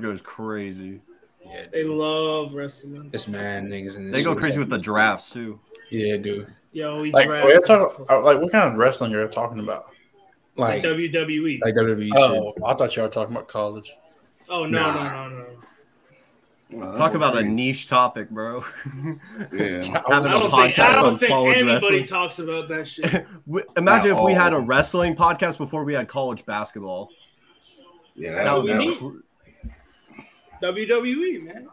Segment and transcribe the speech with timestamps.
[0.00, 1.00] Discord goes crazy.
[1.44, 3.10] Yeah, They love wrestling.
[3.12, 4.12] it's mad niggas in this.
[4.12, 5.58] They go crazy with the drafts too.
[5.90, 6.52] Yeah, dude.
[6.72, 9.86] Yo, we Like, draft we're talking, like what kind of wrestling are you talking about?
[10.56, 11.60] Like, WWE.
[11.64, 12.54] like WWE oh, shit.
[12.60, 13.92] Oh, I thought you were talking about college.
[14.48, 14.94] oh no, Nah.
[14.94, 15.46] no, no, no.
[16.72, 18.64] Well, Talk that about a niche topic, bro.
[19.52, 19.80] Yeah.
[20.06, 22.04] I don't think, I don't think anybody wrestling.
[22.04, 23.04] talks about that shit.
[23.76, 27.08] Imagine Not if we had a wrestling podcast before we had college basketball.
[28.14, 29.22] Yeah, That's that what was, we need.
[30.62, 31.68] Was, WWE, man.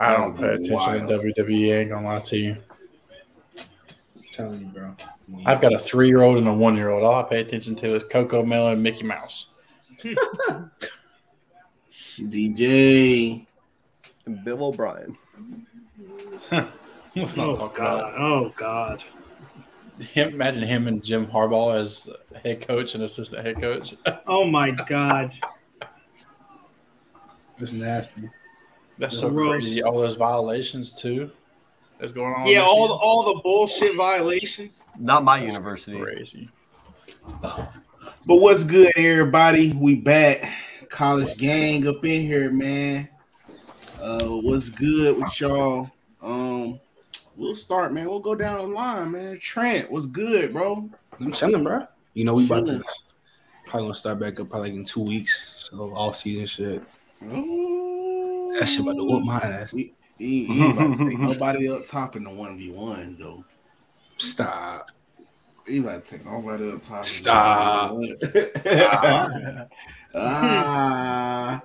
[0.00, 1.74] I don't pay That was attention to WWE.
[1.74, 2.56] I ain't gonna lie to you.
[4.32, 4.96] telling you, bro.
[5.46, 7.02] I've got a three year old and a one year old.
[7.02, 9.46] All I pay attention to is Cocomelon and Mickey Mouse.
[12.18, 13.46] DJ.
[14.26, 15.16] And Bill O'Brien.
[16.50, 18.00] Let's not Oh talk god.
[18.00, 18.20] about it.
[18.20, 19.02] Oh god.
[20.00, 22.08] Him, imagine him and Jim Harbaugh as
[22.42, 23.94] head coach and assistant head coach.
[24.26, 25.32] Oh my god.
[27.62, 28.28] It's nasty.
[28.98, 29.64] That's so Gross.
[29.64, 29.82] crazy.
[29.84, 31.30] All those violations too.
[32.00, 32.48] That's going on.
[32.48, 34.84] Yeah, this all the, all the bullshit violations.
[34.98, 36.00] Not my That's university.
[36.00, 36.48] Crazy.
[37.40, 37.70] But
[38.26, 39.72] what's good, everybody?
[39.74, 40.52] We back.
[40.88, 43.08] College gang up in here, man.
[44.00, 45.88] Uh, what's good with y'all?
[46.20, 46.80] Um,
[47.36, 48.06] we'll start, man.
[48.08, 49.38] We'll go down the line, man.
[49.38, 50.90] Trent, what's good, bro?
[51.20, 51.86] I'm telling, bro.
[52.14, 52.82] You know we about to
[53.66, 55.40] probably gonna start back up probably like in two weeks.
[55.58, 56.82] So off season shit.
[57.30, 58.56] Ooh.
[58.58, 59.70] That shit about to whoop my ass.
[59.70, 63.18] He, he, he ain't about to take nobody up top in the one v ones
[63.18, 63.44] though.
[64.16, 64.90] Stop.
[65.66, 67.04] He about to take nobody up top.
[67.04, 67.94] Stop.
[67.94, 69.68] 1v1.
[70.14, 71.62] ah,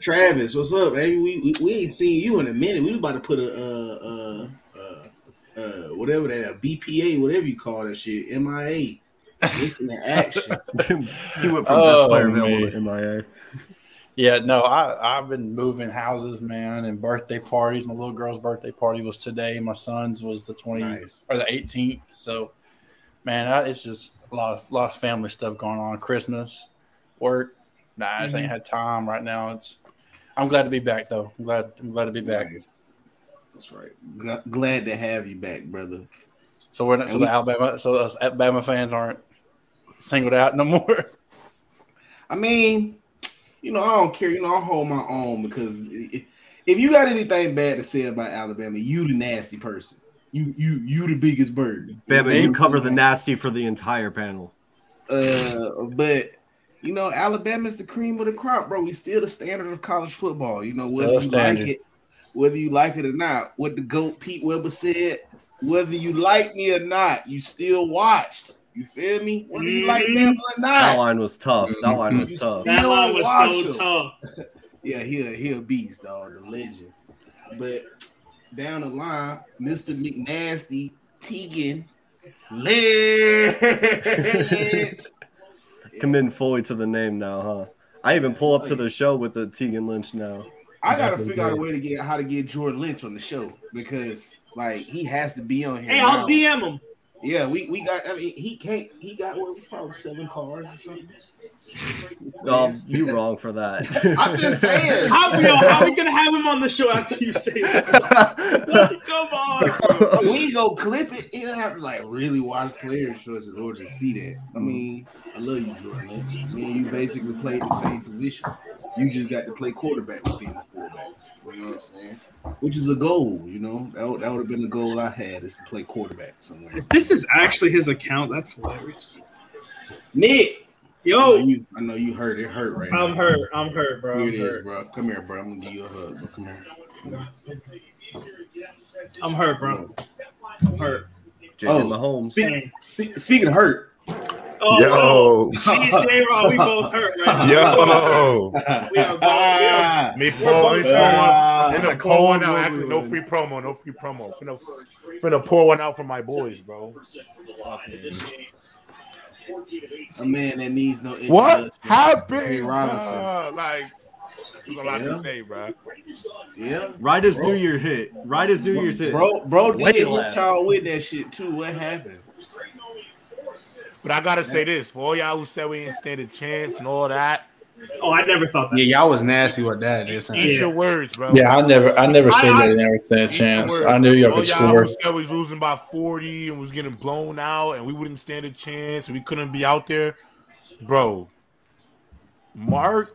[0.00, 1.16] Travis, what's up, baby?
[1.18, 2.82] We, we we ain't seen you in a minute.
[2.82, 7.56] We about to put a uh uh uh, uh whatever that a BPA, whatever you
[7.58, 8.96] call that shit, MIA.
[9.60, 10.56] Listen to action.
[10.86, 13.02] he went from Oh, best player available to man.
[13.02, 13.24] MIA.
[14.18, 17.86] Yeah, no, I I've been moving houses, man, and birthday parties.
[17.86, 19.60] My little girl's birthday party was today.
[19.60, 21.24] My son's was the twenty Nice.
[21.30, 22.02] or the eighteenth.
[22.08, 22.50] So,
[23.22, 25.98] man, I, it's just a lot of lot of family stuff going on.
[25.98, 26.70] Christmas,
[27.20, 27.54] work.
[27.96, 28.42] Nah, I just Mm-hmm.
[28.42, 29.52] ain't had time right now.
[29.52, 29.82] It's.
[30.36, 31.30] I'm glad to be back though.
[31.38, 31.72] I'm glad.
[31.78, 32.50] I'm glad to be back.
[32.50, 32.66] Nice.
[33.54, 33.92] That's right.
[34.16, 36.00] Gl- Glad to have you back, brother.
[36.72, 37.10] So we're not.
[37.10, 37.78] So we- the Alabama.
[37.78, 39.20] So us Alabama fans aren't
[40.00, 41.06] singled out no more.
[42.28, 42.97] I mean,
[43.60, 44.30] you know, I don't care.
[44.30, 48.30] You know, I hold my own because if you got anything bad to say about
[48.30, 49.98] Alabama, you the nasty person.
[50.30, 51.96] You you you the biggest bird.
[52.06, 54.52] Bama, you cover the nasty for the entire panel.
[55.08, 56.32] Uh, but
[56.82, 58.82] you know, Alabama's the cream of the crop, bro.
[58.82, 60.62] We still the standard of college football.
[60.62, 61.60] You know, Still whether a you standard.
[61.60, 61.80] like it,
[62.34, 63.54] whether you like it or not.
[63.56, 65.20] What the goat Pete Weber said,
[65.62, 68.52] whether you like me or not, you still watched.
[68.78, 69.44] You feel me?
[69.48, 70.16] Whether you like Mhm.
[70.16, 70.98] Bama or That not.
[70.98, 71.68] line was tough.
[71.82, 72.64] That line was You tough.
[72.64, 73.72] That line was so them.
[73.72, 74.12] tough.
[74.84, 76.92] Yeah, he a, he a beast, dog, the legend.
[77.58, 77.82] But
[78.54, 79.92] down the line, Mr.
[80.00, 81.84] McNasty, Tegan,
[82.52, 83.56] Lynch.
[86.00, 87.64] Committing fully to the name now, huh?
[88.04, 90.46] I even pull up to the show with the Tegan Lynch now.
[90.84, 93.20] I gotta figure out a way to get how to get Jordan Lynch on the
[93.20, 95.90] show because like he has to be on here.
[95.90, 96.20] Hey, now.
[96.20, 96.80] I'll DM him.
[97.22, 98.08] Yeah, we, we got.
[98.08, 98.88] I mean, he can't.
[99.00, 101.08] He got what probably seven cars or something.
[102.48, 103.86] Um, you wrong for that.
[104.18, 105.08] I'm just saying.
[105.08, 109.00] How, yo, how we gonna have him on the show after you say that?
[109.06, 109.98] Come on.
[109.98, 110.32] bro.
[110.32, 111.34] we go clip it.
[111.34, 114.40] You don't have to like really watch players shows in order to see that.
[114.54, 116.52] I mean, I love you, Jordan Lynch.
[116.52, 118.48] I mean, you basically played the same position.
[118.98, 121.08] You just got to play quarterback with being a fullback.
[121.46, 122.20] You know what I'm saying?
[122.60, 123.42] Which is a goal.
[123.46, 125.82] You know that would, that would have been the goal I had is to play
[125.82, 126.76] quarterback somewhere.
[126.76, 129.20] If this is actually his account, that's hilarious.
[130.14, 130.66] Nick,
[131.06, 132.38] I know Yo, you, I know you hurt.
[132.40, 133.06] It hurt right now.
[133.06, 133.48] I'm hurt.
[133.54, 134.18] I'm hurt, bro.
[134.18, 134.64] Here I'm it is, hurt.
[134.64, 134.84] bro.
[134.86, 135.40] Come here, bro.
[135.40, 136.18] I'm gonna give you a hug.
[136.18, 136.26] Bro.
[136.28, 136.66] Come here.
[139.22, 139.94] I'm hurt, bro.
[140.60, 141.06] I'm hurt.
[141.56, 141.72] J.J.
[141.72, 141.80] Oh.
[141.82, 142.34] Mahomes.
[142.34, 142.70] Dang.
[142.92, 143.87] Spe- Speaking of hurt,
[144.80, 147.72] Yo, me and J-Rob, we both hurt right now.
[147.74, 148.50] yo.
[148.92, 150.94] We are both- we are- Me We're pour, me pour one.
[150.94, 152.58] Ah, It's a Finna pour one out.
[152.58, 153.62] Actually, no free promo.
[153.62, 154.32] No free promo.
[154.38, 154.58] Finna,
[155.22, 156.94] finna pour one out for my boys, bro.
[160.20, 162.46] a man that needs no What happened?
[162.46, 163.14] Hey, Robinson.
[163.14, 163.84] Uh, like,
[164.66, 165.06] there's a lot Yeah.
[165.08, 165.72] to say, bro.
[166.56, 168.12] Yeah, Right as New Year hit.
[168.24, 169.12] Right as New Year's hit.
[169.12, 171.54] bro, bro, Way did hit y'all with that shit too.
[171.56, 172.18] What happened?
[174.02, 176.78] But I gotta say this for all y'all who said we didn't stand a chance
[176.78, 177.44] and all that.
[178.02, 178.78] Oh, I never thought that.
[178.78, 180.06] Yeah, y'all was nasty with that.
[180.08, 180.60] This Eat Yeah.
[180.62, 181.32] your words, bro.
[181.32, 182.74] Yeah, I never, I never I- said I- that.
[182.76, 183.72] Never stand a chance.
[183.72, 183.86] words.
[183.86, 184.82] I knew y'all All could y'all score.
[184.84, 188.18] who said we was losing by 40 and was getting blown out and we wouldn't
[188.18, 190.16] stand a chance we couldn't be out there.
[190.82, 191.28] Bro,
[192.54, 193.14] Mark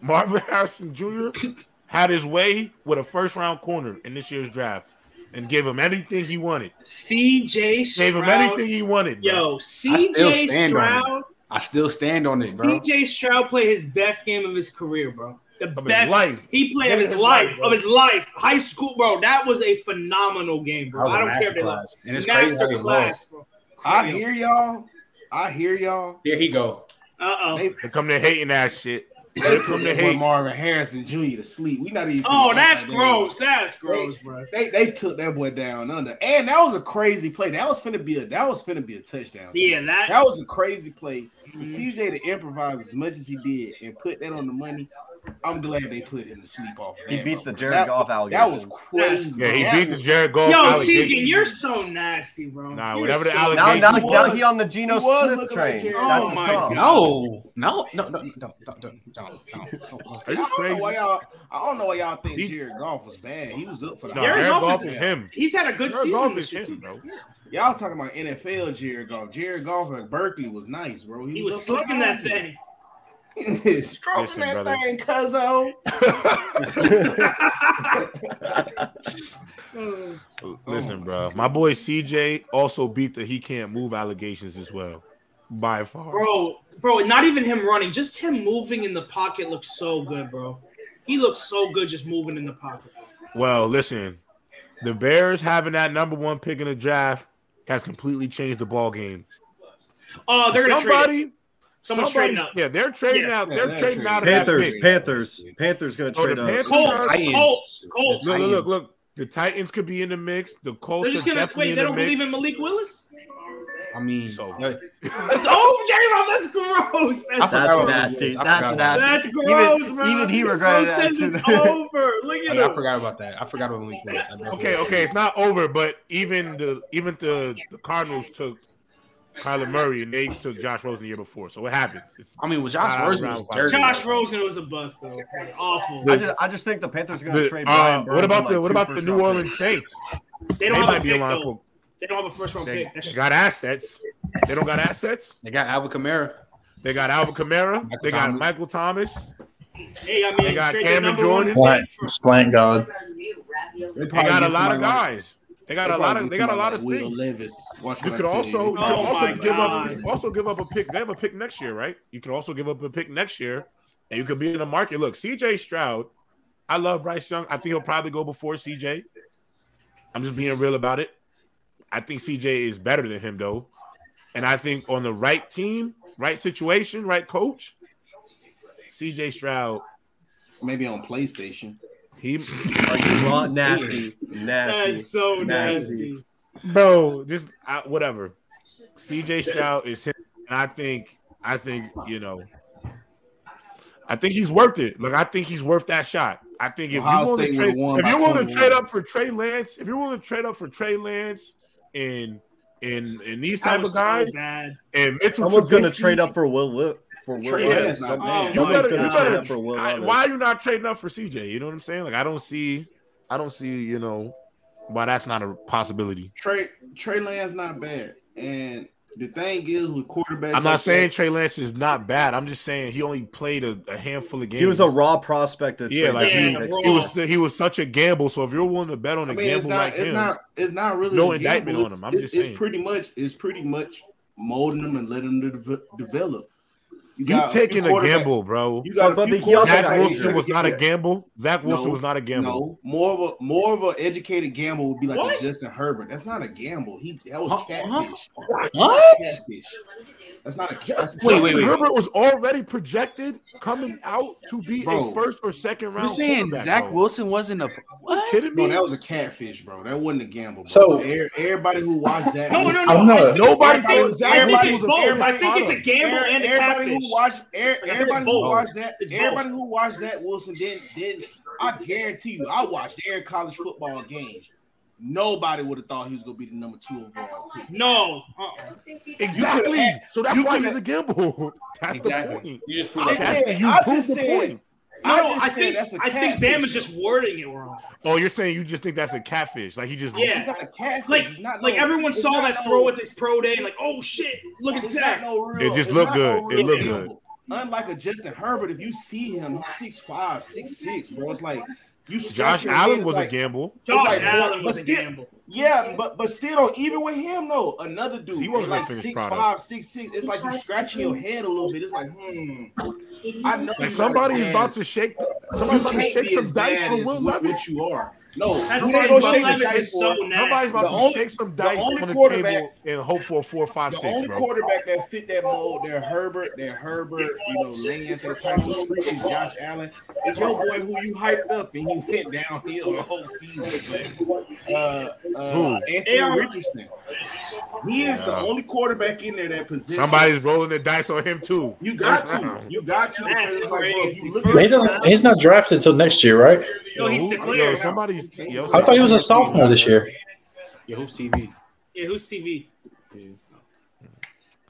[0.00, 1.28] Marvin Harrison Jr.
[1.86, 4.88] had his way with a first round corner in this year's draft
[5.34, 6.72] and gave him anything he wanted.
[6.82, 8.06] CJ Stroud.
[8.06, 9.22] Gave him anything he wanted.
[9.22, 9.32] Bro.
[9.32, 10.14] Yo, CJ
[10.48, 11.00] stand on it.
[11.00, 11.22] Stroud.
[11.50, 12.80] I still stand on this, bro.
[12.80, 15.38] CJ Stroud played his best game of his career, bro.
[15.60, 16.40] The Of his best life.
[16.50, 19.20] he played of his, his life, life, of his life, high school, bro.
[19.20, 21.08] That was a phenomenal game, bro.
[21.08, 21.98] I don't care if they lost.
[22.04, 22.08] masterclass.
[22.08, 23.30] And it's Master they class, lost.
[23.30, 23.46] bro.
[23.84, 24.84] I hear y'all.
[25.30, 26.20] I hear y'all.
[26.24, 26.86] Here he go.
[27.20, 27.58] Uh oh.
[27.58, 29.08] They, They come to hating that shit.
[29.34, 30.18] They They put come to that boy hate.
[30.18, 31.36] Marvin Harrison Jr.
[31.36, 31.80] to sleep.
[31.80, 32.24] We not even.
[32.28, 33.36] Oh, that's act like gross.
[33.36, 34.44] That's gross, They- bro.
[34.52, 37.50] They they took that boy down under, and that was a crazy play.
[37.50, 39.50] That was finna be a that was finna be a touchdown.
[39.54, 40.08] Yeah, that.
[40.10, 41.28] That was a crazy play.
[41.52, 41.66] For Mhm.
[41.66, 44.88] CJ to improvise as much as he did and put that on the money,
[45.44, 46.96] I'm glad they put him to sleep off.
[47.08, 49.32] He that, beat the Jared That- Goff That was crazy.
[49.36, 50.50] Yeah, he That beat the Jared Goff.
[50.50, 51.08] Yo, allegations.
[51.10, 52.74] Tegan, you're so nasty, bro.
[52.74, 55.38] Nah, You're whatever the allegation- now, now, He now he on the Geno Smith looking
[55.38, 55.92] like train.
[55.92, 56.74] That's oh his Oh my comp.
[56.74, 58.50] No, no, no, no, no, no, no,
[58.82, 59.28] no, no.
[60.06, 60.80] Are I you don't know crazy?
[60.80, 61.20] why y'all.
[61.50, 63.48] I don't know why y'all think He- Jared Goff was bad.
[63.52, 64.14] He was up for the.
[64.14, 65.30] Nah, Jared Jared Goff Goff is- is him.
[65.32, 67.00] He's had a good Jared season Goff this is year, him, bro.
[67.50, 69.30] Y'all talking about NFL Jared Goff.
[69.30, 71.26] Jared Goff at Berkeley was nice, bro.
[71.26, 72.56] He was up for slugging that thing.
[73.82, 74.76] Stroking Listen, that brother.
[74.82, 75.72] thing, cuzzo.
[80.66, 81.32] Listen, oh bro.
[81.34, 85.02] My boy CJ also beat the he can't move allegations as well.
[85.50, 86.10] By far.
[86.10, 90.30] Bro, bro, not even him running, just him moving in the pocket looks so good,
[90.30, 90.58] bro.
[91.06, 92.92] He looks so good just moving in the pocket.
[93.34, 94.18] Well, listen,
[94.82, 97.26] the Bears having that number one pick in the draft
[97.68, 99.26] has completely changed the ball game.
[100.28, 100.90] Oh, they're gonna trade.
[100.90, 100.92] it.
[100.92, 101.32] somebody,
[101.84, 102.50] Someone's somebody- trading up.
[102.54, 103.40] Yeah, they're trading Yeah.
[103.40, 103.48] out.
[103.48, 104.06] They're they're trading trading.
[104.06, 104.82] out of Panthers, pick.
[104.82, 106.48] Panthers, Panthers gonna Oh, trade the up.
[106.48, 107.34] Panthers- Colts, Titans.
[107.34, 108.26] Colts, Colts.
[108.26, 108.94] Look, look, look, look.
[109.14, 110.54] The Titans could be in the mix.
[110.62, 111.74] The Colts They're just are gonna wait.
[111.74, 112.04] They don't mix.
[112.06, 113.14] believe in Malik Willis.
[113.94, 114.72] I mean, So- yeah,
[115.04, 117.24] oh, J Rob, that's gross.
[117.32, 118.36] I That's, forgot That's nasty.
[118.38, 119.10] I That's forgot nasty.
[119.10, 120.06] that's gross, even, bro.
[120.08, 120.96] even he Bro regretted that.
[121.02, 122.12] says as soon it's over.
[122.22, 123.40] Look at I, I forgot about that.
[123.40, 124.26] I forgot about Malik Willis.
[124.54, 128.58] Okay, okay, it's not over, but even the even the the Cardinals took
[129.40, 132.14] Kyler Murray and they took Josh Rosen the year before, so it happens.
[132.18, 133.76] It's, I mean, well, Josh Nah, Rosen nah, was dirty.
[133.76, 135.18] Josh Rosen was a bust though.
[135.58, 136.10] Awful.
[136.10, 137.66] I just, I just think the Panthers are gonna trade.
[137.66, 139.56] uh, Brian Burns what about the like, what about the New round Orleans.
[139.58, 139.94] Saints?
[140.42, 141.42] They They don't have might a be pick in line though.
[141.42, 141.60] for.
[142.00, 143.04] They don't have a first round They, pick.
[143.04, 144.00] They got assets.
[144.48, 145.34] They don't got assets.
[145.42, 146.32] They got Alvin Kamara.
[146.82, 147.82] They got Alvin Kamara.
[147.84, 148.40] Michael They got Thomas.
[148.40, 149.18] Michael Thomas.
[149.74, 151.54] Hey, I mean, They got trade their Cameron Jordan.
[151.54, 152.86] pick for- Splant God.
[153.96, 155.36] They got a lot of guys.
[155.72, 156.28] They got a lot of.
[156.28, 157.16] They got a lot of Will things.
[157.16, 157.66] Levis.
[157.82, 160.00] Watch You could also you could Oh also my give up God.
[160.00, 160.86] you also give up a pick.
[160.88, 161.96] They have a pick next year, right?
[162.10, 163.64] You could also give up a pick next year,
[164.10, 165.00] and you could be in the market.
[165.00, 166.06] Look, CJ Stroud.
[166.68, 167.46] I love Bryce Young.
[167.48, 169.02] I think he'll probably go before CJ.
[170.14, 171.10] I'm just being real about it.
[171.90, 173.68] I think CJ is better than him though,
[174.34, 177.78] and I think on the right team, right situation, right coach,
[178.90, 179.80] CJ Stroud.
[180.62, 181.76] Maybe on PlayStation.
[182.20, 182.36] He,
[183.24, 184.92] Raw, nasty, nasty.
[184.92, 186.12] That's so nasty.
[186.12, 186.72] nasty.
[186.72, 188.34] bro, just I, whatever.
[188.96, 190.14] CJ Stroud is him,
[190.48, 192.42] and I think I think you know.
[194.08, 195.00] I think he's worth it.
[195.00, 196.40] Like I think he's worth that shot.
[196.60, 199.00] I think if Ohio you want to trade, if you're willing to trade up for
[199.02, 201.54] Trey Lance, if you want to trade up for Trey Lance
[201.94, 202.40] and
[202.82, 204.76] and and these type of was so guys bad.
[204.92, 206.72] and Mitchell, Someone's gonna trade up for Will.
[206.72, 207.44] Will for Will.
[207.50, 208.00] Trey Levis.
[208.00, 208.54] Lance not oh, Some- bad.
[208.54, 209.78] You better, you better, up for Will.
[209.78, 210.06] I- Levis.
[210.08, 211.50] why are you not trading up for CJ?
[211.50, 212.04] You know what I'm saying?
[212.04, 212.86] Like I don't see,
[213.30, 214.34] I don't see, you know,
[214.88, 216.32] why that's not a possibility.
[216.34, 220.54] Trey Trey Lance not bad, and the thing is with quarterbacks.
[220.54, 222.32] I'm not like saying Trey Lance is not bad.
[222.34, 224.60] I'm just saying he only played a, a handful of games.
[224.60, 225.80] He was a raw prospect.
[225.82, 228.30] At yeah, trade like Yeah, he, he was he was such a gamble.
[228.30, 229.76] So if you're willing to bet on a I mean, it's gamble not.
[229.84, 230.38] like it's him, not.
[230.56, 231.92] It's not really No a indictment gamble.
[231.92, 232.04] on him.
[232.04, 232.50] I'm It's- just saying.
[232.50, 233.10] It's pretty much.
[233.16, 234.02] It's pretty much
[234.38, 236.46] molding them and letting them de- develop.
[237.22, 238.82] You you got few taking a quarterbacks- gamble, bro.
[238.84, 241.28] You got But- a few but he also Zach Wilson was not a gamble.
[241.40, 242.50] Zach Wilson No, was not a gamble.
[242.50, 245.38] No, more of a more of an educated gamble would be like What?
[245.38, 246.08] a Justin Herbert.
[246.10, 246.98] That's not a gamble.
[247.00, 247.64] He that was Huh?
[247.68, 248.30] catfish.
[248.34, 248.72] What?
[249.18, 249.64] Catfish.
[250.44, 251.64] That's not a that's Wait, Justin wait, wait.
[251.64, 255.10] Herbert was already projected coming out to be Bro.
[255.10, 256.08] a first or second round.
[256.08, 256.92] You're saying Zach bro.
[256.92, 258.30] Wilson wasn't a You what?
[258.32, 258.70] kidding No, me?
[258.70, 259.82] that was a catfish, bro.
[259.84, 260.64] That wasn't a gamble.
[260.64, 260.68] Bro.
[260.68, 262.80] So- everybody who watched that, No, no, no.
[262.88, 265.20] I'm not- I Nobody I think- thought Zach I think Wilson it's was a both.
[265.22, 267.10] I think it's a gamble and a everybody catfish.
[267.12, 270.54] Who watched, er- I think it's everybody who watched that, everybody who watched that Wilson
[270.54, 271.26] didn't didn't.
[271.60, 274.40] I guarantee you, I watched every college football game.
[275.04, 277.68] Nobody would have thought he was gonna be the number two overall pick.
[277.70, 278.22] No.
[278.38, 278.64] Uh-uh.
[279.18, 280.00] Exactly.
[280.10, 281.52] So that's you why he's a gamble.
[281.80, 282.34] That's Exactly.
[282.36, 282.62] the point.
[282.68, 284.60] You just I proved That's- said- you I just the said- point.
[285.04, 286.40] No, no, just I think that's a I think.
[286.40, 287.78] Bam is just wording it wrong.
[288.04, 289.76] Oh, you're saying you just think that's a catfish?
[289.76, 290.38] Like he just Yeah.
[290.38, 291.08] He's not a catfish.
[291.08, 294.00] Like, He's not like everyone saw that no- throw with his pro day, like, oh
[294.02, 295.22] shit, look at It's Zach.
[295.22, 296.58] no real- It just looked not no good.
[296.60, 297.16] It looked good.
[297.50, 301.30] unlike a Justin Herbert, if you see him, he's six five, six six, bro.
[301.30, 301.62] It's like
[302.08, 303.74] you Josh scratch your head, Allen was like, a gamble.
[303.86, 305.28] Josh like, Allen but was a still- gamble.
[305.48, 308.80] Yeah, but but still, even with him though, another dude, He he wasn't was a
[308.80, 309.36] like finished six product.
[309.40, 310.16] five, six six.
[310.16, 311.82] It's like you're scratching your head a little bit.
[311.82, 315.14] It's like, hmm, I know Like you're somebody's about to shake.
[315.18, 315.26] You
[315.58, 317.50] Somebody's about to can't shake some dice for Will Levis.
[317.50, 318.12] what you are.
[318.34, 319.08] No, That's you can't it.
[319.08, 320.36] go Will shake the dice so for- nasty.
[320.40, 323.00] Somebody's about The to only- shake some the dice only on the quarterback- table and
[323.02, 324.38] hope for a four, five, The six, only bro.
[324.38, 328.64] quarterback that fit that mold, they're Herbert, they're Herbert, you know, Lance, they're type of
[328.88, 329.90] freaking Josh Allen.
[330.24, 334.12] It's your boy who you hyped up and you went downhill the whole season.
[334.26, 335.74] But, uh, uh, Who?
[335.94, 336.38] Anthony AR.
[336.38, 336.88] Richardson.
[337.86, 340.02] He is the only quarterback in there that position.
[340.02, 341.76] Somebody's rolling the dice on him too.
[341.80, 342.60] You got First to.
[342.68, 343.24] You got to.
[343.24, 344.26] That's because it's like, bro, if crazy.
[344.28, 345.04] you look But he doesn't.
[345.04, 346.64] He's not drafted until next year, right?
[346.96, 347.58] Yo, he's who- declared.
[347.58, 348.21] Yo, somebody's.
[348.48, 350.08] Yo, I thought he was a sophomore this year.
[350.86, 351.48] Yeah, who's TV?
[351.94, 352.66] Yeah, who's TV?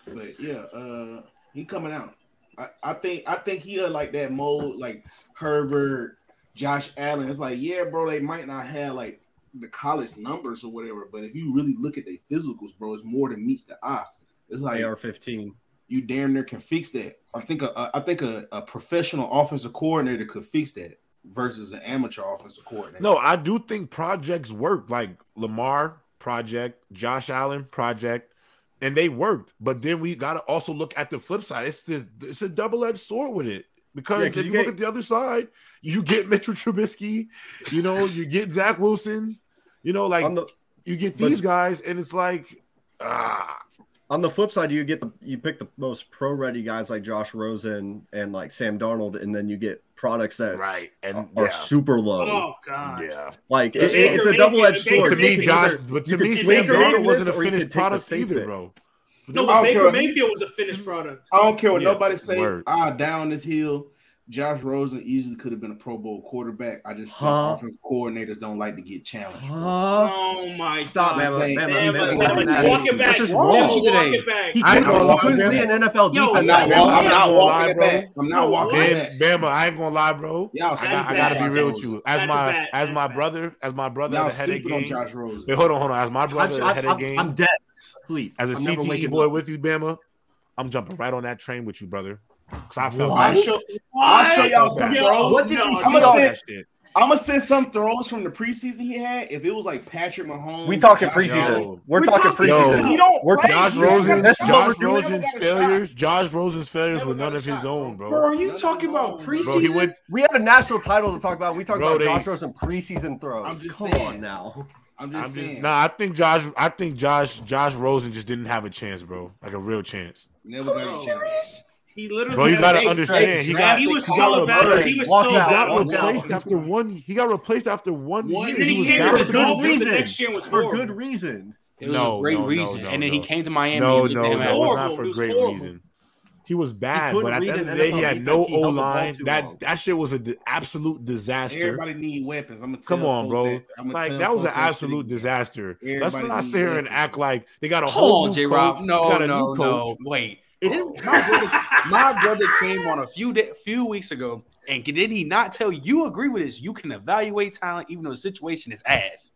[0.06, 1.22] But yeah, uh,
[1.54, 2.14] he coming out.
[2.58, 6.18] I, I think I think he like that mold, like Herbert,
[6.54, 7.28] Josh Allen.
[7.30, 9.20] It's like, yeah, bro, they might not have like
[9.54, 13.04] the college numbers or whatever, but if you really look at their physicals, bro, it's
[13.04, 14.04] more than meets the eye.
[14.48, 15.54] It's like AR fifteen.
[15.88, 17.18] you damn near can fix that.
[17.34, 21.72] I think a, a I think a, a professional offensive coordinator could fix that versus
[21.72, 23.02] an amateur offensive coordinator.
[23.02, 24.90] No, I do think projects work.
[24.90, 28.32] Like Lamar project, Josh Allen project,
[28.80, 29.52] and they worked.
[29.60, 31.68] But then we got to also look at the flip side.
[31.68, 34.58] It's the it's a double edged sword with it because Yeah, 'cause if you you
[34.58, 35.48] look at the other side,
[35.80, 37.28] you get Mitchell Trubisky,
[37.70, 39.38] you know, you get Zach Wilson,
[39.82, 40.46] you know, like the
[40.84, 42.62] you get but- these guys, and it's like
[43.00, 43.58] ah,
[44.12, 47.02] on the flip side, you get the you pick the most pro ready guys like
[47.02, 51.46] Josh Rosen and like Sam Darnold, and then you get products that right and are
[51.46, 51.50] yeah.
[51.50, 52.28] super low.
[52.28, 53.02] Oh God.
[53.02, 55.12] Yeah, Like Baker it, it's a double edged sword.
[55.12, 57.72] to me, Josh, either- but to me, Sam Darnold wasn't a or you can finished
[57.72, 58.72] product either, bro.
[59.28, 59.92] No, I but Baker care.
[59.92, 61.26] Mayfield was a finished product.
[61.32, 62.38] I don't care what Yeah, nobody say.
[62.38, 62.64] word.
[62.66, 63.86] Ah, down this hill.
[64.28, 66.80] Josh Rosen easily could have been a Pro Bowl quarterback.
[66.86, 67.54] I just think Huh?
[67.56, 69.44] offensive coordinators don't like to get challenged.
[69.46, 70.08] Huh?
[70.10, 71.18] Oh my Stop, God.
[71.18, 71.32] man.
[71.32, 73.06] Bama, man, Bama, man, Bama, Bama, Bama, Walk it back.
[73.06, 74.14] That's just Walk wrong.
[74.14, 74.54] it back.
[74.54, 75.50] He I ain't couldn't, gonna lie, he couldn't Bama.
[75.50, 76.36] be an NFL Yo, defense.
[76.38, 78.04] I'm not, Yeah, walking, I'm not walking it back.
[78.18, 79.08] I'm not walking it back.
[79.20, 80.50] Bama, I ain't gonna lie, bro.
[80.54, 81.96] Y'all I, got, I gotta be real with you.
[82.06, 82.68] As That's my bad.
[82.72, 84.88] as my brother, as my brother Y'all at the head of on game.
[84.88, 85.44] Josh Rosen.
[85.48, 85.98] Wait, hold on, hold on.
[85.98, 87.48] As my brother at the head I'm dead.
[88.04, 88.34] Sleep.
[88.38, 89.98] as a I'm never CTE boy with you, Bama,
[90.56, 92.20] I'm jumping right on that train with you, brother.
[92.52, 93.20] Cause I felt what?
[93.20, 93.58] I'll show,
[93.96, 95.32] I'll show y'all some throws.
[95.32, 95.84] What did you no, see?
[95.84, 96.16] I'm gonna, no.
[96.16, 96.66] that shit.
[96.94, 99.32] I'm gonna send some throws from the preseason he had.
[99.32, 101.58] If it was like Patrick Mahomes, We talking preseason.
[101.60, 101.80] Yo.
[101.86, 102.88] We're, We're talking talking- preseason.
[102.88, 103.48] He don't We're play.
[103.50, 105.94] Josh Rosen, That's Josh He never Rosen's got a failures.
[105.94, 108.10] Josh Rosen's failures were none of his own, bro.
[108.10, 108.20] bro.
[108.20, 109.44] Bro, are you talking about preseason?
[109.44, 109.94] Bro, he went.
[110.10, 111.56] We have a national title to talk about.
[111.56, 113.46] We talk Bro, about they- Josh Rosen preseason throws.
[113.46, 114.06] I'm just Come saying.
[114.06, 114.66] on now.
[114.98, 115.62] I'm just I'm just saying.
[115.62, 115.82] nah.
[115.84, 116.44] I think Josh.
[116.58, 117.40] I think Josh.
[117.40, 119.32] Josh Rosen just didn't have a chance, bro.
[119.42, 120.28] Like a real chance.
[120.44, 121.62] Never got a serious?
[121.94, 122.34] He literally.
[122.36, 123.24] Bro, you gotta They- understand.
[123.24, 123.78] they He got.
[123.78, 124.86] He was so bad.
[124.86, 125.68] He was Walk so He got bad.
[125.86, 126.06] walk out.
[126.14, 126.90] replaced after one.
[126.90, 128.56] He got replaced after one, One year.
[128.56, 129.10] And then he was came bad.
[129.10, 129.88] For the good Dolphins reason.
[129.88, 130.72] the next year was For horrible.
[130.86, 131.54] good reason.
[131.80, 132.82] It was No, a great no, no, reason.
[132.82, 133.14] no, and then no.
[133.14, 133.80] he came to Miami.
[133.80, 135.52] No, and no, looked no, at it was not for was great horrible.
[135.54, 135.80] reason.
[136.44, 138.36] He was bad, couldn't but at the end of the day, he had no O
[138.36, 139.16] held the ball line.
[139.24, 139.56] That long.
[139.60, 141.66] that shit was an di- absolute disaster.
[141.68, 142.60] Everybody need weapons.
[142.62, 143.44] I'm gonna Come on, bro.
[143.44, 143.64] That.
[143.78, 145.08] I'ma Like tell that was an folks that shit absolute again.
[145.16, 145.78] disaster.
[145.82, 148.34] Let's not need sit here and act like they got a Hold whole on, new
[148.34, 148.42] J.
[148.44, 148.52] coach.
[148.52, 148.76] Rob.
[148.76, 149.96] got No, a no, new coach.
[150.00, 150.10] no.
[150.10, 150.38] Wait.
[150.70, 151.50] Didn't- my, brother,
[151.90, 155.72] my brother came on a few day, few weeks ago, and did he not tell
[155.72, 155.80] you?
[155.82, 156.60] You agree with this?
[156.60, 159.32] You can evaluate talent even though the situation is ass,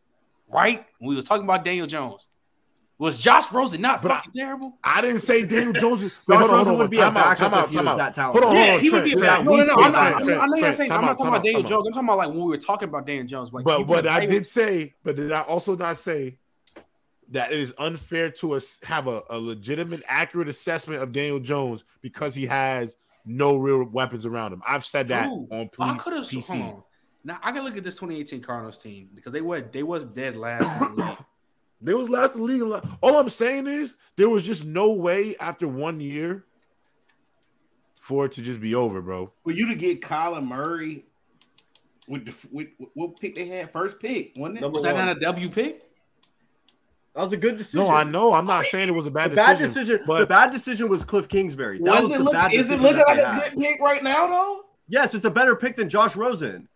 [0.49, 0.87] right?
[0.99, 2.29] When we was talking about Daniel Jones,
[2.99, 4.79] was Josh Rosen not But I- fucking terrible?
[4.83, 6.03] I didn't say Daniel Jones.
[6.03, 7.77] Wait, Josh hold on, Rosen on, would be a time out, time out, if he
[7.77, 7.97] time out.
[7.99, 8.17] that.
[8.17, 9.45] Hold on, Yeah, hold on, he would be a Trent, backup.
[9.45, 9.75] No, no, no.
[9.83, 11.63] I'm not, Trent, I'm I know you're saying I'm out, not talking about out, Daniel.
[11.63, 11.89] Jones.
[11.89, 13.53] I'm talking about like when we were talking about Daniel Jones.
[13.53, 16.39] Like, But he but I did say, but did I also not say
[17.31, 21.85] that it is unfair to us have a, a legitimate, accurate assessment of Daniel Jones
[22.03, 24.63] because he has no real weapons around him?
[24.67, 25.49] I've said that True.
[25.51, 26.23] on I P- could have.
[26.25, 26.83] PC.
[27.25, 30.37] Now I can look at this 2018 Cardinals team because they were they was dead
[30.37, 31.17] last in the league.
[31.83, 32.83] They was last in the league.
[33.03, 36.47] All I'm saying is there was just no way after one year
[38.01, 39.31] for it to just be over, bro.
[39.45, 41.05] For you to get Kyler Murray
[42.09, 44.61] with the with, with what pick they had first pick, wasn't it?
[44.63, 45.05] Number Was that one.
[45.07, 45.83] not a W pick?
[47.17, 47.81] That was a good decision.
[47.81, 48.35] No, I know.
[48.35, 49.57] I'm not saying it was a bad The decision.
[49.57, 50.01] bad decision.
[50.07, 51.79] but the bad decision was Cliff Kingsbury.
[51.79, 54.05] That Was was it the look, bad is it looking like a good pick right
[54.05, 54.65] now though?
[54.89, 56.69] Yes, it's a better pick than Josh Rosen.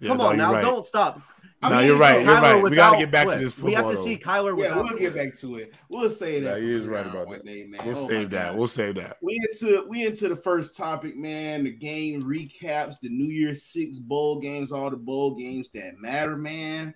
[0.00, 0.62] Yeah, Come no, on now, right.
[0.62, 1.20] don't stop.
[1.62, 2.24] I No, mean, you're right.
[2.24, 2.62] You're Kyler right.
[2.62, 4.30] We got to get back to this this We have to see though.
[4.30, 4.76] Kyler Yeah, without.
[4.90, 5.74] we'll get back to it.
[5.88, 6.60] We'll say that.
[6.60, 7.44] Yeah, he is right about that.
[7.44, 7.82] day, man.
[7.86, 8.50] We'll Oh, save that.
[8.52, 8.58] God.
[8.58, 9.18] We'll save that.
[9.22, 11.62] We into we into the first topic, man.
[11.64, 16.34] The game recaps, the New Year's Six bowl games, all the bowl games that matter,
[16.36, 16.94] man.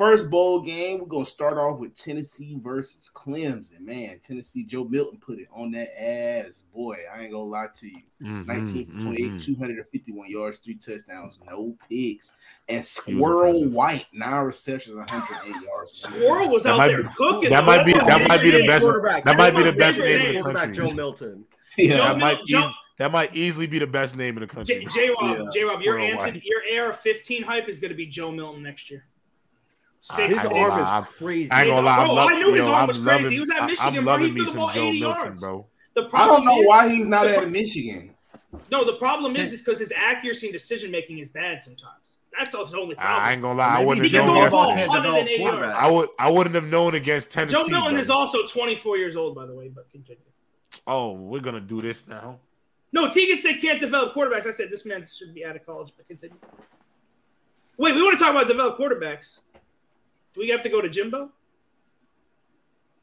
[0.00, 3.80] First bowl game, we're gonna start off with Tennessee versus Clemson.
[3.80, 6.62] Man, Tennessee Joe Milton put it on that ass.
[6.74, 8.00] Boy, I ain't gonna lie to you.
[8.22, 9.44] Mhm, 19 for 28, mhm.
[9.44, 12.34] 251 yards, three touchdowns, no picks.
[12.66, 13.66] And Squirrel.
[13.68, 15.92] White, nine receptions, 108 yards.
[15.92, 17.50] Squirrel was That out might there be- cooking.
[17.50, 17.66] that though.
[17.66, 19.24] might be- That's that my might be the best- quarterback.
[19.26, 20.76] that might be the best favorite name in the country.
[20.76, 21.44] Joe Milton.
[21.76, 21.90] Yeah.
[21.90, 24.86] Joe That Mil- might, Joe- that might easily be the best name in the country.
[24.94, 28.32] J Rob, J Rob, your Anthony, your AR 15 hype is going to be Joe
[28.32, 29.04] Milton next year.
[30.08, 31.50] I- Six, His arm is crazy.
[31.50, 31.98] I ain't gonna lie.
[32.00, 33.10] Oh, bro, lov- I knew his yo, arm I'm was crazy.
[33.22, 35.22] loving- He was at Michigan, I'm loving He me threw some about Joe 80 Milton,
[35.26, 35.42] yards.
[35.42, 35.66] bro.
[35.94, 38.14] The I don't know is, why he's not at Michigan.
[38.70, 42.16] no, the problem is, is because his accuracy and decision making is bad sometimes.
[42.38, 42.96] That's his only problem.
[42.96, 43.32] I problem.
[43.32, 43.66] ain't gonna lie.
[43.66, 44.26] I Maybe wouldn't have known.
[44.26, 45.76] throw a Against, ball Can't 108 develop yards.
[45.78, 46.08] I would.
[46.18, 47.56] I wouldn't have known against Tennessee.
[47.56, 48.00] Joe Milton bro.
[48.00, 50.22] is also 24 years old, by the way, but continue.
[50.86, 52.38] Oh, we're gonna do this now.
[52.92, 54.46] No, Tegan said can't develop quarterbacks.
[54.46, 56.36] I said this man should be out of college, but continue.
[57.76, 59.40] Wait, we want to talk about develop quarterbacks.
[60.34, 61.30] Do we have to go to Jimbo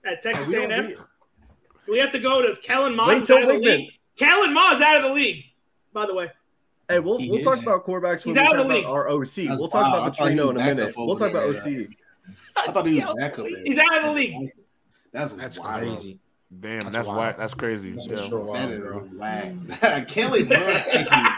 [0.05, 0.88] at Texas We A&M?
[0.88, 3.10] we- Do we have to go to Kellen Mond?
[3.10, 3.77] Wait who's till out of the Wigman.
[3.77, 3.91] league?
[4.17, 5.46] Kellen Mond's out of the league,
[5.93, 6.31] by the way.
[6.89, 8.74] Hey, we'll, He we'll talk about quarterbacks when He's we out talk of the about
[8.75, 8.86] league.
[8.86, 9.48] our OC.
[9.48, 9.93] That's we'll talk wild.
[9.96, 10.93] I about thought he Petrino in a minute.
[10.98, 11.88] We'll talk about OC.
[12.55, 13.63] I thought he was back up there.
[13.63, 14.51] He's out of the league.
[15.12, 15.81] That's That's wild.
[15.81, 16.19] crazy.
[16.60, 17.19] Damn, That's that's wild.
[17.19, 17.38] whack.
[17.38, 17.91] That's crazy.
[17.91, 18.15] That's Yeah.
[18.15, 19.00] for sure That wild, is bro.
[19.00, 20.07] whack.
[20.07, 21.29] Kellen Mond actually,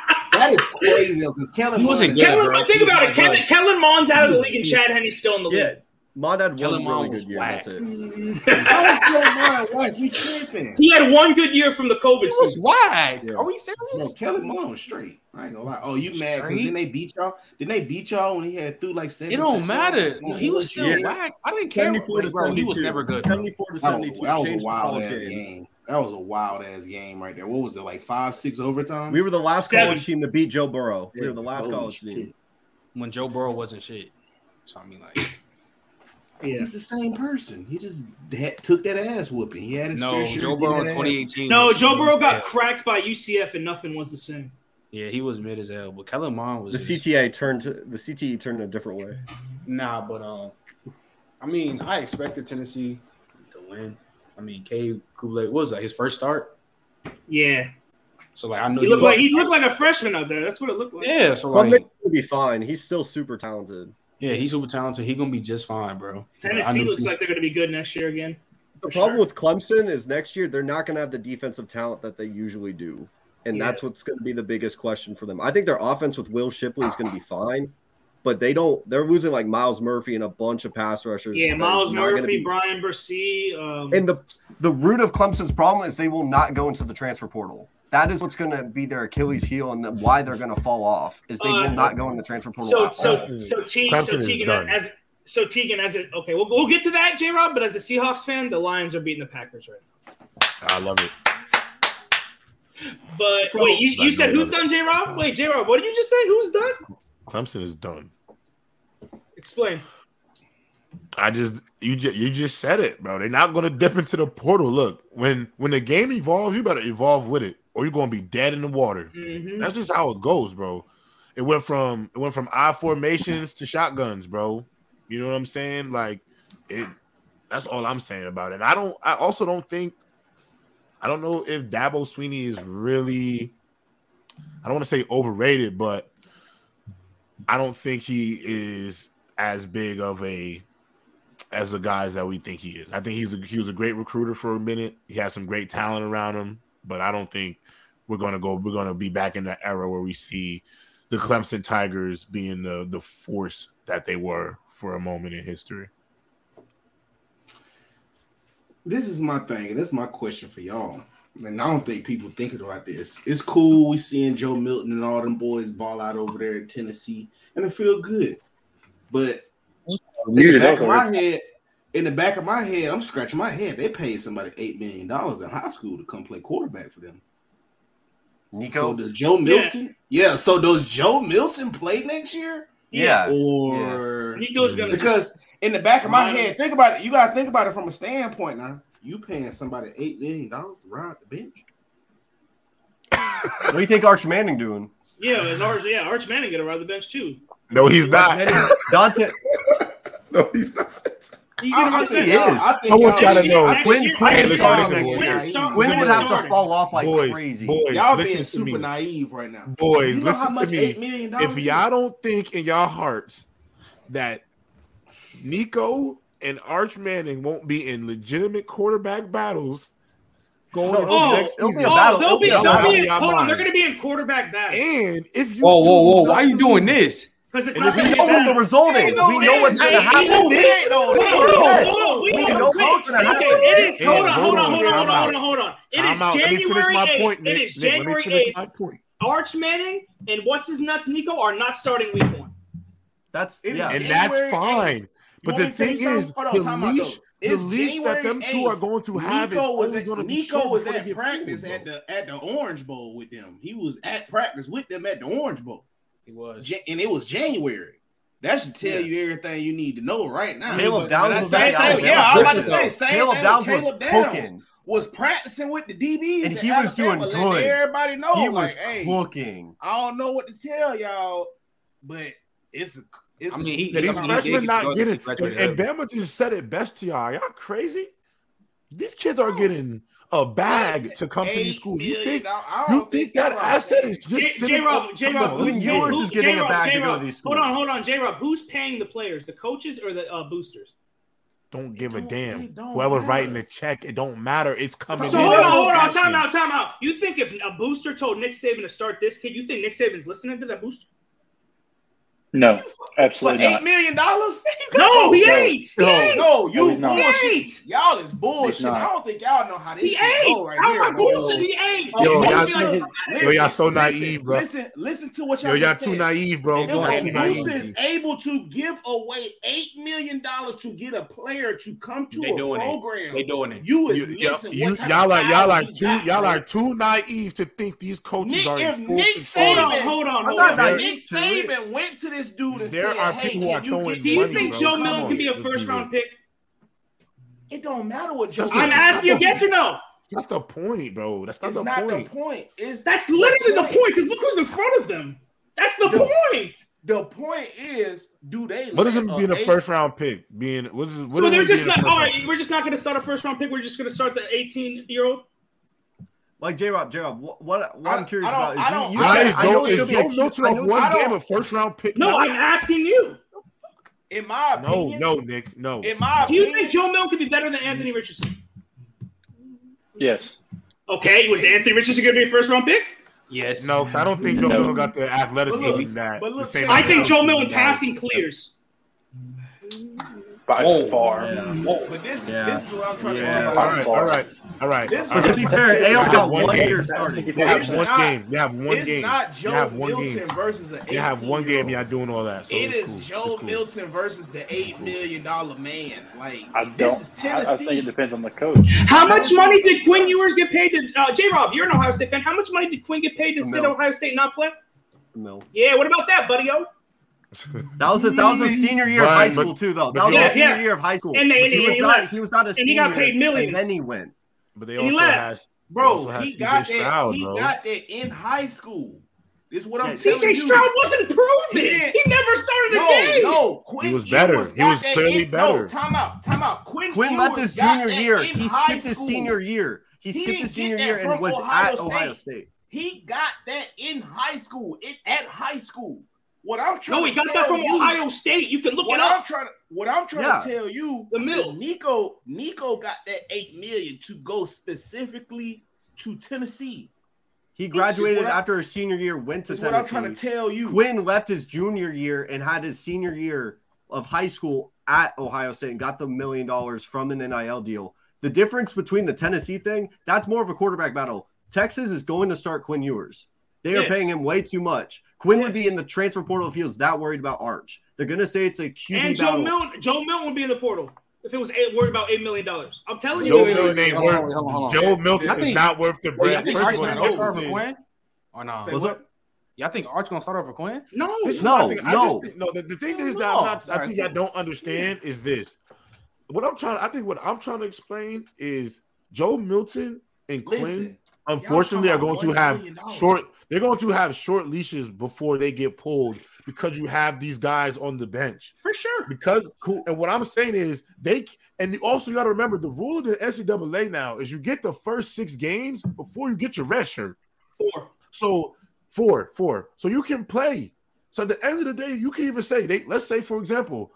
[0.55, 2.63] that is crazy because Kelly He wasn't Mond good, Kellen, bro.
[2.65, 3.15] think about it.
[3.15, 4.69] He was Kellen, Kellen Mond's out of the league, and good.
[4.71, 5.77] Chad Henne's still in the Yeah, league.
[6.15, 7.39] Mond had Kellen one really was good year.
[7.39, 7.63] whack.
[7.65, 8.57] That's it.
[8.65, 9.99] How is Kellen Mond whack?
[9.99, 10.75] You tripping?
[10.77, 12.63] He had one good year from the COVID It was season.
[12.63, 13.21] whack.
[13.23, 13.33] Yeah.
[13.35, 13.77] Are we serious?
[13.93, 14.13] No, serious?
[14.13, 15.21] Kellen Mond was straight.
[15.35, 15.79] I ain't gonna lie.
[15.83, 16.37] Oh, you mad?
[16.37, 16.57] Because Straight?
[16.57, 17.33] didn't they beat y'all?
[17.59, 19.31] Didn't they beat y'all when he had threw like seven?
[19.33, 20.19] It don't matter.
[20.25, 20.97] Oh, He was still Yeah.
[21.05, 21.33] whack.
[21.45, 21.85] I didn't care.
[21.85, 22.67] 74 to Like, bro, he 72.
[22.67, 23.23] was never good.
[23.23, 24.25] 74 to That was, 72.
[24.25, 25.29] that was a wild college ass game.
[25.29, 25.67] game.
[25.89, 27.47] That was a wild ass game right there.
[27.47, 29.11] What was it like five, six overtimes?
[29.11, 29.87] We were the last Seven.
[29.87, 31.11] college team to beat Joe Burrow.
[31.15, 32.09] We Yeah, were the last college shit.
[32.15, 32.33] team.
[32.93, 34.11] When Joe Burrow wasn't shit.
[34.65, 35.15] So I mean, like,
[36.43, 36.59] Yeah.
[36.59, 37.65] He's the same person.
[37.67, 39.63] He just had, took that ass whooping.
[39.63, 41.49] He had his no, fair Joe Burrow in 2018.
[41.49, 42.43] No, Joe Burrow got bad.
[42.43, 44.51] cracked by UCF, and nothing was the same.
[44.91, 45.91] Yeah, he was mid as hell.
[45.91, 49.17] But Kellen Mond was The just- CTA turned to the CTE turned a different way.
[49.65, 50.51] Nah, but um,
[51.41, 52.99] I mean, I expected Tennessee
[53.53, 53.97] to win.
[54.39, 56.57] I mean, K Kuble what was that his first start?
[57.27, 57.69] Yeah,
[58.33, 60.41] So like, I knew he looked like he looked like a freshman out there.
[60.41, 61.05] That's what it looked like.
[61.05, 61.33] yeah.
[61.33, 62.61] So Well, like, Nick will be fine.
[62.61, 63.93] He's still super talented.
[64.19, 65.05] yeah, he's super talented.
[65.05, 66.25] He gonna be just fine, bro.
[66.41, 67.09] Tennessee looks too.
[67.09, 68.35] like they're going to be good next year again.
[68.81, 69.19] The problem sure.
[69.25, 72.25] with Clemson is next year they're not going to have the defensive talent that they
[72.25, 73.07] usually do,
[73.45, 73.65] and Yeah.
[73.65, 75.41] that's what's going to be the biggest question for them.
[75.41, 77.73] I think their offense with Will Shipley is going to be fine,
[78.23, 78.87] but they don't.
[78.89, 81.37] They're losing like Myles Murphy and a bunch of pass rushers.
[81.37, 83.57] Yeah, Myles Murphy, be- Bryan Bresee.
[83.57, 84.17] Um, And the
[84.59, 87.69] the root of Clemson's problem is they will not go into the transfer portal.
[87.91, 90.83] That is what's going to be their Achilles heel and why they're going to fall
[90.83, 92.71] off is they Uh, will not go in the transfer portal.
[92.71, 94.69] so at so so, Te- so Clemson is Tegan done.
[94.69, 94.89] as
[95.25, 97.53] so Tegan as it okay, we'll, we'll get to that, J Rob.
[97.55, 100.75] But as a Seahawks fan, the Lions are beating the Packers right now.
[100.75, 101.09] I love it.
[103.17, 105.17] But So- wait, you, you said who's done, J Rob?
[105.17, 106.27] Wait, J Rob, what did you just say?
[106.27, 106.95] Who's done?
[107.29, 108.11] Clemson is done.
[109.37, 109.81] Explain.
[111.17, 113.19] I just you just you just said it, bro.
[113.19, 114.71] They're not gonna dip into the portal.
[114.71, 118.21] Look, when when the game evolves, you better evolve with it, or you're gonna be
[118.21, 119.11] dead in the water.
[119.13, 120.85] hmm That's just how it goes, bro.
[121.35, 124.65] It went from it went from I formations to shotguns, bro.
[125.07, 125.91] You know what I'm saying?
[125.91, 126.21] Like
[126.69, 126.87] it.
[127.49, 128.55] That's all I'm saying about it.
[128.55, 128.95] And I don't.
[129.03, 129.93] I also don't think.
[131.01, 133.53] I don't know if Dabo Swinney is really.
[134.63, 136.11] I don't want to say overrated, but
[137.49, 139.09] I don't think he is
[139.39, 140.61] as big of a
[141.51, 142.91] as the guys that we think he is.
[142.91, 144.95] I think he's a, he was a great recruiter for a minute.
[145.07, 147.57] He has some great talent around him, but I don't think
[148.07, 148.53] we're gonna go.
[148.53, 150.61] We're gonna be back in the era where we see
[151.09, 155.87] the Clemson Tigers being the the force that they were for a moment in history.
[158.85, 161.01] This is my thing, and this is my question for y'all.
[161.45, 163.21] And I don't think people thinking about this.
[163.25, 166.67] It's cool we seeing Joe Milton and all them boys ball out over there in
[166.67, 168.37] Tennessee, and it feel good.
[169.11, 169.49] But
[169.87, 171.41] in the back of my head,
[171.93, 173.77] in the back of my head, I'm scratching my head.
[173.77, 177.21] They paid somebody eight million dollars in high school to come play quarterback for them.
[178.73, 179.95] So does Joe Milton?
[180.09, 180.35] Yeah.
[180.35, 185.79] So does Joe Milton play next year, yeah, or Nico's gonna just, because in the
[185.79, 187.03] back of my head, think about it.
[187.05, 190.77] You gotta think about it from a standpoint now you paying somebody eight million dollars
[190.77, 191.65] to ride the bench.
[193.63, 194.91] what do you think Arch Manning doing?
[195.19, 197.37] Yeah, is Arch yeah, Arch Manning gonna ride the bench too.
[197.71, 198.47] No, he's not.
[198.91, 199.29] Dante.
[200.31, 200.89] no, he's not.
[201.61, 202.37] You get what I'm saying?
[202.37, 203.65] I, I want y'all to know.
[203.83, 204.57] Quinn, Quinn,
[205.73, 207.67] Quinn would have to fall off like boys, crazy.
[207.67, 209.65] Boys, y'all being super naive right now.
[209.65, 211.29] Boys, you know listen to me.
[211.41, 213.47] If y'all don't think in y'all hearts
[214.09, 214.43] that
[215.43, 219.91] Nico and Arch Manning won't be in legitimate quarterback battles
[220.71, 221.77] going no, oh, next season.
[221.77, 222.19] Be battle.
[222.19, 224.79] They'll be, they'll be in, hold on, they're going to be in quarterback battles.
[224.79, 227.29] And if you, whoa, whoa, whoa, why are you doing this?
[227.51, 229.05] Because it's and we know what the result is.
[229.05, 230.21] We know what's going to happen.
[230.21, 230.89] We know this.
[230.91, 233.43] No, no, no, we know what's going to happen.
[233.43, 234.03] It is.
[234.03, 235.75] Hold on, hold on, hold on, hold on, hold on.
[235.91, 237.47] It is January 8th.
[237.47, 238.99] It is January 8th.
[239.21, 242.53] Arch Manning and what's his nuts, Nico, are not starting week one.
[243.31, 243.89] That's yeah.
[243.89, 245.09] and that's fine.
[245.43, 248.75] But the thing is, Hold on, the leash, the leash that them 8th, two are
[248.75, 252.85] going to have Nico was at, Nico was at practice at the at the Orange
[252.85, 253.57] Bowl with them.
[253.61, 255.85] He was at practice with them at the Orange Bowl.
[256.25, 257.99] He was, and it was January.
[258.41, 259.05] That should tell yeah.
[259.05, 260.77] you everything you need to know right now.
[260.77, 262.05] Caleb Downs was same thing.
[262.05, 263.43] Yeah, I was about to say same Caleb thing.
[263.43, 264.63] Downs Caleb was Downs cooking.
[264.85, 267.63] was practicing with the DBs, and he was doing good.
[267.63, 269.75] Everybody know he like, was hey, cooking.
[269.81, 271.47] I don't know what to tell y'all,
[272.01, 272.27] but
[272.71, 273.01] it's a
[273.39, 275.19] it's, I mean, he, these I mean, freshmen not getting.
[275.25, 277.31] And, and Bama just said it best to y'all.
[277.31, 278.07] Y'all crazy?
[278.91, 282.01] These kids are getting a bag to come to these schools.
[282.01, 282.45] You think,
[282.89, 285.15] you think, that asset is just J Rob?
[285.15, 287.37] J Rob, who's yours who, is getting J-Rob, a bag J-Rob, to go to these
[287.37, 287.55] schools?
[287.55, 288.35] Hold on, hold on, J Rob.
[288.35, 290.93] Who's paying the players, the coaches, or the uh, boosters?
[291.71, 292.75] Don't give don't, a damn.
[292.75, 293.27] Whoever's matter.
[293.27, 294.75] writing the check, it don't matter.
[294.75, 295.29] It's coming.
[295.29, 296.95] So hold on, hold on, time out, time out.
[297.01, 299.93] You think if a booster told Nick Saban to start this kid, you think Nick
[299.93, 301.05] Saban's listening to that booster?
[302.51, 302.81] No,
[303.19, 303.81] absolutely for not.
[303.81, 304.63] Eight million dollars?
[304.97, 305.87] No, he no, ain't.
[305.99, 307.85] No, no, you no, bullshit.
[307.85, 308.87] Y'all is bullshit.
[308.87, 311.59] I don't think y'all know how this he right How am I bullshit?
[311.59, 312.11] He ain't.
[312.19, 313.07] Yo, y'all, listen,
[313.43, 314.59] yo, y'all so naive, listen, bro.
[314.59, 315.75] Listen, listen to what y'all.
[315.75, 316.17] Yo, y'all too said.
[316.17, 316.87] naive, bro.
[316.89, 321.95] If, Houston is able to give away eight million dollars to get a player to
[321.97, 323.33] come to they a doing program, it.
[323.33, 323.83] they doing it.
[323.83, 327.53] You is you, missing you, what y'all are y'all are too y'all are too naive
[327.55, 328.79] to think these coaches are.
[328.79, 330.97] If Nick Saban, hold on, hold on.
[330.97, 334.29] Nick Saban went to the this dude and there are hey, people can you, do
[334.29, 334.79] you think bro.
[334.79, 336.25] Joe Milton can be a first round pick?
[337.69, 338.69] It don't matter what Joe.
[338.71, 339.99] I'm asking you, yes or no.
[340.31, 341.45] That's the point, bro.
[341.45, 342.29] That's not, the, not point.
[342.29, 342.67] the point.
[342.77, 344.15] It's that's literally the point.
[344.15, 345.37] Because look who's in front of them.
[345.75, 346.85] That's the, the point.
[347.03, 348.89] The point is, do they?
[348.91, 350.45] What is it being a first round pick?
[350.57, 351.17] Being what is?
[351.17, 352.03] What so they're just not.
[352.03, 353.71] All right, we're just not going to start a first round pick.
[353.71, 355.43] We're just going to start the 18 year old.
[356.61, 359.53] Like J Rob, J Rob, what, what, I'm curious about is I you, you said,
[359.53, 362.17] I know it's going to be a one game of first round pick.
[362.17, 363.37] No, I'm asking you.
[364.29, 366.01] In my opinion, no, no, Nick, no.
[366.01, 368.55] In my do you think Joe Milton could be better than Anthony Richardson?
[370.15, 370.57] Yes.
[371.07, 373.03] Okay, was Anthony Richardson going to be a first round pick?
[373.49, 373.85] Yes.
[373.85, 374.77] No, I don't think Joe no.
[374.77, 376.43] Milton got the athleticism look, that.
[376.43, 378.73] Look, I think Joe Milton passing clears
[380.69, 381.09] by Whoa.
[381.09, 381.51] far.
[381.51, 381.83] Yeah.
[381.83, 382.65] But this, yeah.
[382.65, 383.71] this is what I'm trying yeah.
[383.71, 383.79] to tell you.
[383.79, 384.45] All right, all right,
[384.81, 385.09] all right.
[385.09, 385.45] This, all right.
[385.45, 388.45] To be fair, they got one, one year have one not, game.
[388.51, 389.07] You have one game.
[389.07, 390.47] It's not Joe you have one Milton game.
[390.49, 391.07] versus an.
[391.07, 391.89] Have one game.
[391.89, 392.67] Y'all doing all that.
[392.67, 393.19] So it is cool.
[393.19, 393.65] Joe cool.
[393.65, 396.19] Milton versus the eight million dollar man.
[396.37, 397.67] Like I don't, this is Tennessee.
[397.67, 398.85] I, I think it depends on the coach.
[399.07, 401.11] How much money did Quinn Ewers get paid to?
[401.15, 401.49] Uh, J.
[401.51, 402.41] Rob, you're an Ohio State fan.
[402.41, 403.67] How much money did Quinn get paid to no.
[403.67, 404.69] sit Ohio State and not play?
[405.33, 405.63] No.
[405.73, 405.95] Yeah.
[405.95, 406.69] What about that, buddy?
[406.69, 406.85] Oh.
[407.97, 410.11] That was his, that was his senior year Brian, of high school too, though.
[410.11, 410.81] That was yeah, his senior yeah.
[410.81, 411.33] year of high school.
[411.35, 413.03] And, they, and he, was he not, he was not a and senior.
[413.03, 413.73] And he got paid millions.
[413.73, 414.33] then he went.
[414.75, 416.27] But they also has bro.
[416.41, 416.87] He got that.
[416.87, 417.55] Stroud, he bro.
[417.55, 419.21] got that in high school.
[419.71, 420.39] This is what I'm yeah, saying.
[420.39, 421.45] CJ Stroud wasn't proven.
[421.73, 423.43] He, he never started no, a game.
[423.43, 424.65] No, Quinn he was better.
[424.65, 425.81] He was clearly in, better.
[425.81, 426.43] No, time out.
[426.43, 426.85] Time out.
[426.85, 428.41] Quinn, Quinn left his junior year.
[428.41, 430.03] He skipped his senior year.
[430.19, 432.69] He skipped his senior year and was at Ohio State.
[432.87, 434.97] He got that in high school.
[435.01, 436.23] It at high school.
[436.61, 437.21] What I'm trying.
[437.21, 438.69] No, he got that from you, Ohio State.
[438.69, 439.37] You can look it up.
[439.39, 440.59] I'm trying to, what I'm trying yeah.
[440.59, 441.73] to tell you, the mill.
[441.73, 445.85] Nico, Nico got that eight million to go specifically
[446.17, 447.11] to Tennessee.
[447.73, 449.85] He graduated after I, his senior year, went to Tennessee.
[449.85, 453.33] What I'm trying to tell you, Quinn left his junior year and had his senior
[453.33, 457.81] year of high school at Ohio State and got the million dollars from an NIL
[457.81, 458.15] deal.
[458.41, 461.47] The difference between the Tennessee thing, that's more of a quarterback battle.
[461.71, 463.47] Texas is going to start Quinn Ewers.
[463.83, 464.05] They yes.
[464.05, 465.23] are paying him way too much.
[465.39, 468.01] Quinn would be in the transfer portal if he was that worried about Arch.
[468.17, 469.61] They're gonna say it's a QB and Joe battle.
[469.63, 470.01] Milton.
[470.01, 471.11] Joe Milton would be in the portal
[471.43, 473.03] if it was eight, worried about eight million dollars.
[473.07, 474.53] I'm telling Joe you, Milton ain't worth.
[474.53, 475.01] Hold on, hold on.
[475.01, 476.67] Joe Milton is not worth the bread.
[476.67, 477.95] Yeah, Arch gonna start over Quinn
[478.53, 478.91] or not?
[478.91, 479.15] Nah?
[479.77, 481.03] Y'all think Arch gonna start off Quinn?
[481.13, 481.87] No, no, no.
[481.87, 482.41] no.
[482.57, 483.63] No the, the, thing is that no.
[483.63, 485.77] not, i think I don't understand is this.
[486.49, 488.99] What I'm trying, I think what I'm trying to explain is
[489.31, 492.83] Joe Milton and Quinn, Listen, unfortunately, are going to have
[493.15, 493.43] short.
[493.69, 497.97] They're going to have short leashes before they get pulled because you have these guys
[497.99, 499.27] on the bench for sure.
[499.27, 499.63] Because.
[500.07, 501.45] And what I'm saying is they
[501.77, 504.81] and also you got to remember the rule of the NCAA now is you get
[504.81, 507.37] the first six games before you get your red shirt.
[507.77, 508.09] Four.
[508.31, 508.75] So
[509.09, 509.89] four, four.
[509.97, 510.93] So you can play.
[511.31, 513.03] So at the end of the day, you can even say they.
[513.05, 514.11] Let's say for example.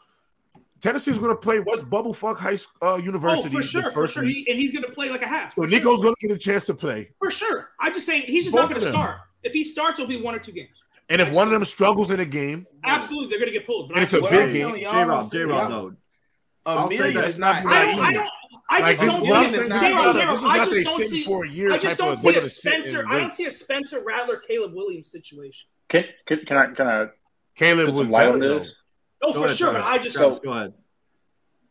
[0.81, 3.47] Tennessee's going to play West Bubble Fuck High uh, University.
[3.47, 4.23] Oh, for sure, for sure.
[4.23, 5.55] He, and he's going to play like a half.
[5.55, 6.03] So Nico's sure.
[6.03, 7.11] going to get a chance to play.
[7.19, 7.69] For sure.
[7.79, 9.19] I'm just saying he's just Both not going to start.
[9.43, 10.69] If he starts, it'll be one or two games.
[11.09, 13.89] And if one of them struggles in a game, Absolutely, they're going to get pulled.
[13.89, 14.75] But And I, it's a What big I'm game.
[14.77, 15.93] J Rob, J Rob, though.
[16.65, 17.25] A I'll say that.
[17.25, 17.65] is not.
[17.65, 17.99] I don't.
[17.99, 18.29] I don't.
[18.69, 19.55] I like just this, don't what I'm see.
[19.57, 21.11] saying, a- J-Rob, not, J a- Rob, this is I not just they don't sitting
[21.11, 21.23] see.
[21.25, 23.05] for a year I just don't see a gonna sit and Spencer.
[23.09, 25.67] I don't see a Spencer Rattler, Caleb Williams situation.
[25.89, 27.07] Can, can, can I can I
[27.55, 28.73] Caleb put was some light on this?
[29.21, 29.71] Oh, Go for ahead, sure.
[29.71, 29.85] Travis.
[29.85, 30.73] But I just Travis, go ahead.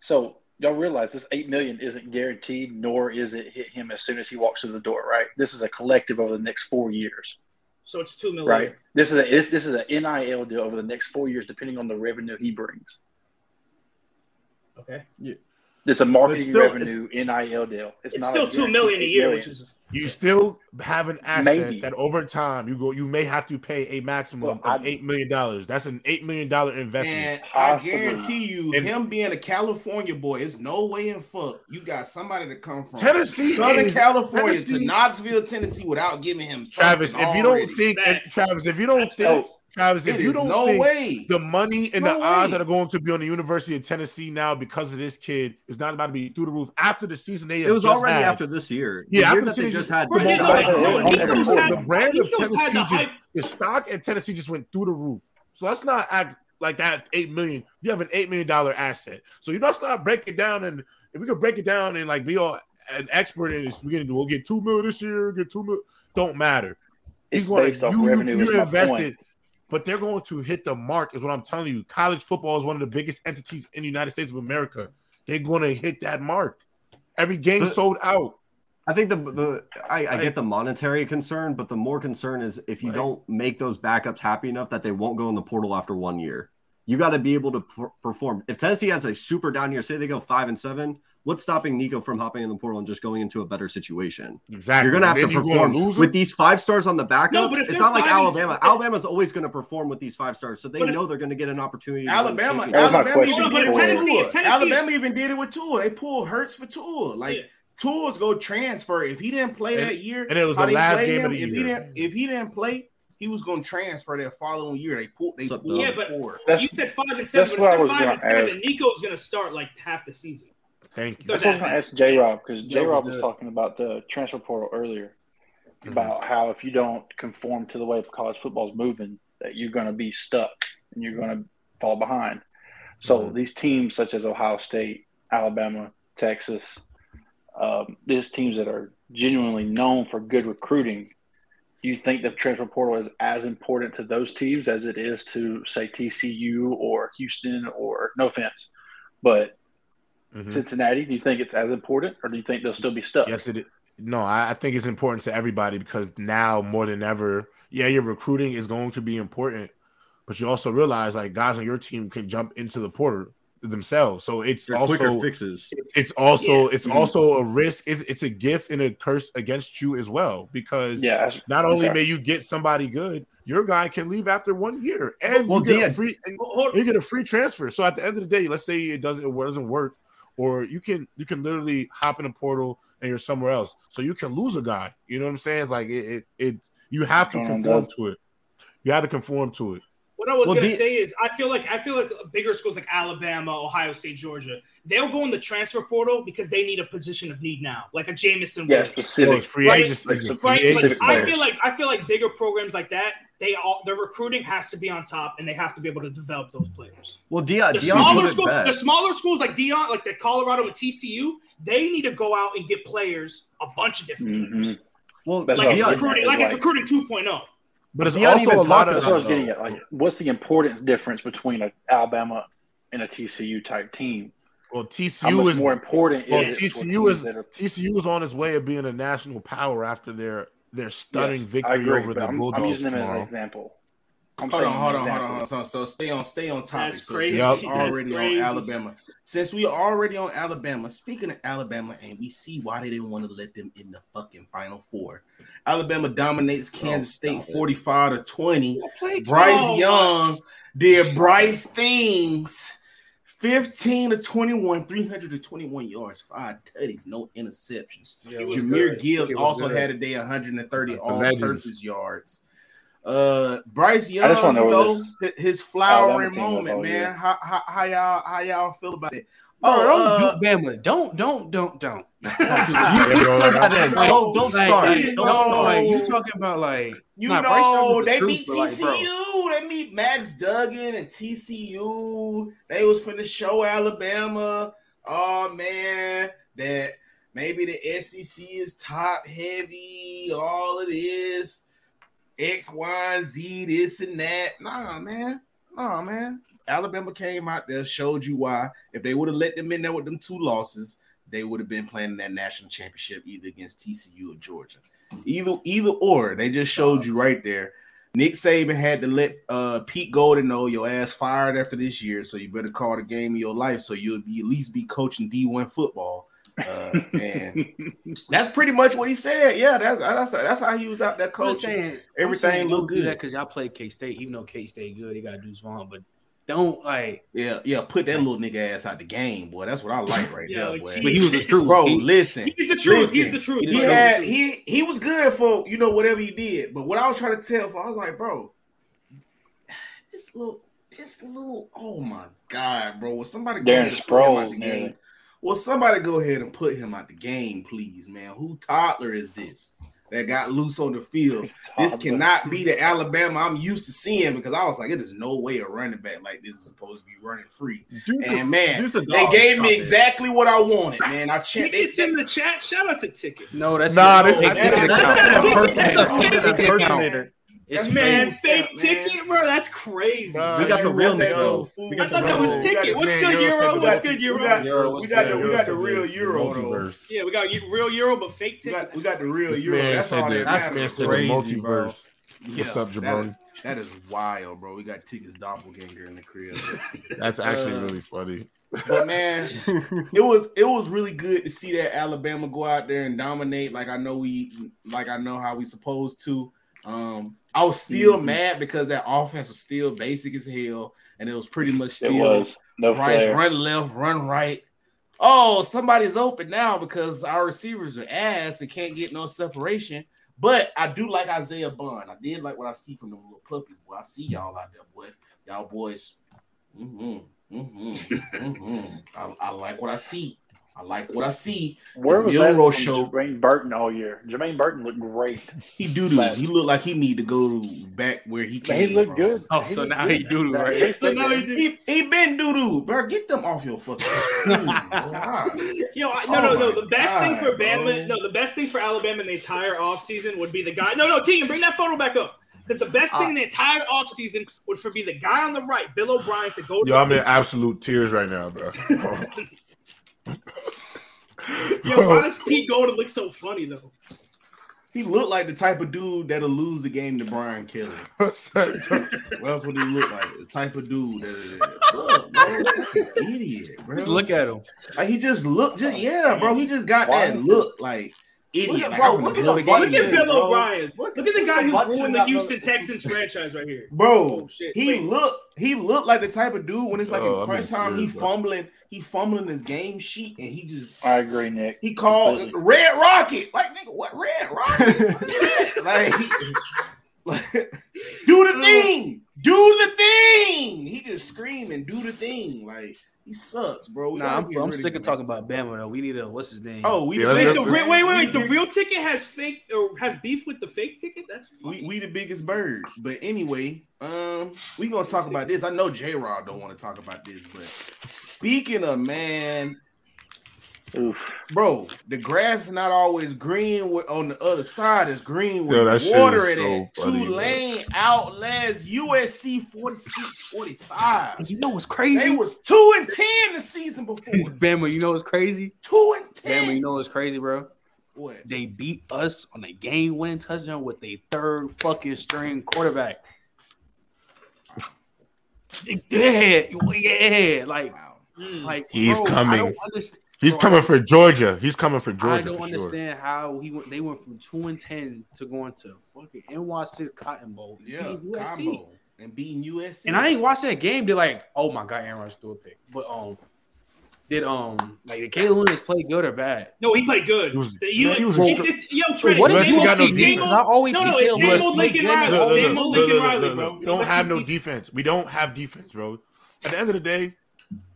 [0.01, 4.19] So y'all realize this eight million isn't guaranteed, nor is it hit him as soon
[4.19, 5.27] as he walks through the door, right?
[5.39, 7.39] This is a collective over the next four years,
[7.85, 8.47] so it's two million.
[8.49, 8.75] right?
[8.95, 11.79] This is a this, this is an NIL deal over the next four years, depending
[11.79, 12.99] on the revenue he brings.
[14.79, 15.03] Okay.
[15.19, 15.35] Yeah.
[15.87, 17.93] It's a marketing still- revenue NIL deal.
[18.05, 19.39] It's, It's not still a two million a year, million.
[19.39, 21.81] which is You still have an asset Maybe.
[21.81, 24.87] that over time you go you may have to pay a maximum Well, of I-
[24.87, 25.67] eight million dollars.
[25.67, 27.17] That's an eight million dollar investment.
[27.17, 31.61] And I guarantee you, And- him being a California boy, it's no way in fuck
[31.71, 36.23] you got somebody to come from Tennessee Southern is- California Tennessee- to Knoxville, Tennessee, without
[36.23, 37.67] giving him Travis, if you already.
[37.67, 39.59] don't think, if, Travis, if you don't That's think, facts.
[39.73, 41.27] Travis, It if you don't no think way.
[41.31, 43.83] the money and No the odds that are going to be on the University of
[43.83, 47.07] Tennessee now because of this kid is not about to be through the roof after
[47.07, 48.25] the season they It was just already had.
[48.25, 49.07] after this year.
[49.11, 50.09] The Yeah, after year the that they season just just- had.
[50.11, 50.69] Bro, Come yeah, on, no, guys.
[50.69, 53.11] no, on, Nico's every- had- the brand of Tennessee the just hype.
[53.35, 55.23] the stock at Tennessee just went through the roof.
[55.55, 57.09] So let's not act like that.
[57.15, 57.65] Eight million.
[57.81, 59.23] You have an eight million dollar asset.
[59.41, 62.07] So you let's not break it down and if we could break it down and
[62.07, 62.59] like be all
[62.93, 64.15] an expert in this, we're gonna do.
[64.15, 65.33] We'll get two million this year.
[65.33, 65.83] Get two million.
[66.15, 66.77] Don't matter.
[67.31, 69.17] He's It's going to off you, revenue, you is invested, point.
[69.73, 71.15] But they're going to hit the mark.
[71.15, 71.83] Is what I'm telling you.
[71.85, 74.91] College football is one of the biggest entities in the United States of America.
[75.27, 76.61] They're going to hit that mark.
[77.17, 78.35] Every game But- sold out.
[78.87, 82.61] I think the the I, I get the monetary concern, but the more concern is
[82.67, 82.97] if you Right.
[82.97, 86.19] don't make those backups happy enough that they won't go in the portal after one
[86.19, 86.51] year.
[86.85, 88.43] You got to be able to per- perform.
[88.49, 91.77] If Tennessee has a super down year, say they go five and seven, what's stopping
[91.79, 94.41] Nico from hopping in the portal and just going into a better situation?
[94.51, 94.91] Exactly.
[94.91, 97.33] You're gonna have to then you're gonna perform with these five stars on the backups.
[97.33, 98.33] No, but if it's not like Alabama.
[98.55, 101.07] seven- Alabama's always going to perform with these five stars, so they But if- know
[101.07, 102.07] they're going to get an opportunity.
[102.07, 102.73] to Alabama, championship.
[102.73, 104.31] That was my Alabama even did it but with if Tennessee- Tua.
[104.31, 105.83] Tennessee Alabama is- even did it with Tua.
[105.83, 107.15] They pulled Hurts for Tua.
[107.15, 107.43] Like Yeah.
[107.79, 109.03] Tua's go transfer.
[109.05, 111.25] If he didn't play And- that year, and it was how the last game him,
[111.27, 111.57] of the if year.
[111.57, 114.97] He didn't, if he didn't play, he was going to transfer that following year.
[114.97, 115.37] They pulled.
[115.39, 115.65] They pulled.
[115.81, 116.41] Yeah, but- forward.
[116.59, 118.45] You said five and seven, that's but what I if they're was five and seven,
[118.45, 118.53] ask.
[118.53, 120.49] then Nico's going to start like half the season.
[120.95, 121.25] Thank you.
[121.27, 123.21] that's what I was going to ask J Rob because J Rob was good.
[123.23, 125.17] talking about the transfer portal earlier
[125.85, 125.93] Mhm.
[125.93, 129.71] about how if you don't conform to the way college football is moving, that you're
[129.71, 130.53] going to be stuck
[130.95, 131.49] and you're going to
[131.81, 132.41] fall behind.
[133.01, 133.35] So Mhm.
[133.35, 136.79] these teams such as Ohio State, Alabama, Texas,
[137.59, 141.11] um, these teams that are genuinely known for good recruiting,
[141.83, 145.25] do you think the transfer portal is as important to those teams as it is
[145.25, 148.69] to say TCU or Houston or no offense,
[149.23, 149.59] but
[150.35, 150.53] Mhm.
[150.53, 151.05] Cincinnati?
[151.05, 153.29] Do you think it's as important, or do you think they'll still be stuck?
[153.29, 153.65] Yes, it is.
[153.99, 158.03] No, I, I think it's important to everybody because now more than ever, yeah, your
[158.03, 159.71] recruiting is going to be important,
[160.27, 164.25] but you also realize like guys on your team can jump into the portal themselves.
[164.25, 165.69] So it's They're quicker also fixes.
[165.95, 166.69] it's also Yeah.
[166.73, 166.95] it's Mhm.
[166.95, 167.85] also a risk.
[167.87, 171.87] It's it's a gift and a curse against you as well because Yeah, not only
[171.87, 171.95] okay.
[171.95, 175.67] may you get somebody good, your guy can leave after one year and Well, you
[175.67, 176.39] get a free and
[176.75, 177.71] you get a free transfer.
[177.71, 179.95] So at the end of the day, let's say it doesn't it doesn't work,
[180.37, 183.75] or you can you can literally hop in a portal and you're somewhere else.
[183.89, 184.95] So you can lose a guy.
[185.07, 185.63] You know what I'm saying?
[185.63, 188.19] It's like it it, it you have to conform to it.
[188.85, 189.83] You have to conform to it.
[190.25, 192.55] What I was Well, gonna do- say is, I feel like I feel like bigger
[192.55, 196.79] schools like Alabama, Ohio State, Georgia, they'll go in the transfer portal because they need
[196.79, 198.67] a position of need now, like a Jameson.
[198.69, 198.89] yeah, Williams.
[198.97, 199.39] Well, specific.
[199.39, 200.09] it's free Right, agency.
[200.09, 203.15] like it's Right, like, Specific I feel like I feel like bigger programs like that,
[203.41, 206.03] they all their recruiting has to be on top, and they have to be able
[206.03, 207.19] to develop those players.
[207.29, 210.15] Well, Dion, The Dion smaller put it schools, the smaller schools like Dion, like the
[210.15, 211.33] Colorado and TCU,
[211.65, 214.77] they need to go out and get players, a bunch of different players.
[214.77, 214.79] Mhm.
[215.27, 217.43] Well, like it's I was Dion, recruiting, getting like at, it's recruiting 2.0.
[217.95, 219.61] But it's Dion also a lot talked of That's what I was getting at.
[219.61, 222.47] Like, what's the importance difference between a Alabama
[222.93, 224.33] and a TCU type team?
[224.73, 228.55] well TCU is more important well is TCU is are- TCU is on its way
[228.55, 232.39] of being a national power after their their stunning Yes, victory agree, over the I'm,
[232.39, 233.75] Bulldogs I'm using them as an example.
[234.43, 235.47] I'm Hold on, hold an on, hold on, hold on.
[235.47, 236.95] So, so stay on, stay on topic.
[236.95, 237.39] That's so crazy.
[237.39, 237.77] since we Yep.
[237.77, 238.41] already That's on crazy.
[238.41, 238.91] Alabama,
[239.25, 240.91] since we are already on Alabama.
[240.91, 244.01] Speaking of Alabama, and we see why they didn't want to let them in the
[244.13, 245.23] fucking Final Four.
[245.67, 248.81] Alabama dominates Kansas stop State forty-five to twenty.
[248.83, 250.39] Oh, Bryce Young
[250.77, 252.73] did Bryce things.
[253.43, 258.15] 15 to 21, 321 yards, five tutties, no interceptions.
[258.25, 259.01] He was Jahmyr good.
[259.01, 259.77] Gibbs also good.
[259.77, 262.43] had a day 130 all purpose yards.
[263.05, 266.91] Uh, Bryce Young, just wanna know though, his flowering Alabama team was moment, man.
[266.93, 267.13] year.
[267.13, 269.27] How, how how y'all how y'all feel about it?
[269.61, 270.83] Bro, Oh, don't uh, do Bama.
[270.83, 272.05] Don't, don't, don't, don't.
[272.25, 273.93] You, you slid that in.
[273.95, 274.89] Don't, don't Like, start.
[274.89, 275.65] like, Don't no, start.
[275.65, 278.71] like, you talking about like You nah, know, was the they truth, beat but, like.
[278.73, 279.61] TCU.
[279.61, 282.53] they beat Max Duggan and TCU.
[282.69, 284.73] They was finna show Alabama.
[285.07, 286.91] Oh man, that
[287.35, 290.33] maybe the SEC is top heavy.
[290.35, 291.65] All of this
[292.39, 294.53] X, Y, and Z, this and that.
[294.61, 295.41] Nah, man.
[295.77, 296.41] Nah, man.
[296.69, 298.71] Alabama came out there, showed you why.
[298.93, 300.99] If they would have let them in there with them two losses,
[301.31, 304.79] they would have been playing that national championship either against TCU or Georgia.
[305.25, 306.35] Either either or.
[306.35, 307.73] They just showed you right there.
[308.15, 312.23] Nick Saban had to let uh, Pete Golding know your ass fired after this year,
[312.25, 314.85] so you better call the game of your life so you'll be at least be
[314.85, 316.29] coaching D1 football.
[316.59, 317.65] Uh, and
[318.29, 319.59] that's pretty much what he said.
[319.59, 321.61] Yeah, that's that's that's how he was out there I'm coaching.
[321.61, 323.11] saying Everything look look good good.
[323.13, 326.01] because y'all play K State, even though K State good, they got Deuce Vaughn, but
[326.47, 327.25] don't like.
[327.33, 329.65] Yeah, yeah, put that little nigga ass out the game, boy.
[329.65, 330.87] That's what I like right Yo, there, boy.
[330.87, 331.01] geez.
[331.03, 331.67] But he was the truth.
[331.69, 332.51] Bro, He- listen.
[332.57, 333.13] He's the truth.
[333.13, 333.61] He's the truth.
[333.63, 334.29] He he had truth.
[334.29, 336.75] he he was good for you know whatever he did.
[336.75, 338.53] But what I was trying to tell, for I was like, bro,
[340.11, 340.61] this little,
[340.97, 343.15] this little, oh my god, bro.
[343.15, 344.69] Was somebody go Darren ahead and put him out Sproles, the man.
[344.81, 344.95] game?
[345.43, 348.33] Will somebody go ahead and put him out the game, please, man?
[348.37, 349.75] Who toddler is this
[350.13, 351.49] that got loose on the field?
[351.77, 355.15] This cannot be the Alabama I'm used to seeing because I was like, it is
[355.15, 357.85] no way a running back like this is supposed to be running free.
[358.07, 361.29] Deuce a- And man, Deuce they gave me exactly what I wanted, man.
[361.29, 362.11] I checked Tickets it.
[362.11, 362.63] in the chat.
[362.63, 363.53] Shout out to Ticket.
[363.53, 365.17] No, that's Nah, a this- fake that's- ticket that's- account.
[365.17, 366.23] That's an That's a impersonator.
[366.23, 366.71] fake That's an ticket account.
[366.71, 366.71] impersonator.
[366.71, 366.71] It's Man, fake fake stuff, man.
[366.71, 366.71] ticket, bro.
[366.71, 366.71] That's crazy.
[366.71, 367.19] Bruh, We got the you real want that nigga.
[367.19, 367.31] old fool.
[367.31, 367.42] We I got thought
[372.13, 372.85] the that was real- We got ticket.
[372.85, 373.73] this What's man good, Euro Euro?
[373.73, 374.39] said What's that- good, We Euro?
[374.39, 377.07] got, Euro, we got the we got the real Euro multiverse.
[377.11, 378.89] Yeah, we got real Euro, but fake We ticket.
[378.91, 379.79] got, we got the real This Euro.
[379.79, 380.35] man That's all that.
[380.39, 380.75] that matters.
[380.75, 382.09] man said the Crazy, multiverse.
[382.57, 383.35] What's up, that jabroni?
[383.63, 384.75] That is wild, bro.
[384.75, 386.57] We got Ticket's doppelganger in the crib.
[387.19, 388.47] That's actually Uh, really funny.
[388.89, 389.45] But man,
[390.13, 393.73] it was it was really good to see that Alabama go out there and dominate
[393.73, 396.53] like I know we like I know how we supposed to.
[396.85, 398.25] Um I was still Mhm.
[398.25, 402.45] mad because that offense was still basic as hell and it was pretty much still
[402.79, 403.37] no Bryce flair.
[403.37, 404.63] run left, run right.
[405.21, 410.05] Oh, somebody's open now because our receivers are ass and can't get no separation.
[410.39, 412.11] But I do like Isaiah Bond.
[412.11, 413.77] I did like what I see from them little puppies.
[413.87, 415.09] Boy, I see y'all out there, boy.
[415.47, 416.15] Y'all boys.
[416.77, 418.97] Mm-hmm, mm-hmm, mm-hmm.
[419.15, 420.39] I, I like what I see.
[420.75, 421.79] I like what I see.
[421.95, 423.07] Where was Euro that show.
[423.07, 424.23] Jermaine Burton oh, all year?
[424.27, 425.41] Jermaine Burton looked great.
[425.77, 426.21] He do do.
[426.21, 428.89] He looked like he need to go back where he Man, came.
[428.89, 429.17] he looked from.
[429.17, 429.45] good.
[429.51, 430.17] Oh, He so now good.
[430.17, 430.73] he doo-doo, right?
[430.73, 433.07] K-State So now he He, he been doo doo, bro.
[433.07, 434.07] Get them off your fucking.
[434.07, 434.67] screen.
[435.95, 436.81] Yo, I, no, Oh no, no.
[436.81, 439.75] The best thing for God, Bama, no, the best thing for Alabama in the entire
[439.75, 440.95] offseason would be the guy.
[440.95, 442.39] No, no, Tegan, bring that photo back up.
[442.67, 445.63] Because the best thing in the entire offseason would for be the guy on the
[445.63, 448.71] right, Bill O'Brien, to go to Yo, I'm in absolute tears right now, bro.
[451.85, 453.91] Yo, why does Pete Golding look so funny though?
[454.93, 457.91] He looked like the type of dude that'll lose the game to Brian Kelly.
[458.19, 460.29] Well, that's what he looked like.
[460.39, 463.97] The type of dude that look, bro, fucking idiot, bro.
[463.97, 464.61] Just look at him.
[464.97, 466.55] like he just looked, just yeah, bro.
[466.55, 468.13] He just got Why that is look like
[468.53, 468.71] idiot.
[468.73, 470.43] Look at- like, bro, I'm look at the the game Look at Bill bro.
[470.47, 470.93] O'Brien.
[470.99, 472.63] Look Look at the guy who butt ruined the Houston motherfucker.
[472.65, 473.89] Texans franchise right here.
[473.93, 474.13] Bro,
[474.43, 474.77] Oh, shit.
[474.77, 475.03] he Wait.
[475.03, 477.97] looked he looked like the type of dude when it's like Oh, in crunch time,
[477.99, 478.21] he bro.
[478.21, 481.79] fumbling, he fumbling his game sheet, and he just I agree, Nick.
[481.81, 482.61] he called Completely.
[482.63, 483.55] Red Rocket.
[483.55, 485.15] Like nigga, what Red Rocket?
[485.21, 486.15] What is like,
[487.25, 487.53] like,
[488.27, 490.87] do the thing, do the thing.
[490.87, 492.67] He just screaming, do the thing.
[492.67, 494.13] Like he sucks, bro.
[494.13, 495.89] We Nah, I'm, I'm sick of talking about Bama though.
[495.89, 496.83] We need a what's his name?
[496.85, 498.33] Oh, we Yeah, the Wait, the, wait, wait, wait, wait.
[498.33, 501.25] The real ticket has fake or has beef with the fake ticket?
[501.29, 501.83] That's funny.
[501.83, 502.85] we, we the biggest bird.
[502.99, 505.63] But anyway, um, we gonna talk about this.
[505.63, 507.65] I know J Rod don't want to talk about this, but
[508.11, 509.73] speaking of man,
[510.97, 511.17] Oof.
[511.53, 515.09] bro, the grass is not always green with, on the other side.
[515.09, 516.91] It's green with Yo, that water in it.
[516.95, 521.49] so funny, Tulane outlast USC 46-45.
[521.49, 522.19] You know what's crazy?
[522.19, 524.35] They was two and ten the season before.
[524.35, 525.73] Bama, you know what's crazy?
[525.83, 526.65] two and ten.
[526.65, 527.69] Bama, you know what's crazy, bro?
[528.15, 528.37] What?
[528.45, 533.25] They beat us on a game winning touchdown with a third fucking string quarterback.
[536.11, 538.13] Yeah, yeah, like, Wow.
[538.37, 539.75] Like He's bro, I coming.
[540.51, 540.53] Don't understand.
[540.53, 541.59] He's bro, coming for Georgia.
[541.61, 542.35] He's coming for Georgia.
[542.35, 542.79] I don't for sure.
[542.79, 543.91] understand how he went.
[543.91, 547.79] They went from two and ten to going to fucking NY six Cotton Bowl.
[547.85, 548.45] Yeah, beating USC.
[548.57, 548.89] combo
[549.19, 550.07] and beating USC.
[550.07, 551.07] And I ain't watched that game.
[551.07, 552.79] They're like, oh my god, Aaron Rodgers threw a pick.
[552.93, 553.39] But um,
[554.29, 556.73] Did um like did Caleb Williams play good or bad?
[556.81, 557.53] No, he played good.
[557.53, 559.99] He was- you, man, he was it's, it's, yo, Trent, what it's is USC got
[559.99, 560.51] no same defense.
[560.51, 562.07] I always No, see no, it's Caleb same old Lincoln.
[562.07, 562.31] Riley.
[562.31, 563.77] Look, look, Same old Lincoln Riley, bro.
[563.79, 564.93] We don't have no defense.
[564.93, 566.19] We don't have defense, bro.
[566.65, 567.35] At the end of the day,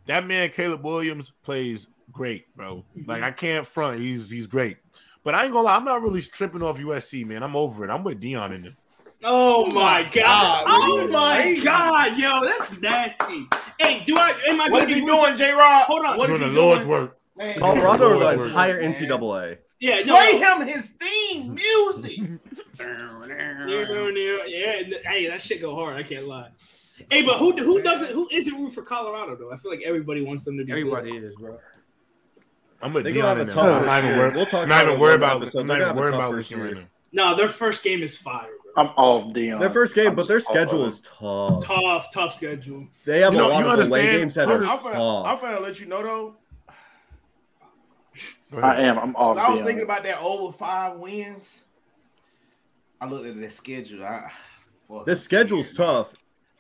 [0.07, 2.85] that man Caleb Williams plays great, bro.
[2.97, 3.11] Mm-hmm.
[3.11, 4.01] Like I can't front.
[4.01, 4.79] He's he's great.
[5.25, 7.43] But I ain't gonna lie, I'm not really tripping off USC, man.
[7.43, 7.91] I'm over it.
[7.91, 8.77] I'm with Deion in there.
[9.25, 10.65] Oh, oh my god!
[10.67, 13.49] Oh my god, yo, that's nasty.
[13.81, 14.35] Hey, do I?
[14.49, 15.85] Am I What gonna he be doing, J Rod?
[15.85, 16.19] Hold on.
[16.19, 16.91] What is Doing he the Lord's doing?
[16.91, 17.19] work.
[17.37, 18.95] Man, Colorado or the entire man.
[18.95, 19.59] NCAA?
[19.81, 20.17] Yeah, no.
[20.17, 20.61] Play no.
[20.61, 22.19] him his theme music.
[22.79, 23.87] Yeah,
[25.05, 25.97] hey, that shit go hard.
[25.97, 26.51] I can't lie.
[27.11, 29.53] Hey, but who who doesn't who isn't root for Colorado though?
[29.53, 30.73] I feel like everybody wants them to be.
[30.73, 31.25] Everybody good.
[31.25, 31.59] is, bro.
[32.87, 33.69] I'm with They Deion gonna in have there.
[33.69, 34.35] a I'm not even first worried.
[34.37, 35.43] We'll talk not even about worried it about.
[35.43, 35.59] episode.
[35.61, 36.83] I'm not even gonna worried about tough this right now.
[37.13, 38.49] No, their first game is fire.
[38.75, 38.85] Bro.
[38.85, 39.59] I'm all Deion.
[39.59, 41.65] Their first game, I'm but their just off of schedule is tough.
[41.65, 42.87] Tough, tough schedule.
[43.05, 45.25] They have You know- a lot you of away games that you are I'm finna,
[45.25, 45.43] I'm tough.
[45.43, 46.37] finna let you know though.
[48.63, 48.99] I am.
[48.99, 49.37] I'm off.
[49.37, 51.63] I was thinking about that over five wins.
[53.01, 54.05] I looked at the schedule.
[54.05, 54.31] I,
[54.89, 55.87] fuck, This schedule's man.
[55.87, 56.13] tough.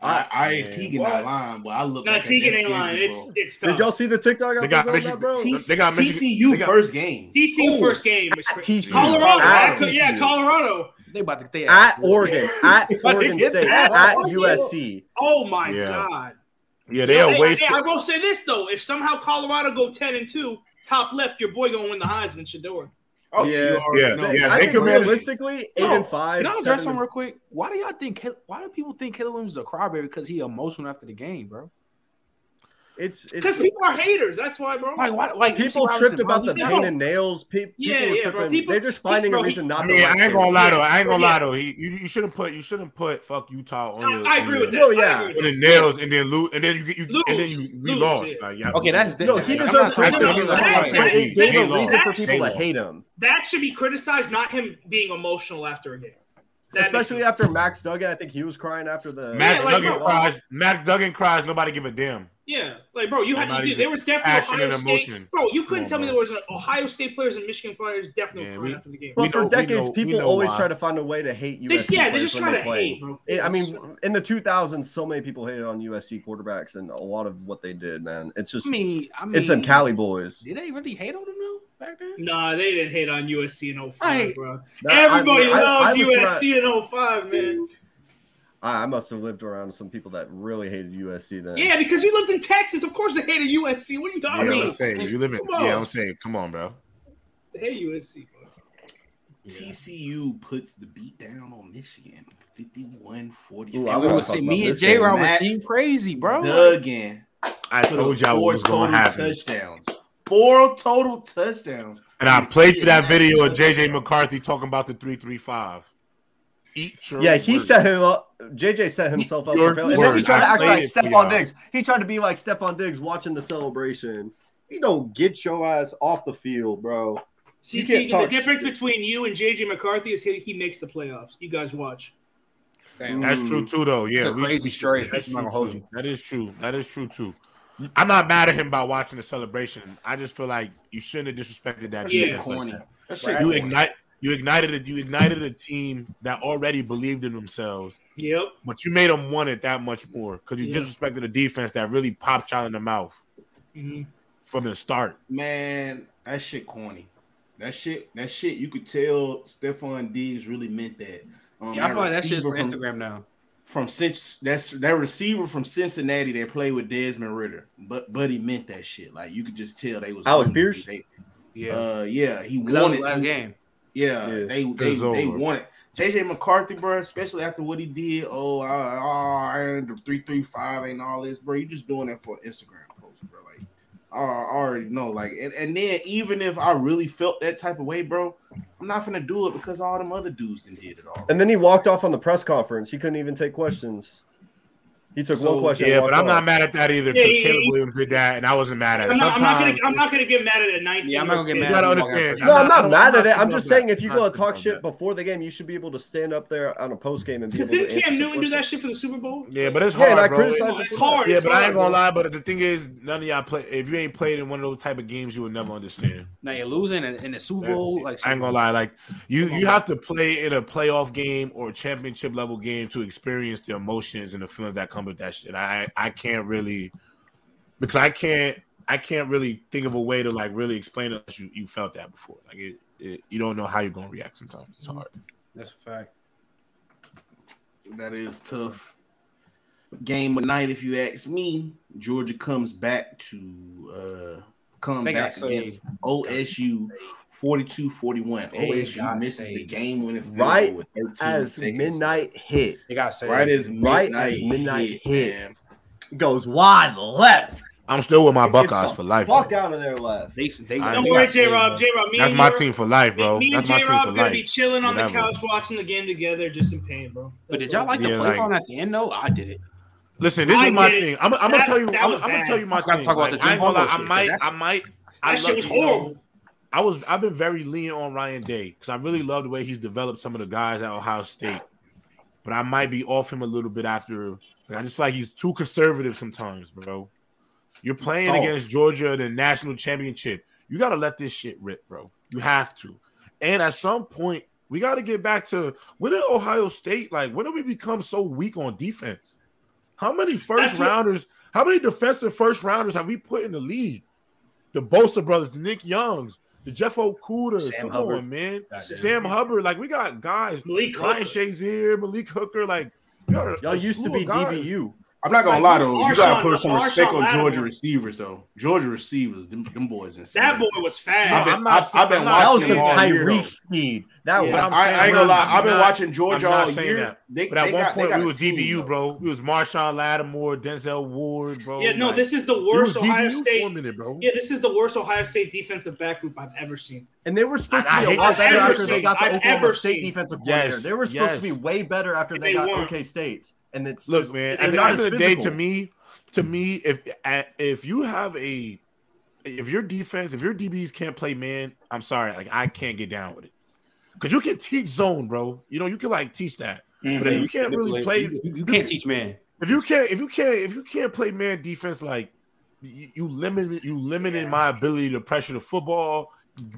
[0.03, 1.09] I, I ain't Man, Tegan what?
[1.11, 2.07] not lying, but I looked.
[2.07, 2.97] Nah, back at Tegan ain't lying.
[3.12, 4.61] schedule, It's it's Did y'all see the TikTok?
[4.61, 5.42] They got episode Michigan- that, bro?
[5.42, 7.32] T- They got TCU they got- first game.
[7.34, 7.80] TCU Ooh.
[7.80, 8.30] first game.
[8.32, 8.92] TCU.
[8.92, 9.40] Colorado.
[9.40, 10.90] At I could- yeah, Colorado.
[11.14, 13.90] They about to they At Oregon, at Oregon State, that.
[13.92, 14.16] at.
[14.18, 15.05] USC.
[15.18, 15.90] Oh my Yeah.
[15.92, 16.32] god.
[16.90, 17.68] Yeah, they Yo, are hey, wasted.
[17.72, 21.53] I will say this though: if somehow Colorado go ten and two, top left, your
[21.53, 22.44] boy gonna win the Heisman.
[22.47, 22.90] Shedeur.
[23.37, 23.59] Oh Yeah.
[23.95, 24.30] you Yeah, know.
[24.30, 26.39] yeah, I they think realistically, eight Bro, and five.
[26.39, 27.37] Can I seven address and- something real quick?
[27.51, 28.26] Why do y'all think?
[28.47, 31.49] Why do people think Caleb Williams is a crybaby because he emotional after the game,
[31.49, 31.70] bro?
[32.99, 34.36] It's Because people are haters.
[34.38, 34.94] That's why, bro.
[34.94, 35.32] Like, why?
[35.32, 37.44] Like MC people tripped about the he's- pain and nails.
[37.44, 38.32] Pe- people Yeah, were yeah, tripping.
[38.40, 38.49] bro.
[38.51, 39.92] People- They're just finding bro, a he- reason not I to.
[39.92, 40.80] mean, like I ain't gonna lie though.
[40.80, 41.53] I ain't gonna lie though.
[41.53, 44.26] He, you, you shouldn't put you shouldn't put fuck Utah on I, your.
[44.26, 44.78] I on agree your- with that.
[44.80, 45.20] No, yeah.
[45.20, 47.22] agree with on the nails, and then lose, and then you get you, Lose.
[47.28, 48.28] and then you we Lose, lost.
[48.28, 48.34] yeah.
[48.49, 48.70] Like, yeah.
[48.72, 50.26] Okay, that's No, he I'm deserved not criticism.
[50.36, 51.34] no, about no, That's no, what I'm no, saying.
[51.36, 54.51] no, It gave a reason for people to hate him, That should be criticized, not
[54.51, 56.11] him being emotional after a game.
[56.72, 58.11] That especially after Max Duggan.
[58.11, 59.34] I think he was crying after the.
[59.34, 60.05] Max, Yeah, like, Duggan bro.
[60.07, 60.40] cries.
[60.51, 61.44] Matt Duggan cries.
[61.47, 62.28] Nobody give a damn.
[62.97, 64.88] Yeah, like bro, you had Nobody's dude, there was definitely passion Ohio and State.
[64.90, 65.28] emotion.
[65.30, 66.12] Bro, you couldn't on, tell me bro.
[66.12, 69.12] there was an Ohio State players and Michigan players definitely Yeah, we- after the game.
[69.16, 70.57] Well, We for know- we decades, know- we people know always why.
[70.57, 71.94] try to find a way to hate They, USC.
[71.94, 72.88] yeah, they players just when try to play.
[72.88, 73.20] hate, bro.
[73.26, 76.97] It- I mean, in the 2000s, so many people hated on USC quarterbacks and a
[76.97, 78.03] lot of what they did.
[78.03, 80.40] Man, it's just I mean, I mean, it's them Cali boys.
[80.40, 82.14] Did they really hate on them though back then?
[82.18, 84.34] Nah, they didn't hate on USC in 05, Right.
[84.34, 84.61] bro.
[84.82, 87.68] That- I Everybody I- I loved was USC in 05, man.
[88.62, 91.57] I, I must have lived around some people that really hated USC then.
[91.59, 92.82] Yeah, because you lived in Texas.
[92.82, 94.00] Of course they hated USC.
[94.00, 94.74] What are you Yeah, talking I'm about?
[94.74, 95.38] saying you live in.
[95.38, 95.64] Come on.
[95.64, 96.74] Yeah, I'm saying, come on, bro.
[97.54, 98.48] They hate USC, bro.
[99.48, 102.26] TCU puts the beat down on Michigan,
[102.57, 103.32] 51
[103.76, 104.96] Ooh, I We wanna would say me and this J.
[104.98, 106.42] Rod would Max seem crazy, bro.
[106.42, 107.24] Duggan.
[107.70, 109.86] I told y'all what was going to happen, touchdowns.
[110.26, 112.00] Four total touchdowns.
[112.20, 115.84] and I played you that video of JJ McCarthy talking about the three three five.
[116.77, 117.22] Eat your.
[117.22, 117.66] Yeah, he words.
[117.66, 118.35] set him up.
[118.41, 119.95] JJ set himself up Your for failure.
[119.95, 121.31] And then he tried to act like it for Stefon.
[121.31, 121.55] Diggs.
[121.72, 124.31] He tried to be like Stefon Diggs watching the celebration.
[124.68, 127.18] You don't get your ass off the field, bro.
[127.62, 128.74] See, You can't see, the talk difference shit.
[128.74, 131.37] between you and JJ McCarthy is he, he makes the playoffs.
[131.41, 132.14] You guys watch.
[132.99, 133.20] Damn.
[133.20, 133.70] That's true mm.
[133.70, 134.05] too, though.
[134.07, 135.11] Yeah, It's a we- crazy we- straight.
[135.11, 135.89] That's true not gonna hold too.
[135.93, 136.55] That is true.
[136.61, 137.35] That is true too.
[137.95, 139.99] I'm not mad at him about watching the celebration.
[140.05, 142.27] I just feel like you shouldn't have disrespected that Yeah.
[142.27, 142.47] defense.
[142.47, 142.72] like Corny.
[142.72, 142.89] that.
[143.09, 143.57] That shit You corny.
[143.59, 143.91] ignite.
[144.27, 144.87] You ignited it.
[144.89, 148.43] You ignited a team that already believed in themselves, Yep.
[148.64, 150.81] but you made them want it that much more because you Yeah.
[150.81, 153.24] disrespected a defense that really popped y'all in the mouth
[153.72, 154.03] hmm
[154.43, 155.16] from the start.
[155.29, 157.07] Man, that shit corny.
[157.59, 161.24] That shit, that shit, you could tell Stefon Diggs really meant that.
[161.61, 163.24] Um, Yeah, I feel like that shit receiver for from- Instagram now.
[163.64, 168.39] From since that's that receiver from Cincinnati that played with Desmond Ridder, but but he
[168.39, 169.14] meant that shit.
[169.14, 170.62] Like you could just tell they was Alec hungry.
[170.62, 170.85] Pierce?
[170.85, 171.05] They,
[171.55, 172.99] Yeah, uh, yeah, he 'Cause that wanted.
[172.99, 173.55] the last game.
[173.97, 174.44] Yeah, Yeah.
[174.44, 175.38] they they, they over.
[175.38, 175.66] wanted
[175.97, 176.99] JJ McCarthy, bro.
[176.99, 178.26] Especially after what he did.
[178.28, 181.55] Oh, I, ain't the three three five ain't all this, bro.
[181.55, 183.40] You just doing that for an Instagram post, bro.
[183.42, 183.62] Like
[184.12, 185.11] I already know.
[185.11, 188.36] Like, and, and then even if I really felt that type of way, bro,
[188.78, 191.24] I'm not gonna do it because all them other dudes did it all.
[191.30, 192.90] And then he walked off on the press conference.
[192.90, 194.24] He couldn't even take questions.
[195.17, 195.89] He took So, one question.
[195.89, 196.45] Yeah, but I'm not off.
[196.45, 199.09] mad at that either because he- Caleb Williams did that, and I wasn't mad at
[199.09, 199.12] it.
[199.12, 199.77] I'm not, I'm not gonna.
[199.87, 201.11] I'm not gonna get mad at a 19.
[201.11, 202.39] Yeah, I'm not gonna get You gotta understand.
[202.41, 203.39] No, I'm I'm not not- mad at it.
[203.39, 205.67] I'm just saying if you go not to talk shit before the game, you should
[205.67, 207.91] be able to stand up there on a post game and be Because able to
[207.95, 209.47] didn't Cam Newton do that shit for the Super Bowl?
[209.49, 210.37] Yeah, but it's Yeah, hard, I bro.
[210.37, 211.29] criticized It's hard.
[211.31, 212.11] Yeah, but I ain't gonna lie.
[212.11, 213.62] But the thing is, none of y'all play.
[213.71, 216.27] If you ain't played in one of those type of games, you would never understand.
[216.43, 218.03] Now you're losing in, in the Super Bowl.
[218.03, 218.71] Like I ain't gonna lie.
[218.71, 218.93] Like
[219.29, 223.01] you, you have to play in a playoff game or a championship level game to
[223.01, 225.54] experience the emotions and the feelings that come with that shit.
[225.54, 226.92] I, I can't really
[227.80, 231.16] because I can't I can't really think of a way to like really explain it
[231.16, 232.38] unless you, you felt that before.
[232.46, 234.68] Like it, it, you don't know how you're gonna react sometimes.
[234.76, 235.09] It's hard.
[235.54, 236.14] That's a fact.
[237.96, 238.94] That is tough.
[240.04, 241.72] Game of night, if you ask me.
[241.98, 244.40] Georgia comes back to uh
[244.87, 245.53] come back saved.
[245.53, 246.89] against OSU
[247.43, 248.53] 42-41.
[248.55, 251.78] OSU got misses the game winning field Right with 13 As seconds.
[251.78, 253.30] midnight hit They got saved.
[253.32, 255.34] Right as Right midnight, as midnight hit, hit.
[255.41, 255.57] man.
[256.18, 257.62] goes wide left.
[257.89, 259.28] I'm still with my Buckeyes for life.
[259.28, 259.59] Fuck bro.
[259.59, 260.34] out of there left.
[260.34, 261.78] They, they, I- Don't worry, J Rob.
[261.78, 263.39] J Rob, me That's and my team for life, bro.
[263.39, 266.07] Me, me and J team Rob gonna be chilling on the couch watching the game
[266.07, 267.32] together, just in pain, bro.
[267.49, 267.87] But did y'all all.
[267.87, 269.11] like the Yeah, play like- on at the end though?
[269.11, 269.61] I did it.
[270.19, 271.07] Listen, this I is my did it.
[271.07, 271.17] thing.
[271.21, 271.89] I'm, I'm gonna tell you.
[271.89, 273.05] I'm, I'm gonna tell you my I gotta thing.
[273.05, 273.87] talk about Like, the I ain't gonna lie.
[273.89, 274.31] I might.
[274.41, 274.85] I might.
[275.23, 276.17] I That shit love- was you know.
[276.73, 277.03] I was.
[277.05, 280.19] I've been very lenient on Ryan Day because I really love the way he's developed
[280.19, 281.61] some of the guys at Ohio State.
[282.45, 284.31] But I might be off him a little bit after.
[284.69, 287.09] Like, I just feel like he's too conservative sometimes, bro.
[287.83, 288.39] You're playing Soft.
[288.39, 290.45] against Georgia in the national championship.
[290.69, 292.11] You got to let this shit rip, bro.
[292.31, 292.99] You have to.
[293.41, 297.33] And at some point, we got to get back to when did Ohio State like?
[297.33, 299.39] When did we become so weak on defense?
[299.97, 301.26] How many first That's what- rounders?
[301.53, 304.03] How many defensive first rounders have we put in the league?
[304.72, 307.72] The Bosa brothers, the Nick Youngs, the Jeff Okudahs.
[307.72, 308.18] Sam Come Hubbard.
[308.18, 308.64] on, man.
[308.70, 308.99] Goddamn.
[308.99, 309.64] Sam Hubbard.
[309.64, 310.62] Like we got guys.
[310.66, 311.24] Malik Ryan Hooker.
[311.40, 312.66] Shazier, Malik Hooker.
[312.66, 312.92] Like
[313.26, 314.59] we got a- Y'all used to be guys.
[314.59, 314.92] DBU.
[315.27, 317.64] I'm not gonna Like, lie though, you gotta put some respect Marshon on Georgia Lattimore.
[317.64, 318.45] receivers though.
[318.57, 320.43] Georgia receivers, them, them boys insane.
[320.43, 321.33] That boy was fast.
[321.33, 323.24] I've been- I'm not I've- I've been I'm That was watching some them all year,
[323.27, 324.05] Tyreek speed.
[324.24, 324.51] That Yeah.
[324.53, 324.55] was.
[324.62, 326.66] I'm I, saying, I ain't gonna lie, I've been not- watching Georgia I'm not all
[326.66, 326.97] saying year.
[326.99, 327.20] that.
[327.29, 328.83] They, But at they one got, they point, got we a was team, DBU, though.
[328.85, 329.18] bro.
[329.20, 331.81] We was Marshon Lattimore, Denzel Ward, bro.
[331.81, 333.61] yeah, no, Like, this is the it was worst Ohio DBU State.
[333.62, 334.18] for a minute, bro.
[334.22, 337.07] Yeah, this is the worst Ohio State defensive back group I've ever seen.
[337.24, 338.61] And they were supposed I- I to be hate a lot to say better it,
[338.70, 340.03] after they got the I've Oklahoma ever State seen.
[340.05, 340.81] defensive Yes, coordinator.
[340.89, 342.81] They were supposed to be way better after they, They got weren't.
[342.93, 343.53] OK State.
[343.77, 344.57] And it's Look, just, man.
[344.57, 345.93] At the end of the day, to me,
[346.33, 347.07] to me, if
[347.59, 348.81] if you have a
[349.45, 353.11] if your defense, if your DBs can't play man, I'm sorry, like I can't get
[353.11, 353.53] down with it.
[354.18, 355.62] Cause you can teach zone, bro.
[355.68, 356.85] You know, you can like teach that.
[357.05, 357.22] Mm-hmm.
[357.22, 359.37] But if you can't really play, You, you can't teach man.
[359.61, 362.33] if you can't, if you can't, if you can't play man defense, like
[362.81, 366.33] you, you limit, you limited my ability to pressure the football,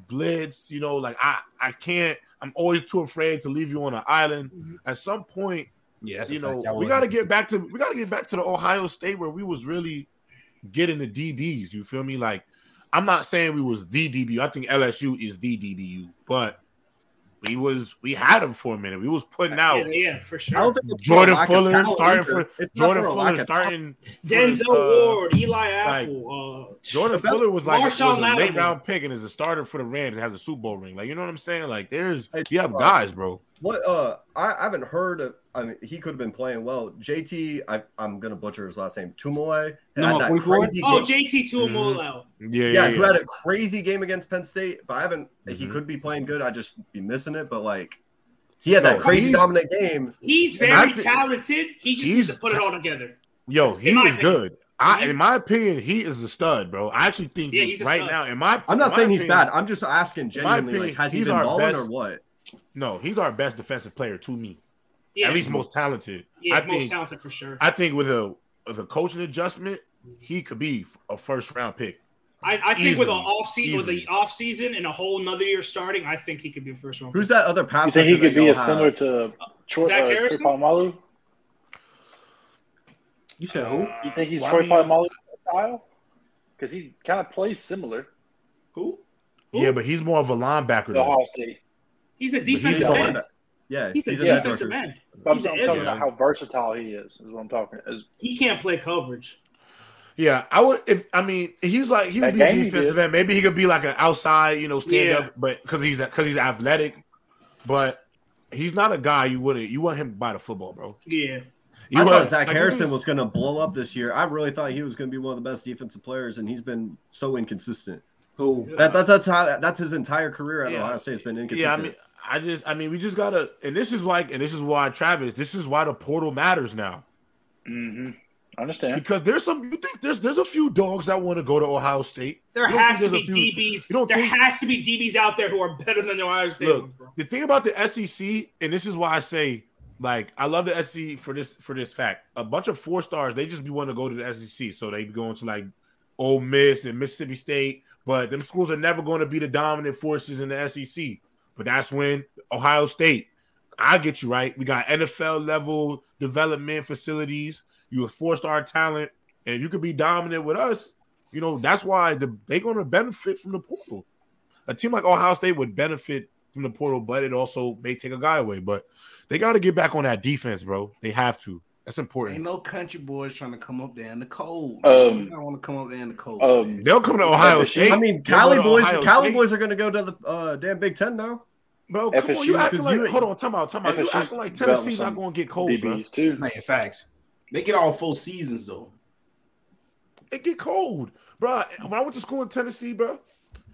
[0.09, 0.69] blitz.
[0.69, 2.19] You know, like I, I can't.
[2.43, 4.51] I'm always too afraid to leave you on an island.
[4.51, 4.77] Mm-hmm.
[4.85, 5.69] At some point,
[6.03, 8.27] Yeah, that's you know, we got to get back to we got to get back
[8.29, 10.09] to the Ohio State where we was really
[10.73, 11.73] getting the DBs.
[11.73, 12.17] You feel me?
[12.17, 12.45] Like
[12.93, 14.39] I'm not saying we was the DBU.
[14.39, 16.61] I think LSU is the DBU, but
[17.43, 19.01] we was we had them for a minute.
[19.01, 20.59] We was putting out Yeah, yeah, for I sure.
[20.61, 22.45] don't think Jordan for a lack of Fuller starting either.
[22.45, 23.47] for It's Jordan for Fuller of talent.
[23.47, 23.97] starting.
[24.25, 28.83] for, Denzel uh, Ward, Eli Apple, uh, Jordan Fuller was like was a late round
[28.83, 30.15] pick and is a starter for the Rams.
[30.17, 30.97] and Has a Super Bowl ring.
[30.97, 31.69] Like you know what I'm saying?
[31.69, 33.41] Like there's you have uh, guys, bro.
[33.61, 36.91] What uh I, I haven't heard of I mean he could have been playing well.
[37.01, 39.15] JT, I I'm gonna butcher his last name.
[39.23, 40.59] Tumole had No, that 24?
[40.61, 41.27] crazy oh game.
[41.27, 42.25] JT Tuimoloau.
[42.41, 45.67] Yeah, yeah, yeah, who had a crazy game against Penn State, but I haven't he
[45.67, 45.71] Mhm.
[45.73, 46.41] could be playing good.
[46.43, 47.51] I just be missing it.
[47.51, 47.99] But like
[48.61, 50.15] he had that No, crazy dominant game.
[50.21, 51.67] He's And I very talented.
[51.81, 53.17] He just needs to put it all together.
[53.47, 54.21] Yo, he in is opinion.
[54.33, 54.57] good.
[54.81, 56.89] I, in my opinion, he is a stud, bro.
[56.91, 59.27] I actually think Yeah, he's right now, in my, I'm not in my saying he's
[59.27, 59.49] bad.
[59.53, 62.21] I'm just asking genuinely, opinion, like, has he been our balling best- or what?
[62.77, 64.61] No, he's our best defensive player to me.
[65.19, 66.27] Yeah, At least most talented.
[66.41, 66.91] yeah, I most think.
[66.93, 67.59] talented for sure.
[67.61, 68.37] I think with a
[68.69, 69.81] with a coaching adjustment,
[70.21, 71.99] he could be a first round pick.
[72.41, 75.43] I, I think with an off season, with the off season and a whole another
[75.43, 77.15] year starting, I think he could be a first round.
[77.17, 77.87] Who's that other pass?
[77.87, 78.05] You passer?
[78.05, 79.33] think he could be y'all similar to
[79.67, 80.41] Troy, Zach uh, Harrison?
[80.41, 80.97] Troy Polamalu?
[83.39, 83.89] You said who?
[84.05, 85.07] You think he's Why Troy do Polamalu
[85.49, 85.85] style?
[86.57, 88.07] Because he kind of plays similar
[88.73, 89.01] Who?
[89.53, 90.93] Yeah, but he's more of a linebacker.
[90.93, 91.59] to Ohio State.
[92.19, 93.23] He's a he's defensive a end.
[93.71, 93.87] Linebacker.
[93.89, 94.95] Yeah, He's a he's, a defensive defensive end.
[95.25, 95.83] But I'm, He's an I'm talking edge.
[95.83, 97.13] about how versatile he is.
[97.15, 97.79] Is what I'm talking.
[97.87, 99.41] Is He can't play coverage.
[100.17, 100.83] Yeah, I would.
[100.87, 103.03] If I mean, he's like he would That be a defensive did.
[103.05, 103.13] end.
[103.13, 105.19] Maybe he could be like an outside, you know, stand Yeah.
[105.19, 106.97] up, but because he's because he's athletic.
[107.67, 108.05] But
[108.51, 110.97] he's not a guy you wouldn't you want him by the football, bro.
[111.07, 111.41] Yeah.
[111.91, 114.13] You I want- thought Zach like, Harrison this was going to blow up this year.
[114.13, 116.47] I really thought he was going to be one of the best defensive players, and
[116.49, 118.03] he's been so inconsistent.
[118.35, 118.69] Who?
[118.77, 120.83] That, that that's how that's his entire career at Yeah.
[120.85, 121.61] Ohio State has been inconsistent.
[121.61, 121.95] Yeah, I mean,
[122.29, 124.89] I just, I mean, we just gotta, and this is like, and this is why
[124.91, 127.05] Travis, this is why the portal matters now
[127.67, 128.11] mm-hmm.
[128.57, 128.97] I understand.
[128.97, 129.65] because there's some.
[129.65, 132.43] You think there's there's a few dogs that want to go to Ohio State.
[132.55, 133.89] There You has to be a few- DBs.
[133.89, 136.25] you don't There think- has to be DBs out there who are better than the
[136.25, 137.13] Ohio State Look, ones, bro.
[137.17, 139.65] the thing about the SEC, and this is why I say,
[140.01, 142.27] like, I love the SEC for this for this fact.
[142.37, 144.91] A bunch of four stars, they just be wanting to go to the SEC, so
[144.91, 145.65] they be going to like
[146.19, 149.95] Ole Miss and Mississippi State, but them schools are never going to be the dominant
[149.97, 151.19] forces in the SEC.
[151.59, 153.27] But that's when Ohio State,
[153.79, 154.57] I get you right.
[154.57, 157.65] We got NFL level development facilities.
[157.91, 159.11] You a four star talent,
[159.45, 160.95] and if you could be dominant with us,
[161.33, 164.07] You know, that's why the, they're going to benefit from the portal.
[164.67, 168.13] A team like Ohio State would benefit from the portal, but it also may take
[168.13, 168.61] a guy away.
[168.61, 168.87] But
[169.29, 170.93] they got to get back on that defense, bro.
[171.03, 171.61] They have to.
[171.85, 172.35] That's important.
[172.37, 174.85] Ain't no country boys trying to come up there in the cold.
[174.85, 176.43] Um, I don't want to come up there in the cold.
[176.43, 176.83] um.
[176.85, 177.93] They'll come to Ohio State.
[177.93, 179.35] I mean, Cali boys, Cali State.
[179.35, 181.45] boys are going to go to the uh, damn Big Ten now.
[181.91, 182.45] Bro, come on.
[182.47, 183.97] You acting like, you- hold on, time out, time out.
[183.99, 185.97] You acting like Tennessee's not going to get cold, bro.
[185.97, 186.37] DBs too.
[186.37, 187.07] Man, facts.
[187.53, 188.93] they get all four seasons though.
[190.31, 191.11] It get cold,
[191.41, 191.63] bro.
[191.83, 193.19] When I went to school in Tennessee, bro,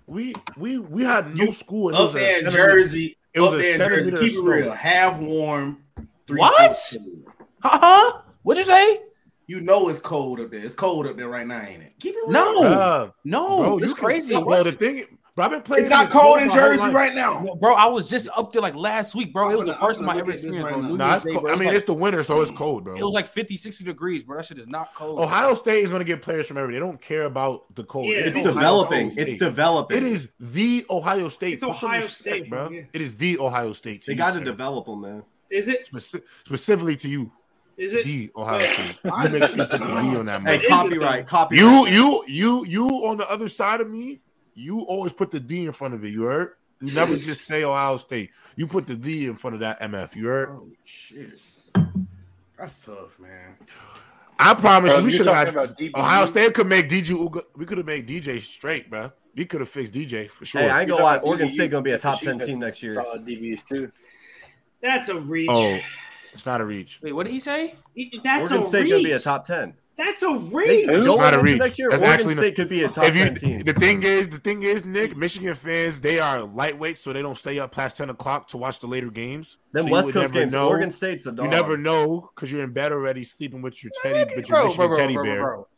[0.06, 1.88] we we we had no You- school.
[1.88, 4.30] it Up there in centimeter- Jersey, it was up a there in Jersey.
[4.30, 4.70] Keep it real.
[4.72, 5.78] Half warm.
[6.26, 6.66] three What?
[6.68, 7.34] fourths cold.
[7.62, 8.20] Huh?
[8.44, 9.00] What'd you say?
[9.46, 10.60] You know it's cold up there.
[10.64, 11.92] It's cold up there right now, ain't it?
[11.98, 12.30] Keep it real.
[12.30, 14.34] No, Bruh, no, bro, it's you can- crazy.
[14.42, 15.84] Bro, the thing, bro, I've been playing.
[15.84, 17.40] It's not cold in Jersey right now.
[17.44, 19.50] No, bro, I was just up there like last week, bro.
[19.50, 20.80] It was I'm the first time I ever look at this experienced, right bro.
[20.82, 20.88] now.
[20.88, 21.42] New Nah, Year's it's Day, cold.
[21.44, 21.52] bro.
[21.52, 22.94] I mean, like- it's the winter, so it's cold, bro.
[22.96, 24.36] It was like 50, 60 degrees, bro.
[24.36, 25.18] That shit is not cold.
[25.20, 26.80] Ohio State is going to get players from everywhere.
[26.80, 28.06] They don't care about the cold.
[28.06, 29.12] Yeah, It's Ohio developing.
[29.16, 29.96] It's developing.
[29.98, 31.54] It is the Ohio State.
[31.54, 32.70] It's Put some Ohio respect, State, bro.
[32.70, 32.82] yeah.
[32.92, 34.04] It is the Ohio State.
[34.06, 35.22] They got to develop them, man.
[35.50, 35.88] Is it?
[35.92, 37.30] Speci- specifically to you,
[37.76, 38.04] Is it?
[38.04, 38.98] the Ohio State.
[39.12, 39.84] I You make me put the D
[40.16, 40.68] on that Hey, man.
[40.68, 41.60] copyright, copyright.
[41.62, 44.20] You, you, you, you on the other side of me.
[44.54, 46.08] You always put the D in front of it.
[46.10, 46.52] You heard?
[46.80, 48.30] You never just say Ohio State.
[48.56, 50.14] You put the D in front of that MF.
[50.14, 50.48] You heard?
[50.50, 51.38] Oh shit.
[52.58, 53.56] That's tough, man.
[54.38, 55.70] I promise Bro, you, we should talking have.
[55.70, 57.10] about Ohio State could make DJ.
[57.16, 59.12] Uga- We could have made DJ straight, bro.
[59.34, 60.62] We could have fixed DJ for sure.
[60.62, 61.16] Hey, I ain't gonna lie.
[61.18, 62.94] Oregon State gonna be a top ten team next year.
[62.94, 63.90] Solid DBs too.
[64.80, 65.48] That's a reach.
[65.50, 65.78] oh,
[66.32, 67.00] it's not a reach.
[67.02, 67.74] Wait, what did he say?
[68.22, 68.90] That's Oregon a State reach.
[68.92, 69.74] gonna be a top ten.
[69.96, 70.86] That's a Hey, reach.
[70.88, 71.04] Who?
[71.04, 71.58] going Not a into reach.
[71.60, 73.58] next year, That's Oregon actually State could be a top If you, ten team.
[73.60, 77.38] the thing is, the thing is, Nick, Michigan fans, they are lightweight, so they don't
[77.38, 79.58] stay up past ten o'clock to watch the later games.
[79.72, 80.68] Them so you West would Coast never games, know.
[80.68, 81.44] Oregon State's a dog.
[81.46, 84.64] You never know because you're in bed already, sleeping with your teddy, with your Bro,
[84.66, 85.22] Michigan bro, bro, teddy bear.
[85.40, 85.68] bro, bro.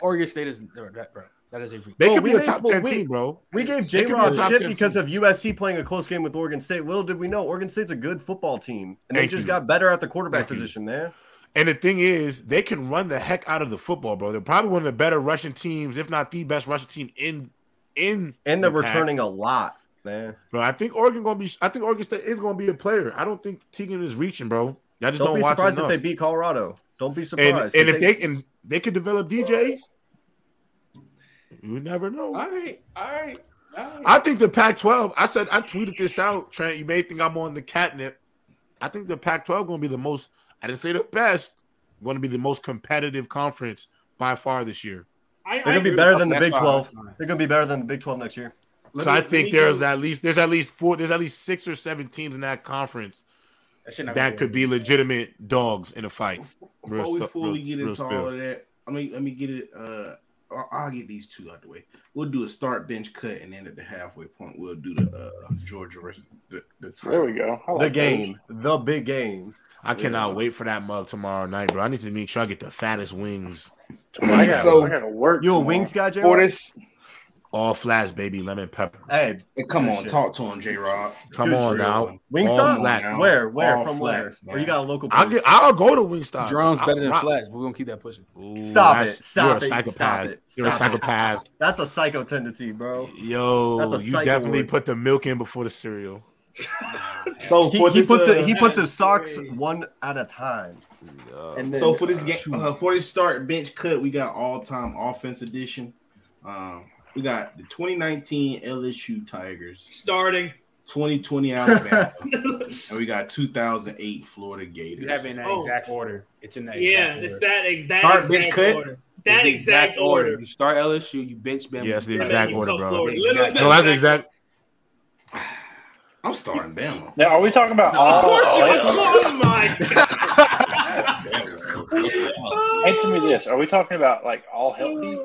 [0.00, 1.24] Oregon State is bro, that, bro.
[1.52, 1.94] That is a reach.
[1.98, 3.40] They could be a top ten we- team, bro.
[3.52, 5.02] We gave They J could be a Rod shit because team.
[5.02, 6.84] of USC playing a close game with Oregon State.
[6.84, 9.46] Little did we know Oregon State's a good football team, and Thank they just you.
[9.48, 10.56] got better at the quarterback Thank you.
[10.64, 11.12] position, man.
[11.56, 14.30] And the thing is, they can run the heck out of the football, bro.
[14.30, 17.50] They're probably one of the better rushing teams, if not the best rushing team in
[17.96, 18.94] in And they're the pack.
[18.94, 20.36] returning a lot, man.
[20.50, 21.50] Bro, I think Oregon gonna be.
[21.62, 23.12] I think Oregon State is gonna be a player.
[23.16, 24.76] I don't think Tegan is reaching, bro.
[25.02, 25.90] I just Don't, don't, be watch surprised enough.
[25.92, 26.76] if they beat Colorado.
[26.98, 27.74] Don't be and surprised.
[27.74, 29.78] and 'cause if they can, they could develop DJ.
[31.62, 32.34] You never know.
[32.34, 33.38] All right, all right,
[33.76, 34.02] all right.
[34.04, 35.12] I think the Pac-12.
[35.16, 36.52] I said I tweeted this out.
[36.52, 38.20] Trent, you may think I'm on the catnip.
[38.80, 40.28] I think the Pac-12 going to be the most.
[40.62, 41.54] I didn't say the best.
[42.04, 43.88] Going to be the most competitive conference
[44.18, 45.06] by far this year.
[45.44, 46.92] I, they're gonna be better than the Big Twelve.
[47.16, 48.52] They're gonna be better than the Big Twelve next year.
[48.92, 50.96] Let so me- I think there's go- at least there's at least four.
[50.96, 53.24] There's at least six or seven teams in that conference
[53.84, 56.40] That, that gonna could be legitimate dogs in a fight.
[56.42, 58.06] Before Real we fully real- get real into spill.
[58.20, 59.70] all of that, let me let me get it.
[59.74, 60.16] Uh,
[60.50, 61.84] I'll, I'll get these two out the way.
[62.14, 65.10] We'll do a start bench cut, and then at the halfway point, we'll do the
[65.16, 66.24] uh, Georgia rest.
[66.50, 67.60] The, the There we go.
[67.68, 67.90] Like The those.
[67.92, 69.54] game, the big game.
[69.88, 70.34] I cannot Yeah.
[70.34, 71.82] wait for that mug tomorrow night, bro.
[71.82, 73.70] I need to make sure I get the fattest wings.
[74.22, 75.44] I gotta, So- I gotta work.
[75.44, 76.22] You a wings guy, J.
[76.22, 76.72] For this,
[77.52, 78.98] All flats, baby, lemon pepper.
[79.08, 80.08] Hey, hey, come on, shit.
[80.08, 80.76] talk to him, J.
[80.76, 81.12] Rod.
[81.32, 82.04] Come Dude, on real now.
[82.04, 82.20] one.
[82.34, 82.76] Wingstop?
[82.80, 83.02] Flat.
[83.02, 83.18] now.
[83.18, 84.56] where, where, All from flats, where?
[84.56, 85.08] Or you got a local?
[85.12, 85.42] I'll get.
[85.46, 86.48] I'll go to Wingstop.
[86.50, 88.26] Drone's I'll better than flats, but we're gonna keep that pushing.
[88.38, 89.12] Ooh, Stop it.
[89.12, 89.48] Stop it.
[89.48, 89.94] You're a psychopath.
[89.94, 90.42] Stop it.
[90.56, 90.92] You're a Stop it.
[90.94, 91.42] psychopath.
[91.58, 93.08] That's a psycho tendency, bro.
[93.22, 94.68] Yo, you definitely word.
[94.68, 96.22] put the milk in before the cereal.
[97.48, 99.50] So He, for he this, puts uh, it, he puts his socks crazy.
[99.50, 100.78] one at a time.
[101.56, 104.34] And then, so for this uh, game, uh, for this start bench cut, we got
[104.34, 105.92] all time offense edition.
[106.44, 106.84] Um,
[107.14, 110.52] we got the 2019 LSU Tigers, starting.
[110.88, 115.02] 2020 Alabama, and we got 2008 Florida Gators.
[115.04, 115.56] You have it in that Oh.
[115.58, 116.24] exact order.
[116.42, 117.46] It's in that yeah, exact it's order.
[117.48, 118.74] that that Start bench exact cut?
[118.76, 118.98] order.
[119.24, 120.38] That the exact order.
[120.38, 121.84] You start LSU, you bench Bama.
[121.84, 122.88] Yeah, it's the exact order, bro.
[122.88, 123.16] Florida.
[123.16, 124.28] Exact- Literally, No, that's exact.
[126.26, 127.16] I'm starting Bama.
[127.16, 128.14] Now, are we talking about all?
[128.14, 128.64] Of course you.
[128.64, 129.76] all- Oh my.
[129.94, 130.08] God.
[132.86, 135.18] Answer me this: Are we talking about like all healthy?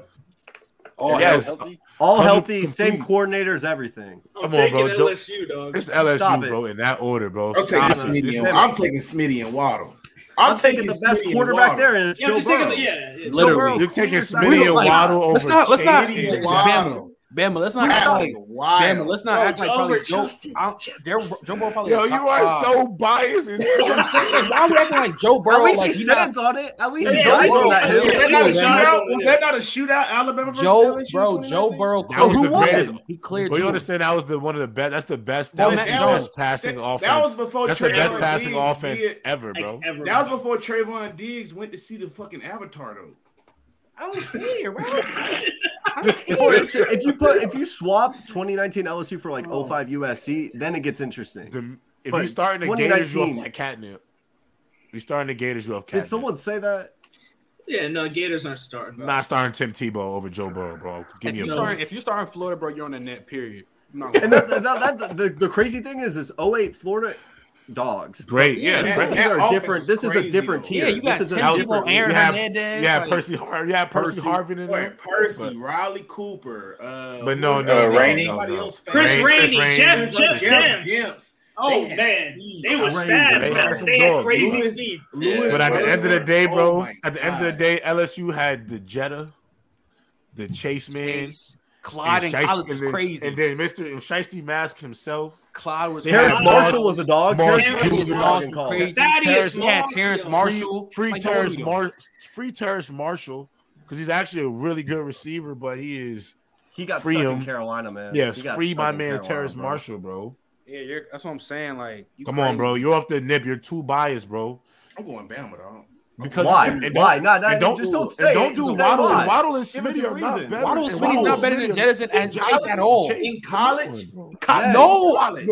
[0.98, 1.46] All Yes.
[1.48, 1.80] healthy?
[2.00, 3.08] all healthy, same complete.
[3.46, 4.22] coordinators, everything.
[4.36, 4.96] I'm Come on, taking bro.
[5.08, 5.76] LSU, dog.
[5.78, 6.50] It's LSU, Stop it.
[6.50, 7.54] bro, in that order, bro.
[7.56, 8.38] I'm taking Smitty.
[8.40, 9.96] And, I'm taking Smitty and Waddle.
[10.38, 11.78] I'm, taking the best Smitty and quarterback Waddle.
[11.78, 12.76] there, and it's Yeah, I'm Joe just taking Burrow.
[12.76, 13.16] the yeah.
[13.18, 13.30] yeah.
[13.32, 13.56] Literally.
[13.60, 16.46] Burrow, You're taking Smitty and Like, Waddle over let's not- let's not- Chase and and-
[16.46, 17.11] Waddle.
[17.36, 17.96] Bama, let's not Wow.
[17.96, 18.84] act like Wild.
[18.98, 19.06] Bama.
[19.08, 20.28] Let's not Bro, act like probably Joe.
[20.58, 20.76] I'm,
[21.06, 21.92] Joe, Joe Burrow probably.
[21.94, 22.64] Yo, a you are five.
[22.66, 23.48] so biased.
[23.48, 24.50] And You know what I'm saying?
[24.50, 25.64] Why are we acting like Joe At Burrow?
[25.64, 26.76] least Like he he not, stands on it.
[26.78, 28.04] At least he Yeah, dies bro, on that hill.
[28.06, 29.16] Was that not a shootout?
[29.16, 30.08] Was that not a shootout?
[30.08, 32.02] Alabama versus Joe, LSU bro, Joe Burrow.
[32.04, 32.64] That Oh, was who the won?
[32.70, 32.92] greatest.
[33.08, 34.92] He cleared But you understand that was the one of the best.
[34.92, 35.56] That's the best.
[35.56, 36.26] That Well, was Mac the Jones.
[36.28, 37.24] best passing That offense.
[37.24, 39.76] was before That's the best passing Diggs offense did- ever, bro.
[39.76, 40.04] Like, ever.
[40.06, 43.12] That was before Trevon Diggs went to see the fucking Avatar though.
[44.02, 44.76] I was here.
[46.04, 50.74] If you, if you put if you swap 2019 LSU for like 05 USC, then
[50.74, 51.52] it gets interesting.
[51.52, 54.04] The, if but you start in the Gators, you have like catnip.
[54.92, 55.86] You start in the Gators, you have.
[55.86, 56.06] catnip.
[56.06, 56.96] Did someone say that?
[57.68, 58.98] Yeah, no, Gators aren't starting.
[58.98, 59.06] Bro.
[59.06, 61.06] Not starting Tim Tebow over Joe Burrow, bro.
[61.20, 63.00] Give if me a you start, if you start in Florida, bro, you're on the
[63.00, 63.28] net.
[63.28, 63.66] Period.
[63.94, 67.16] and that, that, that, the, the crazy thing is, is 08 Florida
[67.74, 68.22] dogs.
[68.22, 68.84] Great, yeah.
[68.84, 69.08] yeah.
[69.08, 69.88] These, that are different.
[69.88, 70.70] This is a different though.
[70.70, 70.88] tier.
[70.88, 72.84] Yeah, you got this is a Aaron you have, Hernandez.
[72.84, 73.36] Yeah, like, Percy.
[73.36, 74.92] Har- yeah, Percy, Harvin in there.
[74.92, 76.78] Percy, Riley Cooper.
[76.80, 78.28] Uh, but no, no, uh, no, Rainey.
[78.28, 78.72] No, no.
[78.86, 81.36] Chris Rainey, Jeff, Jeff, Jeff Gibbs.
[81.58, 83.08] Oh they man, they was fast.
[83.08, 85.02] They, had, they had crazy Lewis, speed.
[85.14, 87.52] Lewis, but at the end of the day, bro, oh at the end of the
[87.52, 89.32] day, LSU had the Jetta,
[90.34, 91.30] the Chase Man,
[91.82, 93.28] Clyde and, and College was crazy.
[93.28, 93.96] And then Mr.
[93.96, 95.41] Shiesty Mask himself.
[95.54, 96.40] Clyde was Terrence.
[96.42, 97.38] Marshall was a dog.
[97.38, 98.94] Marshall Terrence, was a dog and crazy.
[98.94, 100.90] Terrence, yeah, Terrence Marshall.
[100.92, 101.92] Free, free like, Terrence Mar-
[102.34, 103.50] free Terrence Marshall
[103.84, 106.36] because he's actually a really good receiver, but he is
[106.74, 107.40] he got free stuck him.
[107.40, 108.16] in Carolina, man.
[108.16, 109.64] Yes, free my man Carolina, Terrence bro.
[109.64, 110.36] Marshall, bro.
[110.66, 111.78] Yeah, that's what I'm saying.
[111.78, 112.50] Like, come crazy.
[112.50, 113.44] on, bro, you're off the nip.
[113.44, 114.62] You're too biased, bro.
[114.98, 115.86] I'm going Bama, though.
[116.20, 116.68] Because why?
[116.68, 117.20] And, why?
[117.20, 118.34] No, no, don't, just don't say.
[118.34, 119.06] Don't do Waddle.
[119.06, 119.26] Why.
[119.26, 120.64] Waddle and Smitty are not better.
[120.64, 123.10] Waddle and Smitty's not better than Jefferson and Chase at all.
[123.12, 125.50] In college, no, college, no,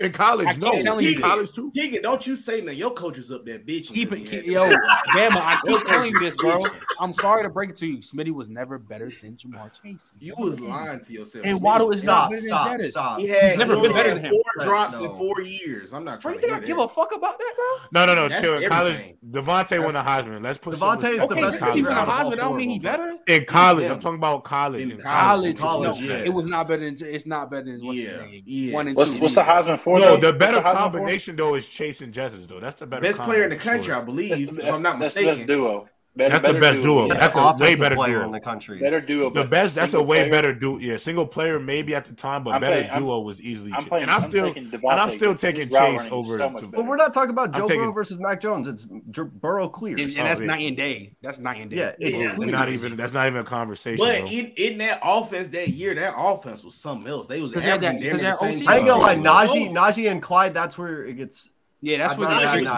[0.00, 1.70] in college, no, in college too.
[1.72, 3.88] Keegan, don't you say man, your coach is up there bitch?
[3.88, 5.36] Keep it, yo, Bama.
[5.36, 6.62] I keep telling you this, bro.
[7.00, 7.98] I'm sorry to break it to you.
[7.98, 10.12] Smitty was never better than Jamar Chase.
[10.18, 11.46] You was lying to yourself.
[11.46, 13.20] And Waddle is not better than Jefferson.
[13.20, 14.32] He's never been better than him.
[14.32, 15.92] Four drops in four years.
[15.92, 16.34] I'm not trying.
[16.34, 18.04] You think I give a fuck about that, bro?
[18.04, 18.40] No, no, no.
[18.40, 18.68] Chill.
[18.68, 20.42] College DeVonta won the Heisman.
[20.42, 21.58] Let's put DeVonta is the okay, best.
[21.58, 23.18] Just because he won the Heisman, I don't mean he better.
[23.26, 23.90] In college.
[23.90, 24.82] I'm talking about college.
[24.82, 26.24] In, college, college, college no, yeah.
[26.24, 26.96] it was not better than.
[27.06, 28.24] It's not better than what's yeah.
[28.44, 28.72] yeah.
[28.72, 29.98] One and what's, two, what's the Heisman for?
[29.98, 30.32] No, though?
[30.32, 31.42] the better the combination for?
[31.42, 32.60] though is Chase and Jeffers though.
[32.60, 33.02] That's the better.
[33.02, 35.36] Best player in the country, I believe, if I'm not mistaken.
[35.36, 35.88] Best duo.
[36.18, 36.82] Better, that's the best duo.
[36.82, 37.08] duo.
[37.08, 38.24] That's, that's a way better player duo.
[38.24, 38.80] in the country.
[38.80, 39.30] Better duo.
[39.30, 39.76] The best.
[39.76, 40.30] That's a way player.
[40.30, 40.78] better duo.
[40.78, 43.72] Yeah, single player maybe at the time, but I'm better playing, duo I'm, was easily.
[43.72, 46.38] I'm playing, and I'm, I'm still and I'm still taking Chase over.
[46.38, 48.66] So but we're not talking about Joe taking, Burrow versus Mac Jones.
[48.66, 51.14] It's Burrow clear, and, and that's oh, night and day.
[51.22, 51.76] That's night and day.
[51.76, 52.34] Yeah, it, yeah.
[52.36, 54.04] That's not even that's not even a conversation.
[54.04, 57.26] But in, in, that offense that year, that offense was something else.
[57.26, 57.56] They was.
[57.56, 60.52] I ain't gonna lie, Najee, Najee and Clyde.
[60.52, 61.48] That's where it gets
[61.80, 62.68] yeah, that's I'd what I'm taking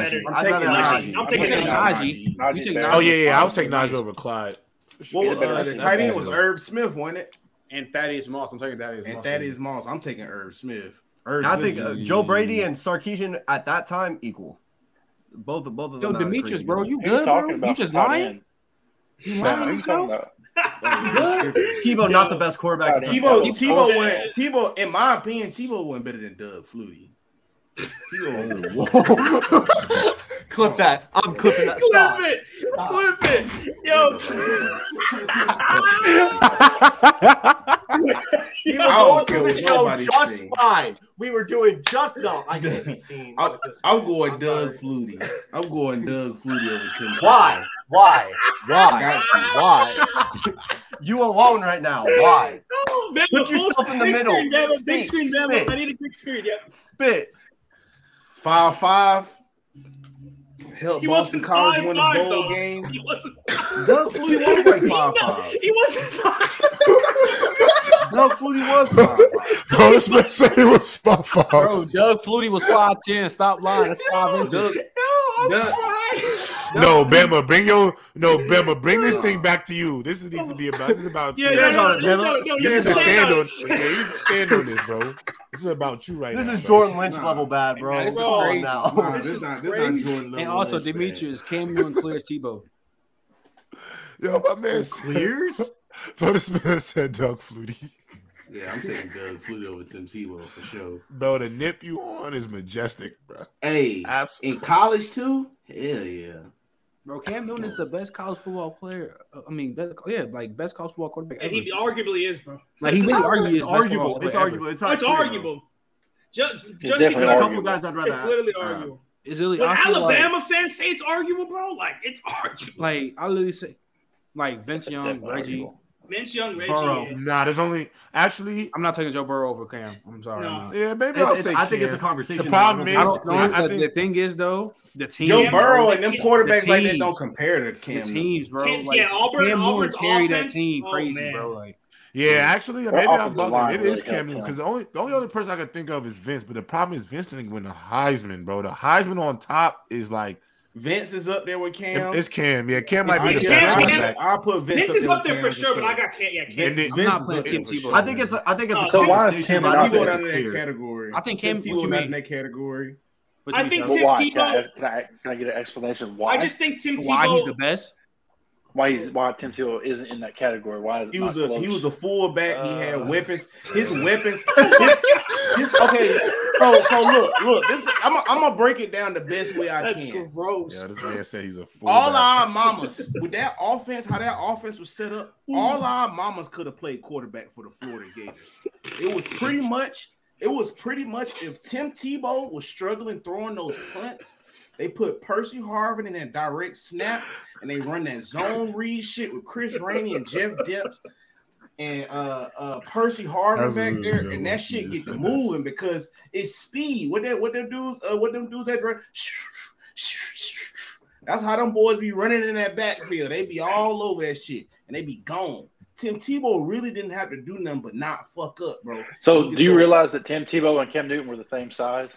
[1.16, 2.92] I'm taking Najee.
[2.92, 3.40] Oh yeah, yeah.
[3.40, 4.58] I'll take Najee over Clyde.
[5.12, 7.36] Well, uh, the tight end was Herb Smith, wasn't it?
[7.70, 8.52] And Thaddeus Moss.
[8.52, 9.06] I'm taking Thaddeus.
[9.06, 9.86] And Thaddeus Moss.
[9.86, 10.92] I'm taking Herb Smith.
[11.24, 14.60] Herb Smith I think uh, Joe Brady and Sarkisian at that time equal.
[15.32, 16.12] Both of both of them.
[16.12, 17.68] Yo, Demetrius, bro, you good, bro?
[17.68, 18.42] You just lying?
[19.20, 20.28] You lying yourself?
[20.82, 22.96] Tebow not the best quarterback.
[23.04, 27.10] Tebow, Tebow, Tebow, in my opinion, Tebow went better than Doug Flutie.
[30.50, 31.08] Clip that.
[31.14, 31.78] I'm clipping that.
[31.78, 32.44] Clip it.
[32.88, 33.46] Clip it.
[33.84, 34.18] Yo.
[38.66, 40.98] we were going through the show just fine.
[41.18, 42.44] We were doing just no.
[42.48, 43.34] I can't be seen.
[43.38, 44.76] I, am going Doug.
[44.76, 45.22] Flutie.
[45.52, 47.12] I'm going Doug Flutie over Tim.
[47.20, 47.64] Why?
[47.88, 48.32] Why?
[48.66, 49.22] Why?
[49.54, 50.06] Why?
[51.00, 52.04] you alone right now.
[52.04, 52.60] Why?
[52.88, 54.50] No, man, Put yourself in the middle.
[54.50, 55.70] Devil, spit, spit.
[55.70, 56.44] I need a big screen.
[56.44, 56.54] Yeah.
[56.68, 57.34] Spit.
[58.40, 59.36] Five five.
[60.78, 62.48] Help he Boston College five, win the bowl though.
[62.48, 62.84] game.
[62.84, 63.36] He wasn't.
[63.86, 65.52] Doug Flutie was like five five.
[65.60, 66.60] He wasn't five.
[68.12, 69.68] Doug Flutie was five.
[69.68, 71.50] Bro, this man said he was five five.
[71.50, 73.28] Bro, Doug Flutie was five ten.
[73.28, 73.88] Stop lying.
[73.88, 74.74] That's five inches.
[74.74, 75.99] No, no, I'm Doug, five
[76.74, 80.02] no, Bama, bring your no, Bama, bring this thing back to you.
[80.02, 80.88] This needs to be about.
[80.88, 81.38] This is about.
[81.38, 83.46] Yeah, stand no, no, no, no, you need to stand on.
[83.66, 85.14] Yeah, you need to stand on this, bro.
[85.52, 86.52] This is about you right this now.
[86.52, 87.96] This is Jordan Lynch nah, level bad, bro.
[87.96, 88.62] Man, this, this is crazy.
[88.62, 88.82] Now.
[88.82, 89.92] Nah, this, this is not, crazy.
[89.92, 90.38] This not Jordan level.
[90.38, 92.62] And also, Lynch, Demetrius, Cameo and Clears Tebow.
[94.20, 95.72] Yo, my man Clears.
[96.16, 97.90] Brother Smith said Doug Flutie.
[98.52, 101.00] Yeah, I'm taking Doug Flutie over Tim Tebow for sure.
[101.10, 103.42] Bro, the nip you on is majestic, bro.
[103.62, 104.56] Hey, Absolutely.
[104.56, 105.50] in college too.
[105.66, 106.40] Hell yeah.
[107.10, 109.16] Bro, Cam Newton is the best college football player.
[109.32, 111.42] Uh, I mean, best, yeah, like best college football quarterback.
[111.42, 112.60] And he arguably is, bro.
[112.80, 114.20] Like he really arguably is arguable.
[114.20, 114.66] It's arguable.
[114.68, 115.62] It's, it's arguable.
[116.30, 118.12] Just, just because a couple guys I'd rather.
[118.12, 118.70] It's literally have.
[118.70, 119.02] arguable.
[119.24, 121.70] It's literally when Alabama like, fans say it's arguable, bro.
[121.70, 122.80] Like it's arguable.
[122.80, 123.76] Like I literally say,
[124.36, 125.68] like Vince Young, Reggie.
[126.10, 126.72] Vince Young, Reggie.
[126.72, 127.04] Burrow.
[127.10, 128.70] Nah, there's only actually.
[128.74, 129.94] I'm not taking Joe Burrow over Cam.
[130.06, 130.42] I'm sorry.
[130.42, 130.72] No.
[130.74, 131.54] Yeah, maybe I'll say.
[131.56, 132.44] I think it's a conversation.
[132.44, 135.28] The problem is, I don't, I don't, I think, the thing is though, the team.
[135.28, 137.94] Joe Burrow and them quarterbacks the like that don't compare to Cam.
[137.94, 138.64] The teams, bro.
[138.64, 139.46] Like, yeah, Auburn.
[139.46, 141.52] Cam Auburn's carry offense, that team oh, crazy, bro.
[141.52, 141.78] Like.
[142.12, 143.74] Yeah, actually, maybe I'm bugging.
[143.74, 146.04] It is Cam Newton because the only the only other person I can think of
[146.06, 146.42] is Vince.
[146.42, 148.62] But the problem is Vince didn't win the Heisman, bro.
[148.62, 150.42] The Heisman on top is like
[150.76, 152.14] Vince is up there with Cam.
[152.14, 152.70] It's Cam.
[152.70, 154.16] Yeah, Cam might be I the guess best Cam- I'll, running Cam- back.
[154.20, 156.32] I'll put Vince, Vince is up there with for Cam sure, but I got can't.
[156.32, 156.76] Yeah, And Cam.
[156.76, 157.80] then- I'm not playing Tim for Tebow.
[157.80, 157.94] sure.
[157.94, 159.78] I think it's a, I think it's a So why is conversation, Cam but not
[159.78, 160.52] I Tebow think not it's in that clear.
[160.52, 161.12] category.
[161.14, 162.96] I think Tim Cam- what Tebow you not in that category.
[163.52, 164.30] I think Tim why?
[164.30, 166.32] Can I, Tebow- can, I, can I get an explanation why?
[166.34, 167.92] I just think Tim why he's the best.
[168.72, 170.80] Why he's why Tim Tebow isn't in that category.
[170.80, 171.60] Why is He was a close?
[171.62, 172.56] he was a fullback.
[172.64, 172.76] He Uh.
[172.78, 173.50] had weapons.
[173.74, 174.44] His weapons.
[174.56, 175.00] His,
[175.56, 176.18] his, okay.
[176.58, 177.68] So so look look.
[177.68, 180.28] This I'm i I'm gonna break it down the best way I That's can.
[180.30, 180.78] gross.
[180.80, 181.88] Yeah, this man said he's a fool.
[181.88, 186.48] All our mamas with that offense, how that offense was set up, all our mamas
[186.48, 188.58] could have played quarterback for the Florida Gators.
[189.00, 193.76] It was pretty much, it was pretty much if Tim Tebow was struggling throwing those
[193.94, 194.36] punts,
[194.80, 197.22] they put Percy Harvin in that direct snap
[197.60, 201.00] and they run that zone read shit with Chris Rainey and Jeff Demps
[201.78, 205.20] and uh uh Percy Harvin back Absolutely there, and that shit gets just to said
[205.20, 207.10] moving because it's speed.
[207.10, 209.00] What that what them dudes uh what them dudes that run
[211.24, 213.32] that's how them boys be running in that backfield.
[213.32, 215.68] They be all over that shit and they be gone.
[215.96, 219.04] Tim Tebow really didn't have to do nothing but not fuck up, bro.
[219.20, 222.08] So, do you could- realize that Tim Tebow and Cam Newton were the same size?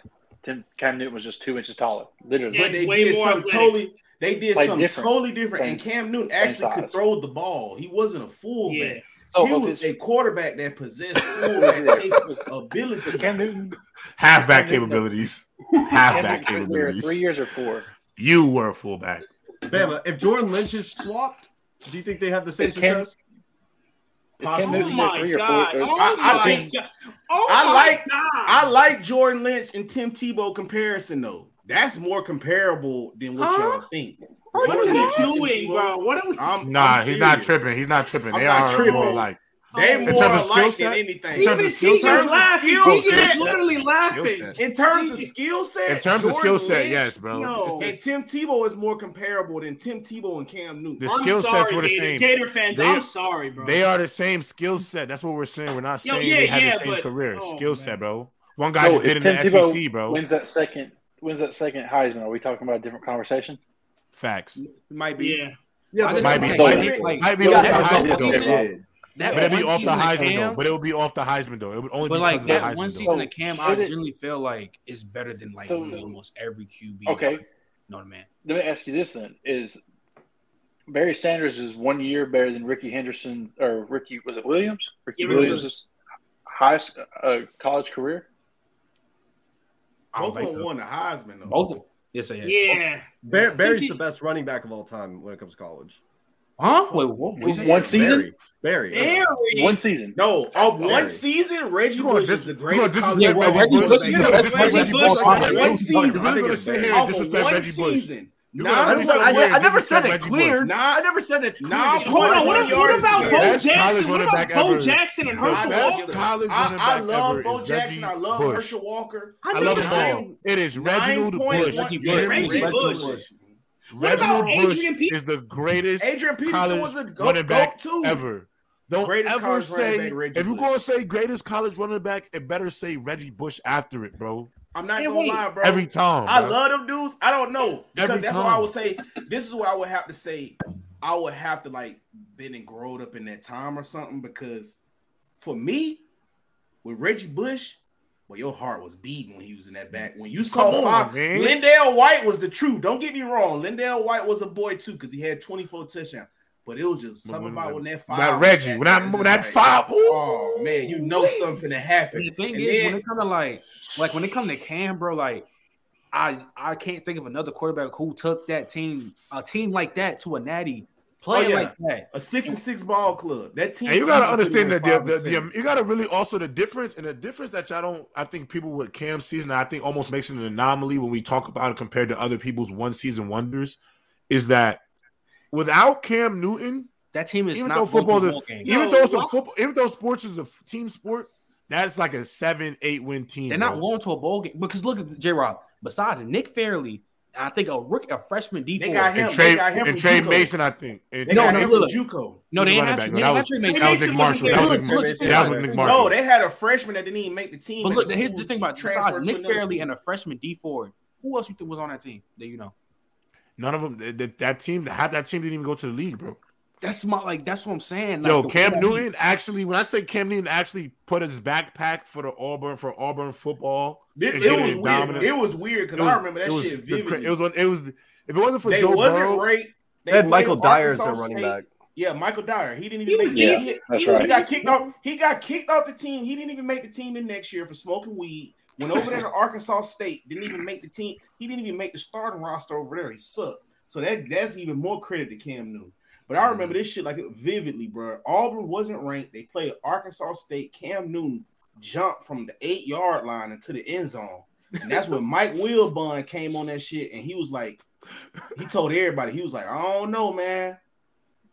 [0.44, 2.58] Tim Cam Newton was just two inches taller, literally.
[2.58, 3.52] But they did more something athletic.
[3.52, 3.94] totally.
[4.20, 5.08] They did Like something different.
[5.08, 5.64] totally different.
[5.64, 7.76] and Cam Newton actually could throw the ball.
[7.76, 8.78] He wasn't a fullback.
[8.96, 9.00] Yeah.
[9.34, 12.04] So, he but was a quarterback that possessed fullback
[12.50, 13.18] ability.
[13.18, 13.72] Cam Newton,
[14.16, 15.48] halfback Cam capabilities.
[15.72, 17.04] Cam Halfback capabilities.
[17.04, 17.82] three years or four.
[18.16, 19.24] You were a fullback.
[19.62, 21.48] Bama, if Jordan Lynch is swapped,
[21.90, 23.16] do you think they have the same Is success?
[24.40, 24.82] Is Cam Possibly.
[24.82, 25.72] Oh my three or god!
[25.72, 25.82] four?
[25.82, 26.88] Oh I- I my think- god!
[27.30, 28.44] Oh I my like- god!
[28.46, 31.46] I like Jordan Lynch and Tim Tebow comparison though.
[31.66, 33.62] That's more comparable than what Huh?
[33.62, 34.18] y'all think.
[34.52, 35.98] What Jordan are Lynch we doing, bro?
[35.98, 36.38] What are we?
[36.38, 37.76] I'm, Nah, I'm he's not tripping.
[37.76, 38.34] He's not tripping.
[38.34, 38.92] I'm They not are tripping.
[38.94, 39.38] more like
[39.76, 41.34] They Oh, more terms of skill alike than anything.
[41.34, 42.20] In Even of skill Tegan set?
[42.24, 42.80] is laughing.
[42.80, 44.54] Skill is literally laughing.
[44.58, 47.40] In terms of skill set, in terms of skill set, Lynch yes, bro.
[47.40, 47.64] Yo.
[47.64, 50.98] It's the- And Tim Tebow is more comparable than Tim Tebow and Cam Newton.
[51.00, 52.20] The I'm skill sorry, sets were the Gator, same.
[52.20, 53.66] Gator fans, They- I'm sorry, bro.
[53.66, 55.08] They are the same skill set.
[55.08, 55.74] That's what we're saying.
[55.74, 57.38] We're not Yo, saying yeah, they have yeah, the same but- career.
[57.40, 57.76] oh, skill man.
[57.76, 58.30] set, bro.
[58.56, 60.10] One guy So just did if in Tim the Tebow SEC, bro.
[60.12, 63.58] wins that second wins that second Heisman, are we talking about a different conversation?
[64.12, 64.58] Facts.
[64.90, 65.36] Might be.
[65.38, 65.50] yeah.
[65.92, 67.48] Yeah, I Might be- might be- like, might be
[69.16, 69.46] that off the one Heisman, though, season- bro.
[69.46, 70.54] That But it'd be off the season of Heisman Cam, though.
[70.56, 71.72] But it would be off the Heisman though.
[71.72, 73.54] It would only But be like that of the Heisman, one season So, of Cam,
[73.56, 77.06] should I it- generally feel like it's better than like So- almost every QB.
[77.08, 77.32] Okay.
[77.32, 77.38] You
[77.90, 78.24] know what I mean?
[78.46, 79.76] Let me ask you this then: Is
[80.88, 84.82] Barry Sanders is one year better than Ricky Henderson or Ricky was it Williams?
[85.04, 85.86] Ricky Yeah, Williams' Williams.
[86.46, 88.28] highest uh, college career.
[90.12, 90.66] I don't Both of think them so.
[90.66, 91.46] won the Heisman though.
[91.46, 91.86] Both of them.
[92.12, 92.48] Yes, I am.
[92.48, 93.00] Yeah.
[93.22, 96.00] Barry's the best running back of all time when it comes to college.
[96.60, 96.88] Huh?
[96.92, 97.34] Wait, what?
[97.38, 97.66] what you say?
[97.66, 98.90] One season, Barry.
[98.90, 98.90] Barry.
[98.92, 99.62] Barry.
[99.62, 100.14] one season.
[100.16, 101.08] No, of one Barry.
[101.08, 103.98] season, Reggie Bush dis- is the greatest gonna college disrespect well, Reggie Reggie Bush?
[103.98, 105.16] Bush- You gonna disrespect Reggie Reggie Bush- Bush?
[105.16, 105.86] Reggie Off Bush- of One one season.
[105.86, 106.12] season.
[106.14, 107.92] You're really gonna sit here and disrespect one Reggie Bush?
[107.94, 108.30] season.
[108.56, 110.30] Nah, gonna I I'm never, I, never said it clear.
[110.52, 110.68] cleared.
[110.68, 110.96] Bush.
[110.96, 111.56] I never said it.
[111.60, 111.98] Nah.
[112.04, 112.46] Hold on.
[112.46, 113.28] What, what about.
[113.28, 114.08] Bo Jackson?
[114.08, 114.80] What about Bo ever.
[114.80, 116.12] Jackson and The Herschel Walker?
[116.12, 118.04] college I, I love Bo Jackson.
[118.04, 118.54] I love Bush.
[118.54, 119.34] Herschel Walker.
[119.44, 120.16] I I love the them same.
[120.16, 120.36] all.
[120.44, 121.76] It is Reginald Bush.
[121.76, 123.22] Reggie Bush.
[123.92, 124.24] Reggie Reggie Bush.
[124.24, 124.24] Bush.
[124.24, 127.46] What about Reginald Bush Pe- is the greatest Adrian Peterson college was a go, running
[127.46, 128.02] back too.
[128.06, 128.48] ever.
[128.90, 132.68] Don't Greatest ever say back, if you're gonna say greatest college running back, it better
[132.70, 134.50] say Reggie Bush after it, bro.
[134.74, 135.28] I'm not Hey, gonna wait.
[135.28, 135.62] lie, bro.
[135.64, 136.26] Every time.
[136.28, 136.50] I bro.
[136.50, 137.14] love them dudes.
[137.22, 138.96] I don't know because Every that's why I would say
[139.28, 140.56] this is what I would have to say.
[141.02, 142.00] I would have to like
[142.36, 144.78] been and growed up in that time or something because
[145.40, 146.00] for me,
[146.82, 147.74] with Reggie Bush,
[148.34, 150.14] well, your heart was beating when he was in that back.
[150.16, 151.14] When you saw Come on, five.
[151.14, 152.80] LenDale White was the truth.
[152.80, 153.62] Don't get me wrong.
[153.62, 156.28] LenDale White was a boy too because he had 24 touchdowns.
[156.66, 158.18] But it was just something when- about when that five.
[158.18, 162.22] That was Reggie, when that when that five, Oh man, you know something to happen.
[162.22, 163.62] The thing And is, then- when it come to like,
[163.98, 165.44] like when it come to Cam, bro, like,
[166.12, 170.20] I I can't think of another quarterback who took that team, a team like that,
[170.20, 170.86] to a natty,
[171.24, 171.54] playing Oh, yeah.
[171.56, 172.10] like that.
[172.12, 173.56] a six and six ball club.
[173.56, 173.88] That team.
[173.88, 177.06] And you gotta understand that the, the, the, you gotta really also the difference and
[177.06, 180.30] the difference that y'all don't I think people with Cam season I think almost makes
[180.30, 183.78] it an anomaly when we talk about it compared to other people's one season wonders
[184.28, 184.80] is that
[185.50, 189.02] without Cam Newton, That team is even not though football is a, even Yo, though
[189.02, 191.30] it's a football even though sports is a team sport,
[191.68, 193.48] that's like a seven, eight win team.
[193.48, 195.32] They're not going to a bowl game because look at J.
[195.32, 195.60] Rob.
[195.82, 197.02] Besides Nick Fairley,
[197.38, 198.94] I think a rook, a freshman D They four.
[198.94, 199.26] got him.
[199.26, 201.02] and Trey him and Tre Mason, I think.
[201.10, 201.90] And, They No, got no, him look.
[201.90, 202.38] JUCO.
[202.52, 203.10] No, they He's a ain't have back.
[203.10, 203.80] Trey- No, they that ain't was- have Tre Mason.
[203.82, 204.46] that was Mason Nick wasn't Marshall.
[204.46, 204.54] there.
[204.54, 205.26] That was Look, Nick look, Marshall.
[205.26, 205.98] look, That was Nick Marshall.
[206.04, 207.82] No, they had a freshman that didn't even make the team.
[207.82, 209.82] But look, the here's the thing about transferred besides to Nick another Fairley school.
[209.82, 212.56] and a freshman Dee Ford, who else you think was on that team that you
[212.56, 212.72] know?
[213.56, 214.16] None of them.
[214.16, 216.36] That, that team, half that team didn't even go to the league, bro.
[216.84, 217.44] That's my like.
[217.46, 218.22] That's what I'm saying.
[218.22, 221.22] Like, Yo, Cam way that he- Newton actually, when I say Cam Newton actually put
[221.22, 224.84] his backpack for the Auburn for Auburn football, It, it was it weird.
[224.84, 225.24] dominant.
[225.24, 226.98] It was weird because I remember that it was shit the.
[227.24, 227.94] It was one- it was If
[228.28, 229.72] it wasn't for They Joe wasn't Burrow, ranked.
[230.04, 231.48] They had Michael Dyer as Arkansas their running State.
[231.48, 231.64] back.
[231.96, 232.74] Yeah, Michael Dyer.
[232.74, 233.66] He didn't He even was make the decent.
[233.68, 233.78] team.
[233.88, 234.20] That's he, right.
[234.20, 234.92] he got kicked off.
[235.02, 236.24] He got kicked off the team.
[236.24, 238.54] He didn't even make the team the next year for smoking weed.
[238.78, 240.28] Went over there to Arkansas State.
[240.28, 241.16] Didn't even make the team.
[241.38, 243.10] He didn't even make the starting roster over there.
[243.12, 243.62] He sucked.
[243.88, 245.92] So that that's even more credit to Cam Newton.
[246.26, 246.78] But I remember mm.
[246.78, 248.18] this shit like vividly, bro.
[248.26, 249.32] Auburn wasn't ranked.
[249.32, 250.72] They played Arkansas State.
[250.72, 251.44] Cam Newton
[251.80, 254.42] jumped from the eight yard line into the end zone.
[254.80, 257.80] And that's when Mike Wilbon came on that shit, and he was like,
[258.58, 260.76] he told everybody, he was like, I don't know, man.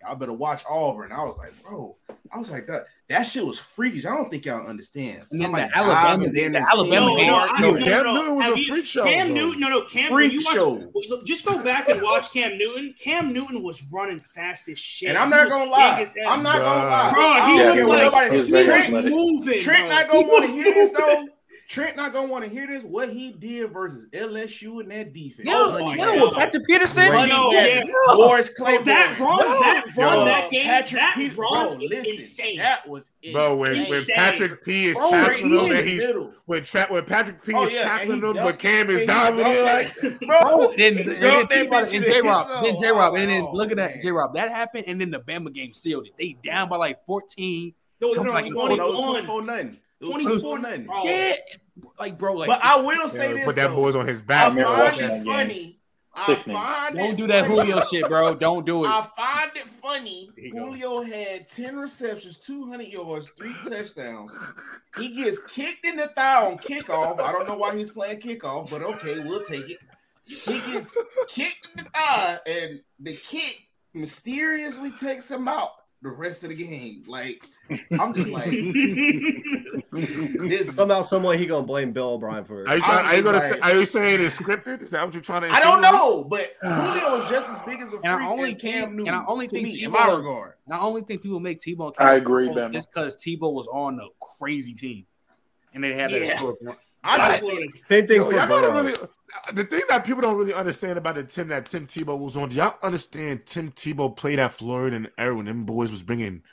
[0.01, 1.11] Y'all better watch Auburn.
[1.11, 1.95] I was like, bro,
[2.31, 2.85] I was like that.
[3.11, 4.05] That shit was freakish.
[4.05, 5.23] I don't think y'all understand.
[5.31, 7.73] And then the Alabama- diving in the and Alabama ten game no, yards I- Yo,
[7.73, 7.89] to no, it.
[7.89, 9.35] Cam no, Newton was Have a you- freak show, Cam bro.
[9.35, 10.11] Newton, no, no, Cam.
[10.11, 10.91] freak you watch- show.
[11.09, 12.95] Look, just go back and watch Cam Newton.
[12.99, 15.09] Cam Newton was running fast as shit.
[15.09, 16.05] And I'm not gonna lie.
[16.27, 17.11] I'm not gonna lie.
[17.13, 18.37] Bro, he don't was like- he nobody.
[18.39, 19.59] was very Trent Trent, moving.
[19.59, 21.27] Trent not gonna want to hear this though.
[21.71, 22.83] Trent not gonna want to hear this.
[22.83, 25.47] What he did versus LSU and that defense.
[25.47, 26.33] Yeah, Oh, my yeah, God.
[26.33, 27.13] Patrick Peterson.
[27.13, 27.93] Money Yo, Bag, yes.
[28.13, 28.85] Morris Bro, Claiborne.
[28.87, 32.57] that run, that run, Yo, that game, Patrick that Peterson- run bro, is listen, insane.
[32.57, 33.33] That was insane.
[33.33, 36.33] bro, when, when Patrick P is Bro, tackling he him in and the he middle.
[36.45, 39.45] when, tra- when Patrick P Oh, is yeah, tackling he him, but Cam is diving
[39.47, 39.95] in like,
[40.27, 40.73] Bro, bro.
[40.77, 42.13] then, then, Yo, then, they think about it, mentioned and.
[42.13, 44.01] J Rob, So, then J Rob, and then oh, look at that.
[44.01, 44.33] J Rob.
[44.33, 46.13] That happened, and then the Bama game sealed it.
[46.19, 47.73] They down by like 14.
[48.01, 49.11] No, no, Come no, back No, no, it was 21.
[49.25, 49.67] 24 nothing.
[49.67, 50.85] It was 24 24 nothing.
[50.85, 51.03] bro.
[51.05, 51.33] Yeah,
[51.99, 53.45] like bro, like But I will say Yeah, this.
[53.45, 53.75] put that though.
[53.75, 54.49] boys on his back.
[54.49, 55.25] remember find it that game.
[55.33, 55.77] funny.
[56.13, 57.55] I find don't it do that funny.
[57.71, 58.35] Julio shit, bro.
[58.35, 58.89] Don't do it.
[58.89, 60.29] I find it funny.
[60.35, 60.65] There go.
[60.71, 64.37] Julio had 10 receptions, 200 yards, three touchdowns.
[64.97, 67.17] He gets kicked in the thigh on kickoff.
[67.21, 69.77] I don't know why he's playing kickoff, but okay, we'll take it.
[70.25, 70.97] He gets
[71.29, 73.55] kicked in the thigh, and the kick
[73.93, 75.69] mysteriously takes him out
[76.01, 77.03] the rest of the game.
[77.07, 77.41] Like,
[77.99, 78.49] I'm just like,
[79.91, 80.75] this.
[80.75, 82.83] Somehow, some way, he gonna blame Bill O'Brien for Are you, it.
[82.85, 83.59] trying, are you gonna Like- say?
[83.59, 84.81] Are you saying it's scripted?
[84.81, 85.49] Is that what you're trying to?
[85.49, 88.27] I don't know, but uh, Julio is just as big as a freak And I
[88.27, 89.13] only as Cam think- Newton.
[89.13, 90.53] and I only think me, in my regard.
[90.65, 91.93] And I only think people make Tebow.
[91.97, 92.73] I agree, Bama.
[92.73, 94.05] Just because Tebow was on a
[94.39, 95.05] crazy team,
[95.73, 96.73] and they had that Yeah.
[97.03, 97.03] Historic.
[97.03, 97.81] I just Absolutely.
[97.89, 101.15] Same thing Yo, for y'all really, uh, the thing that people don't really understand about
[101.15, 102.49] the Tim that Tim Tebow was on.
[102.49, 106.43] Do y'all understand Tim Tebow played at Florida and era when them boys was bringing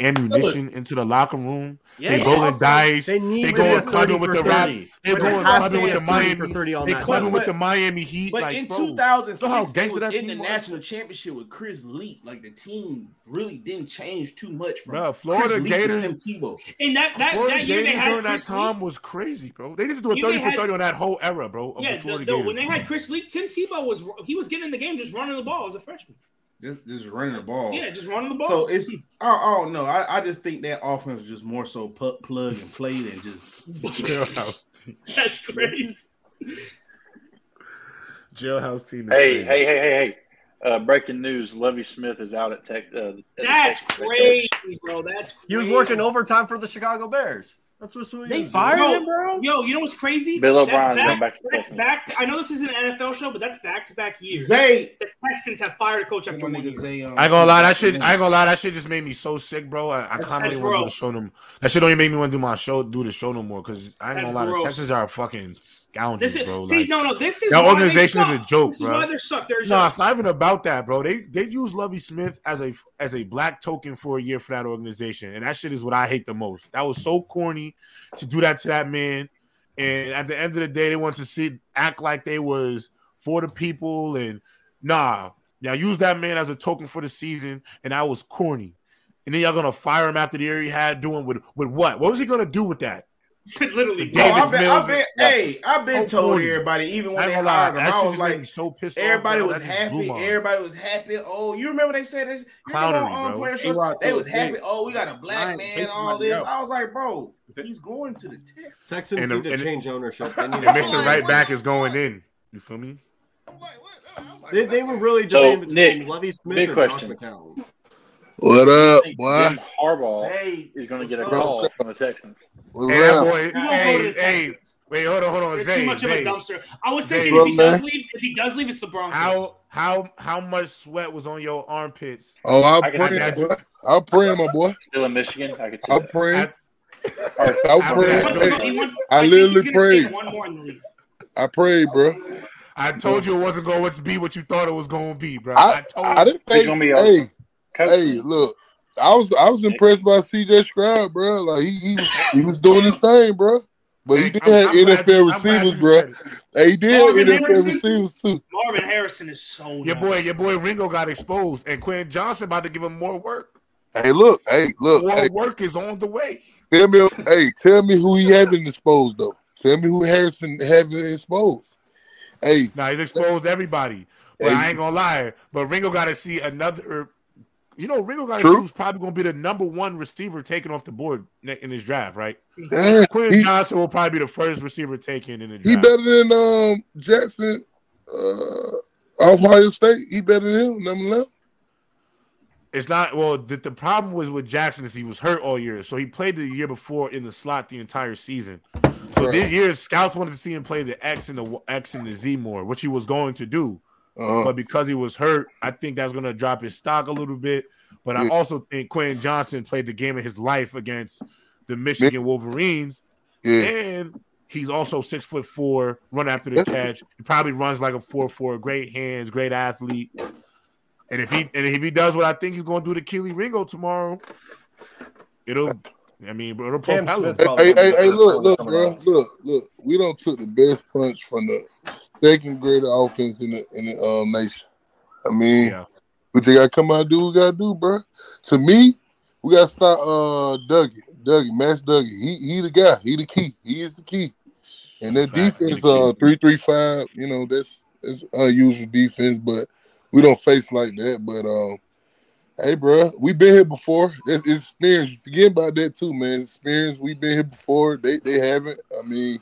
[0.00, 1.78] ammunition into the locker room?
[1.98, 2.34] Yeah, they yeah.
[2.34, 3.06] rolling dice.
[3.06, 4.68] They need They to going be a 30 clubbing with the rap.
[4.68, 6.34] They But going it has to clubbing with the Miami.
[6.34, 8.32] for 30 on They clubbing with the Miami Heat.
[8.32, 10.48] But like, in bro, 2006, know how they was in the was?
[10.48, 12.20] national championship with Chris Leak.
[12.24, 16.00] Like the team really didn't change too much from Bro, Florida Chris Leak to Gators-
[16.00, 16.58] Tim Tebow.
[16.80, 18.82] And that that, Florida that year they had during that time Leak.
[18.82, 19.76] was crazy, bro.
[19.76, 21.76] They need to do a thirty they for thirty on that whole era, bro.
[21.78, 22.46] Yeah, the no, Florida no, Gators.
[22.46, 25.12] when they had Chris Leak, Tim Tebow was he was getting in the game just
[25.12, 26.16] running the ball as a freshman.
[26.60, 27.72] This, this is running the ball.
[27.74, 28.48] Yeah, just running the ball.
[28.48, 29.84] So it's I, I don't know.
[29.84, 33.20] I, I just think that offense is just more so pu- plug and play than
[33.22, 34.68] just Jailhouse
[35.14, 35.94] that's crazy.
[38.34, 39.10] Jailhouse team.
[39.12, 39.48] is Hey, crazy.
[39.48, 40.16] hey, hey, hey, hey.
[40.64, 42.84] Uh, breaking news: Lovie Smith is out at Tech.
[42.96, 44.78] Uh, That's Texas Tech crazy, Coach.
[44.82, 45.02] bro.
[45.02, 47.56] That's He was working overtime for the Chicago Bears.
[47.84, 48.94] That's what Sweeney They was fired doing.
[48.94, 49.40] him, bro.
[49.42, 50.38] Yo, you know what's crazy?
[50.40, 52.14] Bill That's O'Brien's back- going back to That's back.
[52.18, 54.46] I know this is an NFL show, but that's back to back years.
[54.46, 54.94] Zay.
[54.98, 56.80] The Texans have fired a coach My after one nigga year.
[56.80, 58.00] Zay, um, I ain't gonna lie, that shit.
[58.00, 59.90] I ain't gonna lie, that shit just made me so sick, bro.
[59.90, 60.94] I, I kind of want to do the gross.
[60.94, 61.30] show them.
[61.60, 63.42] That shit don't even make me want to do my show, do the show no
[63.42, 63.60] more.
[63.60, 64.62] Because I ain't That's gonna lie, gross.
[64.62, 65.56] the Texans are fucking
[65.94, 66.62] scoundrels, This is bro.
[66.62, 67.14] see, Like, no, no.
[67.14, 69.48] This is that organization is a joke, This is why they suck.
[69.48, 71.02] They're no, it's not even about that, bro.
[71.02, 74.54] They they use Lovie Smith as a as a black token for a year for
[74.54, 76.70] that organization, and that shit is what I hate the most.
[76.72, 77.74] That was so corny
[78.16, 79.28] to do that to that man.
[79.76, 82.90] And at the end of the day, they want to see act like they was
[83.18, 84.40] for the people, and
[84.82, 85.30] nah,
[85.60, 88.74] now use that man as a token for the season, and that was corny.
[89.26, 91.98] And then y'all gonna fire him after the year he had doing with with what?
[91.98, 93.06] What was he gonna do with that?
[93.60, 94.06] literally.
[94.10, 96.50] Davis I've been, Mills I've been, hey, I've been told corny.
[96.50, 99.04] everybody, even when ain't they gonna lie, hired him, I was like, so pissed off.
[99.04, 99.48] everybody bro.
[99.48, 100.24] was That just blew happy.
[100.24, 101.16] Everybody was happy.
[101.24, 102.40] Oh, you remember they said this?
[102.40, 103.40] You Clownery, remember on bro.
[103.40, 103.76] player shows?
[103.76, 104.52] A-Rod They was told happy.
[104.54, 106.32] Jake, Oh, we got a black Ryan man, hates all this.
[106.32, 106.48] else.
[106.48, 108.86] I was like, bro, he's going to the Texans.
[108.88, 110.34] Texans And need the- to change ownership.
[110.34, 111.04] They, need And Mr.
[111.04, 112.22] Right Back is going in.
[112.52, 112.96] You feel me?
[113.46, 113.92] I'm like, what?
[114.16, 117.10] I'm like, They, they were really So, between Nick, Lovie Smith big or question.
[117.10, 117.64] Josh McCown.
[118.38, 119.48] What up, boy?
[119.48, 121.42] Jim Harbaugh Hey, is going to get a what's up?
[121.42, 122.36] call from the Texans.
[122.72, 123.24] What's Hey, up?
[123.26, 123.42] boy.
[123.46, 124.58] He won't go to Hey, hey.
[124.90, 125.56] Wait, hold on, hold on.
[125.56, 126.20] They're Zay, too much Zay.
[126.22, 126.62] of a dumpster.
[126.84, 127.30] I was Zay.
[127.30, 127.84] thinking if he does man.
[127.84, 129.14] leave, if he does leave, it's the Broncos.
[129.14, 132.34] How how how much sweat was on your armpits?
[132.44, 133.54] Oh, I'll I pray, I got boy.
[133.86, 134.72] I'll pray, my boy.
[134.80, 136.10] Still in Michigan, I could see I'll that.
[136.10, 136.36] pray.
[136.36, 136.54] At-
[137.68, 138.10] I'll I pray.
[138.10, 140.12] He was- wants Hey, to go- he wants- I literally he's gonna stay prayed.
[140.12, 140.80] One more in the league.
[141.36, 142.14] I prayed, bro.
[142.76, 145.18] I told you it wasn't going to be what you thought it was going to
[145.18, 145.54] be, bro.
[145.54, 146.66] I, I, told I didn't He's think.
[146.66, 147.28] gonna be Hey, coach.
[147.76, 148.56] Hey, look.
[149.00, 151.42] I was I was impressed by CJ Stroud, bro.
[151.42, 153.60] Like he he was, he was doing his thing, bro.
[154.06, 155.26] But he did I'm- have I'm NFL glad
[155.64, 156.12] receivers, bro.
[156.54, 157.66] Hey, he did Marvin have NFL Harrison?
[157.72, 158.42] receivers too.
[158.52, 160.04] Marvin Harrison is so Your nice.
[160.04, 163.60] boy, your boy Ringo got exposed, and Quinn Johnson about to give him more work.
[163.94, 166.42] Hey, look, hey, look, More hey, work is on the way.
[166.72, 169.34] tell me, hey, tell me who he hasn't exposed though.
[169.56, 171.76] Tell me who Harrison hasn't exposed.
[172.42, 174.06] Hey, Now he's exposed everybody.
[174.38, 174.54] But Hey.
[174.54, 175.32] I ain't gonna lie.
[175.52, 177.08] But Ringo got to see another.
[177.76, 178.52] You know, Ringo got to True.
[178.54, 181.82] see who's probably gonna be the number one receiver taken off the board in his
[181.82, 182.38] draft, right?
[182.70, 185.68] damn, Quinn he, Johnson will probably be the first receiver taken in the draft.
[185.68, 185.84] he draft.
[186.04, 187.62] better than um Jaxon,
[188.12, 189.98] uh, Ohio State.
[190.10, 190.84] He better than him.
[190.84, 191.26] Number eleven.
[192.72, 193.38] It's not well.
[193.38, 196.36] The, the problem was with Jaxon is he was hurt all year, so he played
[196.36, 198.60] the year before in the slot the entire season.
[199.16, 199.32] So Right.
[199.32, 202.12] this year, scouts wanted to see him play the X and the X and the
[202.16, 203.80] Z more, which he was going to do.
[204.16, 204.44] Uh-huh.
[204.44, 207.36] But because he was hurt, I think that's going to drop his stock a little
[207.36, 207.66] bit.
[208.04, 211.22] But I also think Quinn Johnson played the game of his life against
[211.66, 213.02] the Michigan Wolverines,
[213.42, 217.02] Yeah, and he's also six foot four, run after the catch.
[217.16, 220.10] He probably runs like a four four, great hands, great athlete.
[221.10, 223.04] And if he and if he does what I think he's going to do to
[223.04, 224.20] Kelee Ringo tomorrow,
[225.46, 225.72] it'll.
[226.28, 227.06] I mean, it'll Cam.
[227.06, 229.04] Smith Hey, probably hey, hey, hey, look, look, bro, out.
[229.04, 229.64] look, look.
[229.78, 231.66] We don't took the best punch from the
[232.22, 234.66] second greatest offense in the in the um nation.
[235.26, 235.84] I mean, Yeah,
[236.32, 237.98] what they gotta come out and do, we gotta do, bro.
[238.44, 238.94] To me,
[239.42, 242.08] we gotta start uh Dougie, Dougie, Max Dougie.
[242.08, 242.96] He he the guy.
[243.02, 243.54] He the key.
[243.62, 244.32] He is the key.
[245.00, 247.06] And that Fact, defense, uh, three three five.
[247.14, 249.66] You know, that's that's unusual defense, but
[250.12, 251.18] we don't face like that.
[251.24, 251.78] But um,
[252.62, 254.14] hey, bro, we been here before.
[254.26, 255.10] It's, it's experience.
[255.10, 256.34] You Forget about that too, man.
[256.34, 256.98] It's experience.
[256.98, 257.96] We've been here before.
[257.96, 258.80] They they haven't.
[258.98, 259.38] I mean,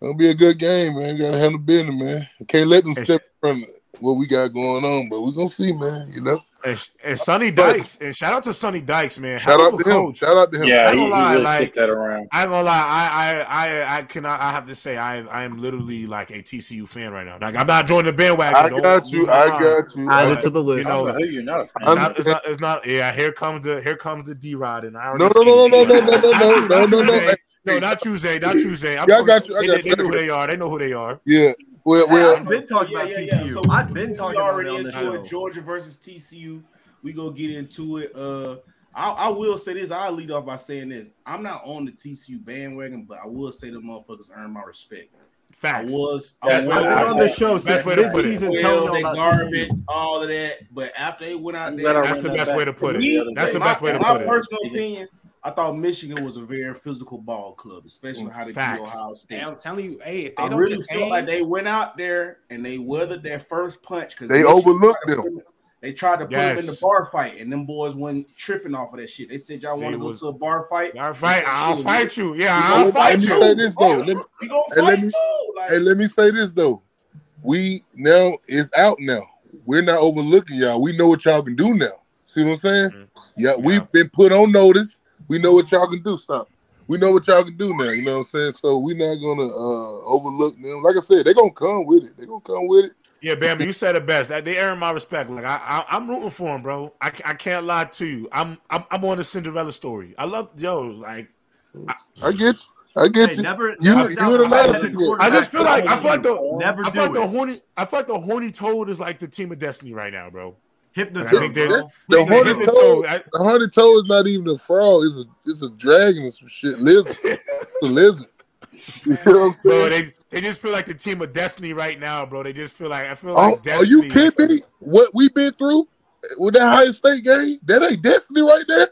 [0.00, 1.16] it'll be a good game, man.
[1.16, 2.28] gotta handle business, man.
[2.48, 3.70] Can't let them step in front of
[4.00, 6.10] what we got going on, but we gonna see, man.
[6.12, 6.40] You know.
[6.64, 9.40] And, and Sonny Dykes, and shout out to Sonny Dykes, man.
[9.40, 10.14] Shout out of a to him.
[10.14, 10.68] Shout out to him.
[10.68, 12.28] Yeah, I he, ain't gonna lie, really like- that around.
[12.32, 14.40] I ain't gonna lie, I I I I cannot.
[14.40, 17.38] I have to say, I I am literally like a TCU fan right now.
[17.40, 18.56] Like I'm not joining the bandwagon.
[18.56, 19.26] I don't got you.
[19.26, 19.62] my I mind.
[19.62, 20.10] got you.
[20.10, 20.88] Add it to the list.
[20.88, 22.42] I know, don't know you're not It's not, it's not.
[22.46, 22.86] It's not.
[22.86, 25.66] Yeah, here comes the here comes the D Rod, and I already No, no, no,
[25.66, 27.32] no, no, no, no, no, no, no, no, no.
[27.64, 28.98] No, not Tuesday, not Tuesday.
[28.98, 30.46] I'm Yeah, I got you, I got they, you, they I know who they are.
[30.48, 31.20] They know who they are.
[31.24, 31.52] Yeah.
[31.84, 33.64] Well, well, I've been talking about TCU.
[33.68, 35.14] I've been we talking about it already on the into show.
[35.14, 35.26] it.
[35.28, 36.62] Georgia versus TCU.
[37.02, 38.12] We go get into it.
[38.14, 38.56] Uh,
[38.94, 39.90] I, I will say this.
[39.90, 41.10] I'll lead off by saying this.
[41.26, 45.14] I'm not on the TCU bandwagon, but I will say the motherfuckers earn my respect.
[45.14, 45.18] I
[45.54, 45.92] Facts.
[45.92, 46.36] was.
[46.42, 48.28] I That's was I've been on the show since way to put it.
[48.28, 49.82] mid-season well, telling they y'all garbage, TCU.
[49.88, 50.58] all of that.
[50.72, 53.34] But after they went out there, That's the best way to put it.
[53.34, 54.26] That's the best way to put it.
[54.26, 55.08] My personal opinion,
[55.44, 58.80] I thought Michigan was a very physical ball club, especially how they beat Facts.
[58.80, 59.38] Ohio State.
[59.38, 61.66] Hey, I'm telling you, hey, if they I don't really contain, felt like they went
[61.66, 65.42] out there and they weathered their first punch because They overlooked them.
[65.80, 68.92] They tried to put them in the bar fight, and them boys went tripping off
[68.92, 69.28] of that shit.
[69.28, 70.96] They said y'all want to go to a bar fight.
[70.96, 72.34] All right, I'll Shit, fight you.
[72.36, 73.38] Yeah, we I'll gonna let fight me you.
[73.40, 73.96] say this though.
[73.96, 75.52] Let me, We gonna Hey, let fight me- too.
[75.56, 76.82] Like, hey, let me say this though.
[77.42, 79.22] We now it's out now.
[79.66, 80.80] We're not overlooking y'all.
[80.80, 81.86] We know what y'all can do now.
[82.26, 82.90] See what I'm saying?
[82.90, 83.08] Mhm.
[83.36, 83.56] Yeah, Yeah.
[83.64, 85.00] we've been put on notice.
[85.32, 86.18] We know what y'all can do.
[86.18, 86.50] Stop.
[86.86, 87.90] We know what y'all can do now.
[87.90, 88.52] You know what I'm saying?
[88.52, 90.82] So we're not gonna uh overlook them.
[90.82, 92.16] Like I said, they're gonna come with it.
[92.18, 92.92] They're gonna come with it.
[93.22, 94.28] Yeah, Bama, you said it best.
[94.28, 95.30] They earn my respect.
[95.30, 96.92] Like I, I I'm rooting for them, bro.
[97.00, 98.28] I, I can't lie to you.
[98.32, 100.14] I'm I'm I'm on the Cinderella story.
[100.18, 100.82] I love yo.
[100.82, 101.28] Like
[102.22, 103.02] I get you.
[103.02, 103.42] I get Hey, you.
[103.42, 105.20] never, You- never you doubt would a have let high-headed do it.
[105.20, 107.30] I just feel like I feel like the never I feel like the it.
[107.30, 110.28] horny I feel like the horny toad is like the team of destiny right now,
[110.28, 110.56] bro.
[110.92, 111.68] Hypnotism, I think bro.
[111.68, 115.02] they're- The The horny hypnotoad, toad, I- the horny toad is not even a frog.
[115.04, 116.78] It's a it's a dragon or some shit.
[116.80, 117.16] Lizard.
[117.24, 117.42] It's
[117.82, 118.26] a lizard.
[119.04, 119.16] You know
[119.46, 122.42] what I'm bro, they they just feel like the team of destiny right now, bro.
[122.42, 124.60] They just feel like I feel Oh, like are you kidding me?
[124.80, 125.86] What we been through
[126.38, 127.58] with that high State game?
[127.64, 128.88] That ain't destiny right there.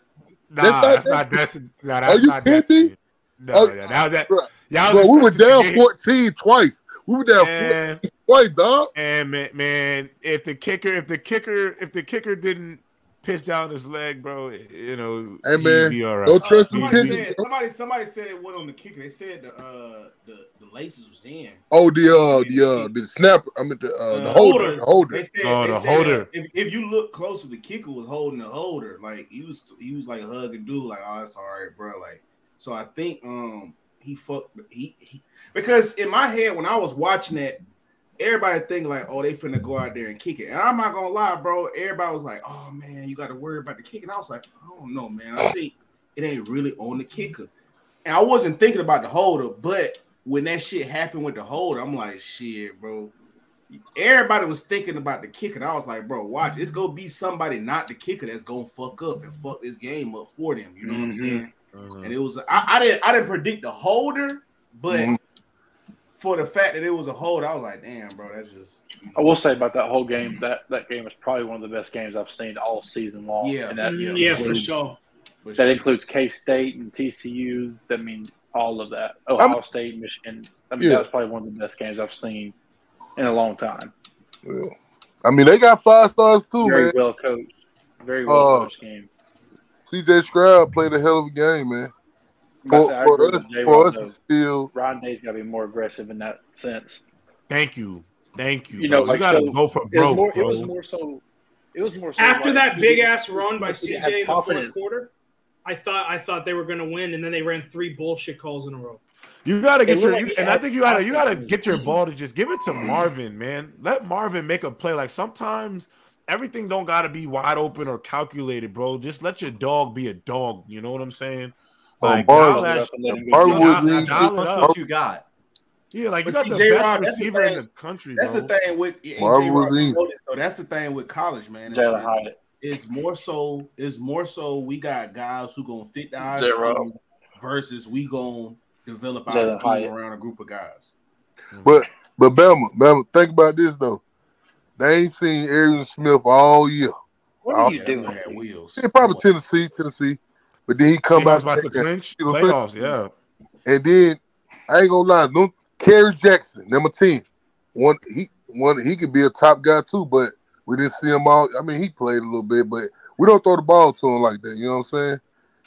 [0.49, 1.69] Nah, That's not that's not destiny.
[1.83, 2.83] That's Are you kidding destiny.
[2.91, 2.97] me?
[3.41, 4.29] No, Oh, yeah, that, that,
[4.69, 6.83] y'all Bro, we were down get- 14 twice.
[7.11, 8.89] We were down And, 14 dog.
[8.95, 12.79] and man, man, if the kicker, if the kicker, if the kicker didn't
[13.23, 16.29] piss down his leg, bro, you know, Hey, he'd man, be all right.
[16.29, 17.25] Don't trust the somebody He- kicker.
[17.25, 19.01] said somebody somebody said it went on the kicker.
[19.03, 21.51] They said the uh the, the laces was in.
[21.73, 23.51] Oh, the uh, the uh, the snapper.
[23.59, 24.77] I mean the uh, the Uh, holder, holder.
[24.77, 25.17] the holder.
[25.17, 26.23] They said, Oh, they the said, holder.
[26.23, 29.01] uh, if, if you look closer, the kicker was holding the holder.
[29.03, 31.99] Like he was he was like hugging dude, like, oh, it's all right, bro.
[31.99, 32.23] Like,
[32.57, 35.21] so I think um he fucked he, he
[35.55, 37.63] because in my head when I was watching it,
[38.19, 40.47] everybody think like, oh, they finna go out there and kick it.
[40.49, 41.67] And I'm not gonna lie, bro.
[41.67, 44.03] Everybody was like, oh man, you got to worry about the kick.
[44.03, 45.39] And I was like, I don't know, man.
[45.39, 45.73] I think
[46.17, 47.49] it ain't really on the kicker.
[48.05, 51.81] And I wasn't thinking about the holder, but when that shit happened with the holder,
[51.81, 53.11] I'm like, shit, bro.
[53.97, 55.57] Everybody was thinking about the kicker.
[55.57, 58.67] And I was like, bro, watch, it's gonna be somebody not the kicker that's gonna
[58.67, 60.75] fuck up and fuck this game up for them.
[60.77, 61.19] You know what I'm Mhm.
[61.19, 61.53] saying?
[61.75, 62.05] Mhm.
[62.05, 64.43] And it was I, I didn't I didn't predict the holder,
[64.83, 65.19] But Mhm.
[66.21, 68.85] For the fact that it was a hold, I was like, damn, bro, that's just
[69.17, 71.75] I will say about that whole game that that game is probably one of the
[71.77, 73.47] best games I've seen all season long.
[73.47, 73.71] Yeah.
[73.71, 74.99] and that, Mm, yeah, yeah, for sure.
[75.43, 75.71] for That sure.
[75.73, 77.75] includes K State and TCU.
[77.91, 79.13] I mean, all of that.
[79.29, 80.45] Ohio State, Michigan.
[80.71, 80.97] I mean, Yeah.
[80.97, 82.53] that was probably one of the best games I've seen
[83.17, 83.93] in a long time.
[84.45, 84.67] Yeah.
[85.25, 86.93] I mean, they got five stars too, Very man.
[86.95, 87.53] well coached.
[88.05, 89.09] Very well Uh, coached game.
[89.91, 91.93] CJ Stroud played a hell of a game, man.
[92.65, 94.09] But For, for us, for us, though.
[94.09, 97.03] still Ryan Day's got to be more aggressive in that sense.
[97.49, 98.05] Thank you,
[98.37, 98.81] thank you.
[98.81, 99.15] You know, bro.
[99.15, 100.33] you gotta so go for It was broke, more.
[100.33, 100.43] bro.
[100.43, 101.23] It was more so.
[101.75, 104.73] It was more so After like, that big ass run by CJ in the fourth
[104.73, 105.11] quarter,
[105.65, 108.39] I thought I thought they were going to win, and then they ran three bullshit
[108.39, 109.01] calls in a row.
[109.45, 111.79] You gotta get It your, you, and I think you gotta, you gotta get your
[111.79, 113.73] ball to just give it to Marvin, man.
[113.81, 114.93] Let Marvin make a play.
[114.93, 115.89] Like sometimes
[116.29, 118.99] everything don't gotta be wide open or calculated, bro.
[118.99, 120.65] Just let your dog be a dog.
[120.69, 121.55] You know what I'm saying?
[122.03, 123.65] Oh, Like, Marvin- dial that Up and let him go Marvin deep.
[123.65, 124.69] was dial- in- dial it That's up.
[124.69, 125.27] what you got.
[125.93, 128.15] Yeah, like you But got see, the J-Rod, best that's the receiver in the country,
[128.19, 128.41] That's bro.
[128.43, 129.93] the thing with and Marvin J-Rod, was you in.
[129.95, 130.19] know this.
[130.37, 131.75] That's the thing with college, man.
[131.75, 132.41] Jalen It's, Hyatt.
[132.63, 133.69] it's more so.
[133.77, 134.61] It's more so.
[134.61, 136.75] We got guys who gonna fit our Zero.
[136.75, 136.93] scheme
[137.43, 138.55] versus we gonna
[138.87, 140.93] develop our Jalen scheme around a group of guys.
[141.53, 141.65] Mm.
[141.65, 141.85] But
[142.17, 144.01] but Bama, Bama, think about this though.
[144.79, 146.93] They ain't seen Arian Smith all year.
[147.43, 148.03] What are you doing?
[148.03, 148.79] that had wheels.
[148.81, 150.19] Yeah, probably Tennessee, Tennessee.
[150.71, 152.75] But then he come Seahawks out about to and, clinch you know what I'm playoffs.
[152.77, 153.09] Yeah,
[153.75, 154.21] and then
[154.69, 157.23] I ain't gonna lie, no Kerry Jackson, number 10.
[157.73, 160.29] One he one he could be a top guy too, but
[160.67, 161.49] we didn't see him all.
[161.61, 162.85] I mean, he played a little bit, but
[163.19, 164.55] we don't throw the ball to him like that.
[164.59, 165.19] You know what I'm saying?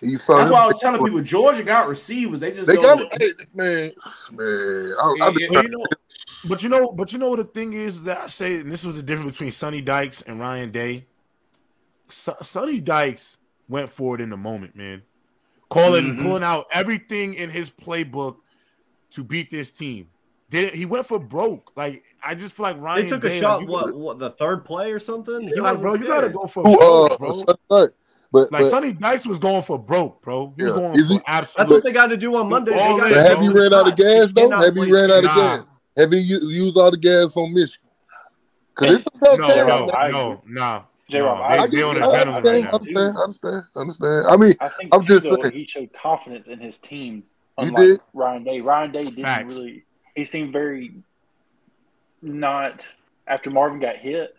[0.03, 2.39] And you saw That's why I was telling people Georgia got receivers.
[2.39, 3.91] They just They don't- got hey, man,
[4.31, 4.95] man.
[5.01, 5.85] I, Yeah, I, yeah, But you know,
[6.45, 8.85] but you know, but you know what the thing is that I say, and this
[8.85, 11.07] was the difference between Sonny Dykes and Ryan Day.
[12.07, 13.35] Son- Sonny Dykes
[13.69, 15.02] went for it in the moment, man,
[15.69, 16.22] calling, Mhm.
[16.22, 18.38] pulling out everything in his playbook
[19.11, 20.07] to beat this team.
[20.49, 21.72] Did he went for broke?
[21.76, 23.03] Like I just feel like Ryan.
[23.06, 23.61] They took Day, a shot.
[23.61, 24.19] Like, what, gotta- what?
[24.19, 25.41] The third play or something?
[25.41, 27.30] He like, wasn't bro, you gotta go for who, uh, broke, bro.
[27.69, 27.94] Sunday.
[28.31, 30.53] But, Like but, Sonny Dykes was going for broke, bro.
[30.57, 30.80] He was Yeah.
[30.80, 32.73] going Is for he- That's what they got to do on Monday.
[32.73, 34.49] They All gotta but have you ran out of gas though?
[34.49, 35.80] Have you ran out of gas?
[35.98, 37.90] Have you used all the gas on Michigan?
[38.76, 39.68] Because it's a tough No, game.
[39.68, 40.41] no, man.
[40.48, 40.84] No,
[41.14, 41.19] nah.
[41.19, 41.44] J-Rob, no.
[41.44, 41.77] I They, I, agree.
[41.77, 44.26] they get, on I a gentleman right understand, understand, understand, understand.
[44.30, 45.53] I mean, I think I'm just though, saying.
[45.53, 47.23] he showed confidence in his team.
[47.60, 48.02] He did.
[48.14, 48.61] Ryan Day.
[48.61, 49.53] Ryan Day didn't Facts.
[49.56, 49.84] really.
[50.15, 50.94] He seemed very
[52.22, 52.81] not
[53.27, 54.35] after Marvin got hit.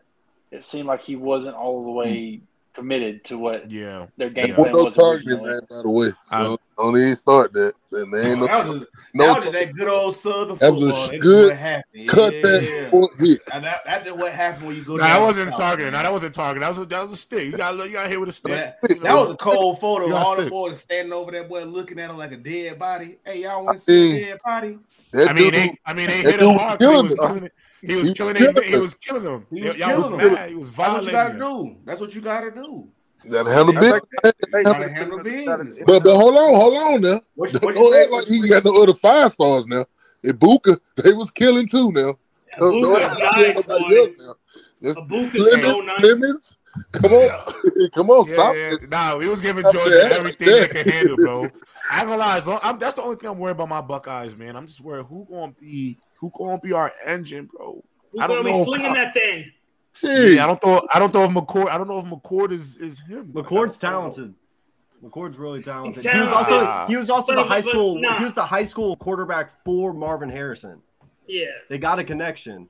[0.51, 2.41] It seemed like he wasn't all the way
[2.75, 4.07] committed to what Yeah.
[4.17, 4.55] their game Yeah.
[4.57, 5.51] Plan no was targeting, originally.
[5.51, 6.09] man, by the way.
[6.31, 7.73] I- Don't, don't even start that.
[7.93, 10.73] Then there ain't no, that was just, no that, was that good old Southern That
[10.75, 11.09] was a football.
[11.09, 12.09] That's good what happened.
[12.09, 12.91] contact Yeah.
[12.91, 13.41] point hit.
[13.55, 14.97] And that, that's what happened when you go.
[14.97, 15.93] Nah, that wasn't south, targeting.
[15.93, 16.05] Nah, man.
[16.05, 16.61] that wasn't targeting.
[16.63, 17.45] That was a, that was a stick.
[17.45, 18.53] You got you got hit with a stick.
[18.53, 20.07] That, You that was a cold photo.
[20.07, 22.79] You gotta All the boys standing over that boy looking at him like a dead
[22.79, 23.19] body.
[23.25, 24.79] Hey, y'all want to see a dead body?
[25.15, 26.81] I mean, dude, they, I mean, they that hit him dude hard.
[26.81, 27.19] 'cause He was him.
[27.19, 27.51] killing.
[27.87, 28.35] He was killing.
[28.35, 28.63] was Him.
[28.63, 29.47] He was killing him.
[29.53, 30.33] He was Y'all was killing him.
[30.35, 30.49] mad.
[30.49, 31.67] He was That's what you got to violating.
[31.67, 31.75] him.
[31.75, 31.77] do.
[31.85, 32.89] That's what you got to do.
[33.27, 33.81] that handle Yeah.
[33.81, 34.65] big.
[34.67, 35.83] You handle business.
[35.87, 37.21] But but hold on, hold on now.
[37.35, 39.85] What, you- what Don't you act like he got no other five stars now.
[40.25, 42.15] Ibuka, they was killing too now.
[42.59, 44.01] Don't- don't Ibuka's act like nice, nobody boy.
[44.01, 44.35] else now.
[44.83, 46.01] Just Abuka's so Clemens, nice.
[46.01, 46.57] Clemens,
[46.93, 48.73] come on, come on, Yeah, stop yeah.
[48.75, 48.91] it.
[48.91, 50.13] Nah, he was giving Stop Georgia that.
[50.13, 51.49] everything they could handle, bro.
[51.91, 52.37] I ain't gonna lie.
[52.39, 54.57] As long, I'm, that's the only thing I'm worried about my Buckeyes, man.
[54.57, 57.85] I'm just worried who gonna be who gonna be our engine, bro.
[58.13, 59.51] Who's I don't going to be slinging that thing?
[59.95, 60.35] Shit.
[60.35, 60.89] Yeah, I don't know.
[60.95, 61.69] I don't know if McCord.
[61.69, 63.27] I don't know if McCord is is him.
[63.33, 64.11] McCord's I don't know.
[64.13, 64.35] talented.
[65.05, 66.03] McCord's really talented.
[66.03, 68.19] He's He was also he was also But- the high but school nah.
[68.19, 70.81] he was the high school quarterback for Marvin Harrison.
[71.27, 71.47] Yeah.
[71.69, 72.69] They got a connection.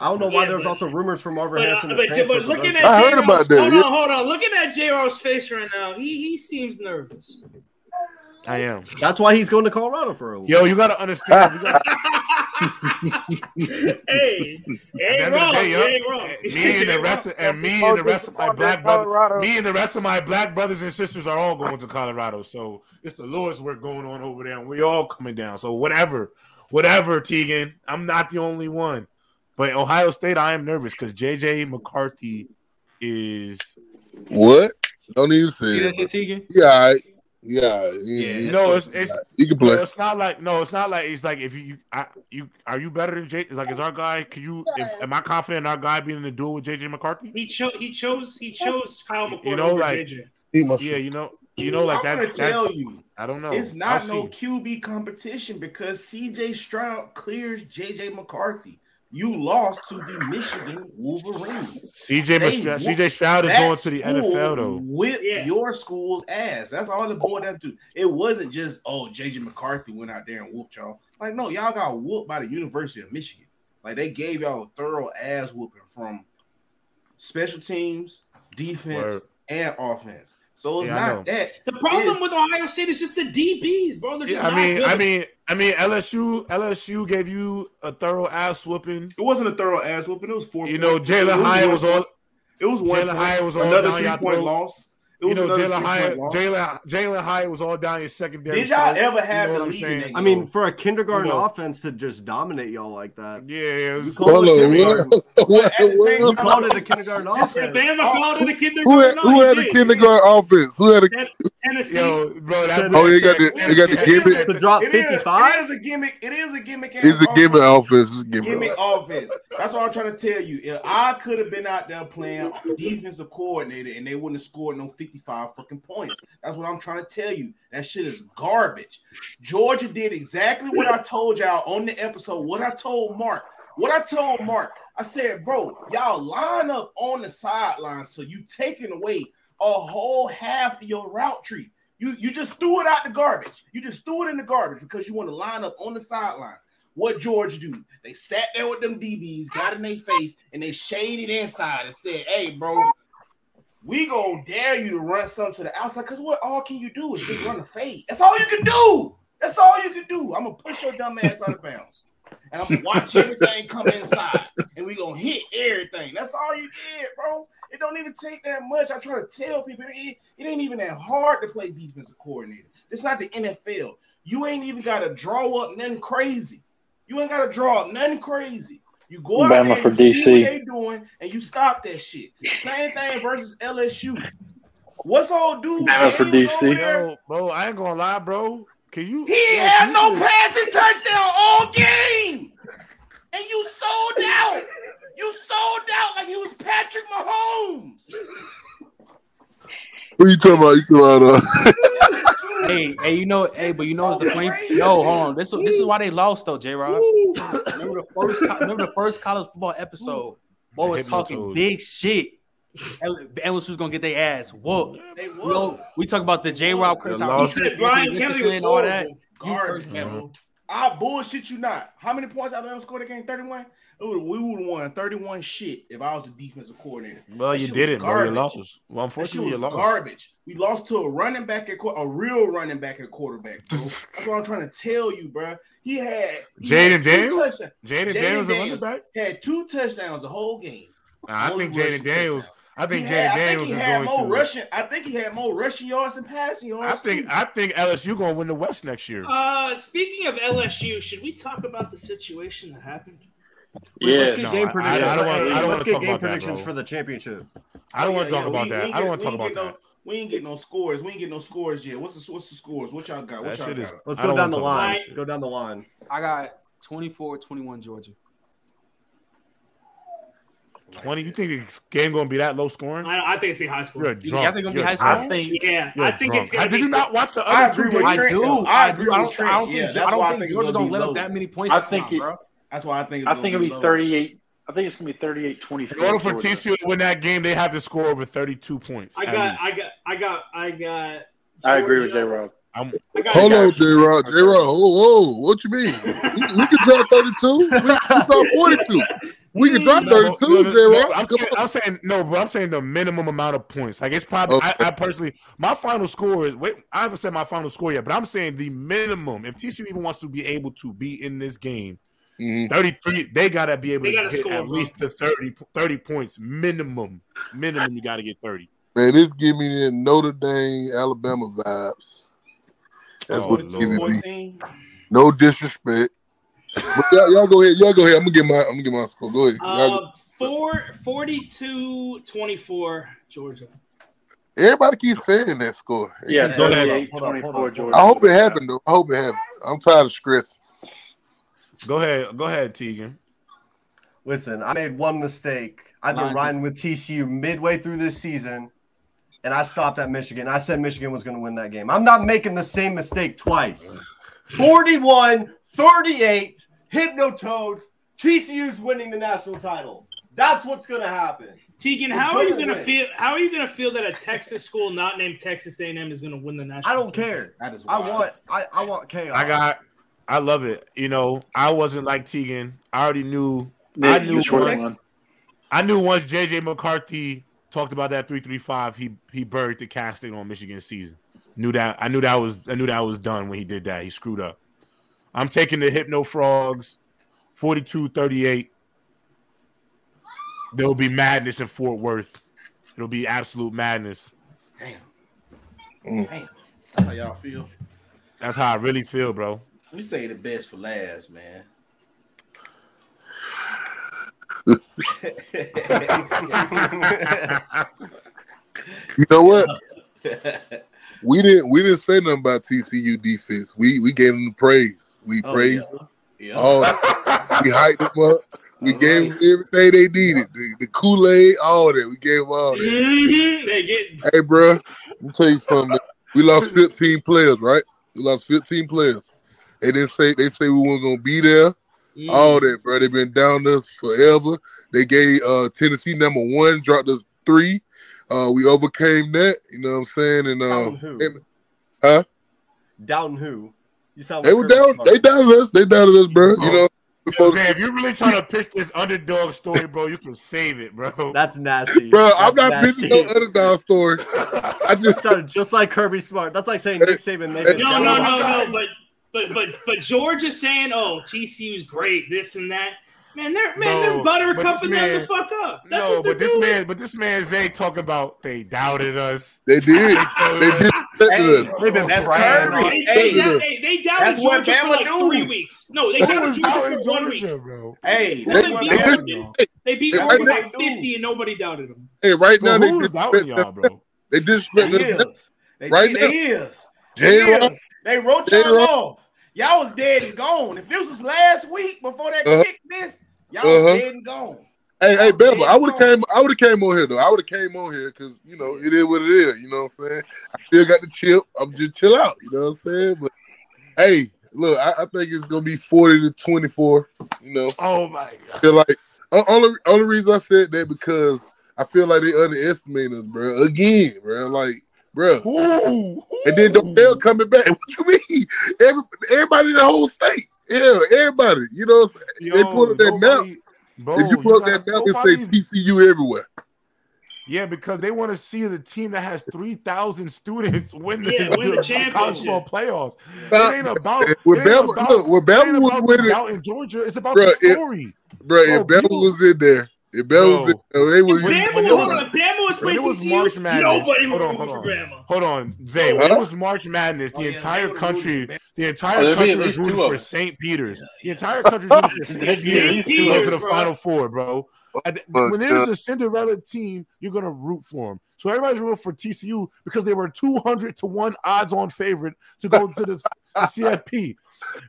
[0.00, 1.88] I don't know why Yeah, there was but- also rumors from Marvin But, uh, Harrison.
[1.90, 4.10] to but, transfer but to looking those- at I heard about that, Hold on, hold
[4.10, 4.26] on.
[4.26, 7.42] Looking at J Ro's face right now, he he seems nervous.
[8.46, 8.84] I am.
[9.00, 10.48] That's why he's going to Colorado for a while.
[10.48, 11.54] Yo, you gotta understand.
[11.54, 11.80] You gotta,
[13.56, 15.52] hey, you At the ain't end of the wrong.
[15.54, 16.28] day, You yup, ain't wrong.
[16.44, 19.56] me and the rest of, and me and the rest of my black brothers, me
[19.58, 22.42] and the rest of my black brothers and sisters are all going to Colorado.
[22.42, 25.58] So it's the Lord's work going on over there, and we all coming down.
[25.58, 26.32] So whatever,
[26.70, 27.74] whatever, Tegan.
[27.88, 29.06] I'm not the only one.
[29.56, 32.48] But Ohio State, I am nervous because JJ McCarthy
[33.00, 33.58] is
[34.28, 34.70] What?
[35.14, 35.82] Don't even say See it.
[35.82, 36.46] that shit, Tegan?
[36.50, 37.02] Yeah, all right.
[37.46, 38.32] Yeah, yeah.
[38.34, 39.76] he, No, it's it's he can no, play.
[39.76, 42.78] it's not like no, it's not like it's like if you, you I you are
[42.78, 43.40] you better than J?
[43.42, 44.24] It's like is our guy?
[44.24, 44.64] Can you?
[44.76, 47.30] If, am I confident in our guy being in the duel with JJ McCarthy?
[47.34, 47.72] He chose.
[47.78, 48.36] He chose.
[48.36, 50.24] He chose Kyle McCord You know, over like- JJ.
[50.52, 50.82] He must.
[50.82, 52.76] Yeah, you know, you know, like I'm that's tell that's.
[52.76, 53.52] you, I don't know.
[53.52, 54.46] it's I'll not no see.
[54.46, 58.78] QB competition because CJ Stroud clears JJ McCarthy.
[59.12, 61.94] You lost to the Michigan Wolverines.
[62.06, 64.78] CJ They Mastra- CJ Stroud is going to the NFL though.
[64.82, 65.44] Whip Yeah.
[65.46, 66.70] your school's ass.
[66.70, 67.76] That's all it boiled down to.
[67.94, 71.00] It wasn't just oh JJ McCarthy went out there and whooped y'all.
[71.20, 73.46] Like no, y'all got whooped by the University of Michigan.
[73.84, 76.24] Like they gave y'all a thorough ass whooping from
[77.16, 78.24] special teams,
[78.56, 79.22] defense, Word.
[79.48, 80.36] and offense.
[80.58, 81.52] So it's Yeah, not that.
[81.66, 84.18] The problem It's- with Ohio State is just the DBs, bro.
[84.18, 84.84] They're just Yeah, I not mean, good.
[84.86, 89.12] I mean, I mean, LSU, LSU gave you a thorough ass whooping.
[89.18, 90.30] It wasn't a thorough ass whooping.
[90.30, 90.66] It was four.
[90.66, 92.04] You know, point- Jalen it Hyatt was point- all.
[92.58, 93.00] It was one.
[93.00, 93.18] Jalen point.
[93.18, 94.44] Hyatt was all another three point throat.
[94.44, 94.92] loss.
[95.18, 96.18] It You know, another Jalen Hyatt.
[96.18, 98.60] Jalen, Jalen Hyatt was all down your secondary.
[98.60, 99.02] Did y'all throat.
[99.02, 100.00] ever You have know the lead in saying?
[100.12, 101.44] that I mean, for a kindergarten You know.
[101.46, 103.48] offense to just dominate y'all like that.
[103.48, 103.96] Yeah, yeah.
[103.96, 105.10] it was- call Hold on, kindergarten.
[105.10, 105.24] what?
[105.48, 106.18] what, at the same what?
[106.20, 107.54] You time- called it a kindergarten offense.
[107.56, 110.74] Bama Oh, called it a Who had, who had a kindergarten offense?
[110.76, 111.08] Who had a
[111.64, 111.98] Tennessee.
[111.98, 114.46] Yo, bro, that Oh, they got the- they got the gimmick?
[114.48, 115.54] To drop It is- 55?
[115.54, 116.14] It is a gimmick.
[116.20, 116.92] It is a gimmick.
[116.94, 117.86] It's a gimmick offense.
[117.86, 118.08] offense.
[118.10, 118.48] It's a gimmick.
[118.50, 119.30] Gimmick offense.
[119.30, 119.40] offense.
[119.56, 120.60] That's what I'm trying to tell you.
[120.62, 124.76] If I could have been out there playing defensive coordinator and they wouldn't have scored
[124.76, 126.20] no 55 fucking points.
[126.42, 127.54] That's what I'm trying to tell you.
[127.72, 129.00] That shit is garbage.
[129.40, 132.40] Georgia did exactly what I told y'all on the episode.
[132.42, 133.44] What I told Mark.
[133.76, 134.70] What I told Mark.
[134.98, 139.24] I said, bro, y'all line up on the sideline so you taking away
[139.60, 141.70] a whole half of your route tree.
[141.98, 143.64] You you just threw it out the garbage.
[143.72, 146.00] You just threw it in the garbage because you want to line up on the
[146.00, 146.56] sideline.
[146.94, 147.84] What George do?
[148.02, 151.94] They sat there with them DBs, got in their face, and they shaded inside and
[151.94, 152.90] said, "Hey, bro,
[153.86, 156.06] we gonna dare you to run something to the outside.
[156.06, 158.04] Cause what all can you do is just run a fade.
[158.08, 159.14] That's all you can do.
[159.40, 160.34] That's all you can do.
[160.34, 162.04] I'm gonna push your dumb ass out of bounds,
[162.50, 164.46] and I'm gonna watch everything come inside,
[164.76, 166.14] and we gonna hit everything.
[166.14, 167.46] That's all you did, bro.
[167.70, 168.90] It don't even take that much.
[168.90, 172.68] I try to tell people it, it ain't even that hard to play defensive coordinator.
[172.90, 173.94] It's not the NFL.
[174.24, 176.62] You ain't even got to draw up nothing crazy.
[177.06, 178.80] You ain't got to draw up nothing crazy.
[179.08, 180.42] You go out Bama there, for you see DC.
[180.42, 182.30] what they doing, and you stop that shit.
[182.62, 184.20] Same thing versus LSU.
[184.98, 185.86] What's old dude?
[185.86, 186.76] Bama for DC.
[186.76, 187.06] there?
[187.08, 188.66] Yo, bro, I ain't gonna lie, bro.
[188.90, 189.24] Can you?
[189.26, 192.52] He yo, had no you- passing touchdown all game,
[193.32, 194.62] and you sold out.
[195.16, 198.10] You sold out like he was Patrick Mahomes.
[200.18, 200.70] Who you talking about?
[200.72, 201.22] You talking about?
[201.22, 201.72] Uh,
[202.66, 204.52] Hey, hey, you know, hey, but you know what the so flame.
[204.70, 205.34] No, hold on.
[205.36, 206.74] This this is why they lost though, J.
[206.74, 206.94] Rob.
[206.94, 210.36] Remember the first remember the first college football episode?
[210.74, 212.28] Boy was talking big shit.
[212.76, 215.00] LSU was gonna get their ass whooped.
[215.16, 216.74] They You know, we talk about the J.
[216.74, 219.06] Rob, Chris, The how loss- He said Brian Kelly was all that.
[219.06, 219.18] horrible.
[219.38, 220.30] garbage, first, bro.
[220.68, 221.94] I bullshit you not.
[221.96, 223.24] How many points Alabama scored that game?
[223.24, 223.60] 31?
[223.60, 224.08] It would- We
[224.38, 227.22] would have won 31 shit if I was the defensive coordinator.
[227.34, 228.24] Well, That you did was it, bro.
[228.24, 228.80] You lost.
[228.88, 229.74] Well, unfortunately, you lost.
[229.74, 230.34] garbage.
[230.46, 233.78] We lost to a running back at a real running back at quarterback, bro.
[233.80, 235.56] That's what I'm trying to tell you, bro.
[235.82, 237.60] He had Jayden Daniels?
[237.60, 239.02] Jayden Jayden Daniels, a running back.
[239.14, 240.88] had two touchdowns the whole game.
[241.26, 242.44] Nah, I think Jayden Daniels.
[242.44, 242.52] touchdown.
[242.78, 244.32] I think Jayden Daniels is had going more to.
[244.32, 244.62] rushing.
[244.70, 246.92] I think he had more rushing yards than passing yards.
[246.92, 247.32] I think too.
[247.32, 249.24] I think LSU going to win the West next year.
[249.26, 253.18] Uh, speaking of LSU, should we talk about the situation that happened?
[254.00, 255.84] Yeah, let's get no, game I- I- I don't wanna- Hey, I don't let's wanna
[255.84, 257.44] get talk game about that, predictions for the championship.
[257.94, 258.84] I don't oh, want to Yeah, talk yeah, about we- that.
[258.86, 259.76] we I don't want to talk about no- that.
[260.04, 261.02] We ain't get no scores.
[261.02, 261.98] We ain't get no scores yet.
[262.00, 262.92] What's the what's the scores?
[262.92, 263.38] What y'all got?
[263.42, 263.82] What That y'all shit got?
[263.86, 263.92] is.
[264.04, 264.98] Let's go down the line.
[265.16, 265.84] Go down the line.
[266.08, 266.50] I got
[266.88, 268.12] 24-21 Georgia.
[270.92, 271.22] Twenty.
[271.22, 273.06] You think this game going to be that low scoring?
[273.06, 274.02] I, I think it's be high school.
[274.02, 274.54] You're a You drunk.
[274.54, 275.08] think it's gonna be high a school?
[275.12, 275.24] drunk.
[275.24, 276.42] I think yeah, You're I a think drunk.
[276.42, 278.18] it's gonna How- Did you not watch the other two agree with games?
[278.20, 278.44] I do.
[278.66, 279.12] I I agree do.
[279.12, 279.32] I with don't.
[279.32, 279.50] Trent.
[279.50, 280.06] I don't Yeah, think.
[280.06, 281.08] I don't think think Georgia's gonna gonna let low.
[281.08, 281.74] up that many points.
[281.74, 282.36] I think time, it- bro.
[282.70, 283.80] That's why I think it's I think it'll be low.
[283.80, 284.40] 38.
[284.68, 285.96] I think it's gonna be 38 24.
[285.96, 289.16] In order for TCU to win that game, they have to score over 32 points.
[289.16, 289.60] I got.
[289.60, 291.22] I got, I got, I got.
[291.64, 292.20] I agree with J.
[292.20, 292.26] Georgia.
[292.26, 292.50] Rob.
[292.74, 294.26] I'm, I Hold on, J Rod.
[294.26, 294.66] J Rod.
[294.66, 295.36] Whoa, whoa.
[295.38, 295.94] What you mean?
[296.04, 297.58] We, we can drop 32.
[297.58, 299.02] We, we drop 42.
[299.54, 301.12] We can drop No, 32, no, no, J no, Rod.
[301.14, 304.02] I'm, saying, I'm saying no, but I'm saying the minimum amount of points.
[304.02, 307.44] Like it's probably I, I personally my final score is wait, I haven't said my
[307.44, 309.46] final score yet, but I'm saying the minimum.
[309.46, 311.98] If TCU even wants to be able to be in this game,
[312.40, 312.68] Mhm.
[312.68, 314.78] 33, they gotta be able They to gotta hit score, at bro.
[314.78, 317.20] least the 30, 30 points minimum.
[317.52, 318.68] Minimum, you gotta get 30.
[318.94, 322.26] Man, this give me the Notre Dame, Alabama vibes.
[323.28, 324.58] That's Oh, what it's giving me.
[325.10, 326.10] No disrespect.
[326.74, 327.76] But y'all, y'all go ahead.
[327.78, 328.16] Y'all go ahead.
[328.16, 328.54] I'm gonna get my.
[328.56, 329.32] I'm gonna get my score.
[329.32, 329.60] Go ahead.
[329.62, 333.68] Y'all go- Uh, four, 42 24 Georgia.
[334.56, 336.14] Everybody keeps saying that score.
[336.22, 336.88] It Yeah, keeps- Go ahead.
[336.88, 337.70] 38 Hold on, hold on, 24.
[337.70, 337.96] Georgia.
[337.96, 338.80] I hope it happened though.
[338.86, 339.38] I hope it happened.
[339.66, 340.58] I'm tired of stress.
[341.86, 343.18] Go ahead, go ahead, Tegan.
[344.24, 345.94] Listen, I made one mistake.
[346.02, 348.70] I've been riding with TCU midway through this season,
[349.44, 350.48] and I stopped at Michigan.
[350.48, 351.90] I said Michigan was going to win that game.
[351.90, 353.96] I'm not making the same mistake twice.
[354.56, 357.82] 41 38, Hypnotoads.
[358.18, 360.06] TCU's winning the national title.
[360.34, 361.48] That's what's gonna happen.
[361.78, 363.06] Tegan, We're how are you gonna gonna feel?
[363.16, 366.36] How are you gonna feel that a Texas school not named Texas A&M is gonna
[366.36, 366.90] win the national?
[366.90, 367.24] I don't title?
[367.24, 367.54] care.
[367.60, 369.36] That is I want I, I want chaos.
[369.36, 369.80] I got.
[370.28, 370.88] I love it.
[370.96, 372.78] You know, I wasn't like Tegan.
[372.92, 373.70] I already knew.
[373.94, 374.42] Yeah, I knew.
[374.50, 374.98] Once-
[375.70, 379.86] I knew once JJ McCarthy talked about that three three five, he he buried the
[379.86, 381.16] casting on Michigan season.
[381.56, 381.96] Knew that.
[382.00, 382.60] I knew that was.
[382.68, 384.02] I knew that was done when he did that.
[384.04, 384.58] He screwed up.
[385.34, 386.96] I'm taking the Hypno Frogs,
[387.60, 388.68] 42-38.
[390.72, 392.40] There will be madness in Fort Worth.
[392.96, 394.32] It'll be absolute madness.
[394.78, 394.96] Damn.
[396.06, 396.30] Mm.
[396.30, 396.48] Damn.
[396.94, 397.68] That's how y'all feel.
[398.40, 399.60] That's how I really feel, bro.
[399.96, 401.64] We say the best for last, man.
[409.16, 409.68] You know what?
[411.22, 413.74] We didn't we didn't say nothing about TCU defense.
[413.76, 415.14] We we gave them the praise.
[415.24, 415.84] We Oh, praised
[416.38, 416.54] yeah.
[416.54, 416.80] all
[417.64, 418.40] we hyped them up.
[418.80, 419.30] We All gave right.
[419.32, 420.46] them everything they needed.
[420.52, 422.06] The, the Kool-Aid, all that.
[422.10, 422.84] We gave them all that.
[422.84, 423.66] Mhm.
[423.66, 424.82] They get Hey, bro, let
[425.22, 425.88] me tell you something.
[425.88, 425.98] man.
[426.34, 427.82] We lost 15 players, right?
[428.14, 429.32] We lost 15 players.
[429.86, 431.72] They didn't say they say we weren't gonna be there.
[432.16, 432.28] Mm.
[432.30, 432.98] All that, bro.
[432.98, 434.58] They've been down us forever.
[434.92, 437.80] They gave uh Tennessee number one, dropped us three.
[438.28, 439.58] Uh, we overcame that.
[439.70, 440.46] You know what I'm saying?
[440.48, 441.18] And down um, who?
[441.20, 441.40] and-
[442.02, 442.24] huh?
[443.04, 443.72] Down who?
[444.16, 444.94] You sound They like were down.
[444.94, 445.08] Smart.
[445.08, 445.70] They doubted us.
[445.70, 446.48] They doubted us, bro.
[446.48, 446.88] You know.
[447.38, 450.78] Yo, Zay, if you're really trying to pitch this underdog story, bro, you can save
[450.80, 451.32] it, bro.
[451.34, 452.08] That's nasty.
[452.08, 453.02] Bro, I'm not nasty.
[453.02, 454.18] pitching no underdog story.
[454.34, 456.52] I just sounded just like Kirby Smart.
[456.52, 457.52] That's like saying Nick Saban.
[457.52, 458.72] They Hey, No, no, no, no.
[458.72, 458.88] But
[459.44, 462.94] but but but George is saying, "Oh, TCU's great, this and that."
[463.34, 465.82] Man, they're man, No, they're butter cupping them the fuck up.
[465.90, 466.60] That's no, but this doing.
[466.62, 469.58] man, but this man Zay talking about they doubted us.
[469.66, 470.16] they did.
[470.58, 470.92] They did.
[471.30, 472.84] Hey, They've been that's bragging Kirby.
[472.84, 475.28] on- They, Hey, they, doubt- they, they doubted that's what Georgia for like do.
[475.28, 475.90] three weeks.
[475.90, 477.42] No, they doubted was Georgia doubting for one week.
[477.62, 477.96] Bro?
[478.04, 479.52] hey, They that's beat what they- Bama Oregon.
[479.84, 482.08] They beat Hey, Oregon right by 50 and nobody doubted them.
[482.22, 484.02] Hey, right now they who doubting y'all, bro?
[484.30, 485.50] They They disrespect us.
[485.78, 486.26] They, Right they, now.
[486.64, 486.86] is.
[487.16, 487.72] They J-Rock.
[487.72, 487.78] is.
[488.04, 489.18] They wrote y'all off.
[489.56, 490.76] Y'all was dead and gone.
[490.76, 492.62] If this was last week before that Uh-huh.
[492.62, 493.94] kick this, y'all Uh-huh.
[493.96, 494.58] dead and gone.
[495.00, 496.22] Hey, hey, man, I would have came.
[496.34, 497.16] I would have came on here though.
[497.16, 499.62] I would have came on here because you know it is what it is.
[499.62, 500.22] You know what I'm saying?
[500.54, 501.42] I still got the chip.
[501.58, 502.36] I'm just chill out.
[502.42, 503.16] You know what I'm saying?
[503.18, 503.30] But
[503.96, 507.08] hey, look, I, I think it's gonna be 40 to 24.
[507.42, 508.56] You know, Oh my god.
[508.56, 508.96] I feel like
[509.48, 513.62] only only reason I said that because I feel like they underestimate us, bro.
[513.62, 514.48] Again, bro.
[514.48, 514.74] Like,
[515.16, 515.40] bro.
[515.44, 517.66] Ooh, And then Dale coming back.
[517.68, 518.46] What do you mean?
[518.80, 519.02] Every,
[519.32, 520.44] everybody in the whole state.
[520.70, 521.62] Yeah, everybody.
[521.72, 522.54] You know, what I'm saying?
[522.54, 523.56] they pull up that map.
[523.98, 526.46] Bro, if you pull up that map and say nobody's- TCU everywhere.
[527.48, 531.32] Yeah, because they want to see the team that has three thousand students win the,
[531.32, 532.36] Yeah, win the college championship.
[532.44, 533.14] football playoffs.
[533.46, 533.72] Stop.
[533.72, 537.04] It ain't about When it Bama- look, when it Bama was winning- out in Georgia.
[537.04, 538.12] It's about Bruh, the it- story.
[538.42, 539.88] Bro, if Bama was in there,
[540.18, 542.76] if Bama was in they would When- Bama, when it hold was- on, Bama was
[542.78, 543.30] playing it was TCU.
[543.30, 544.90] March Madness- Nobody hold was on, rooting hold for.
[544.90, 545.24] Bama.
[545.26, 546.12] Hold on, Zay.
[546.12, 549.36] When it was March Madness, the Oh, yeah, entire country, rooted, the Oh, entire there'd
[549.38, 550.16] be at country was rooting for.
[550.16, 550.58] St.
[550.58, 551.02] Peter's.
[551.22, 552.40] The entire country was rooting for St.
[552.40, 553.60] There'd be at Peter's to go to them.
[553.60, 554.68] the Final Four, bro.
[555.28, 558.20] When there's a Cinderella team, you're gonna root for them.
[558.38, 562.68] So everybody's rooting for TCU because they were 200 to one odds on favorite to
[562.68, 563.16] go to the,
[563.54, 564.36] the CFP.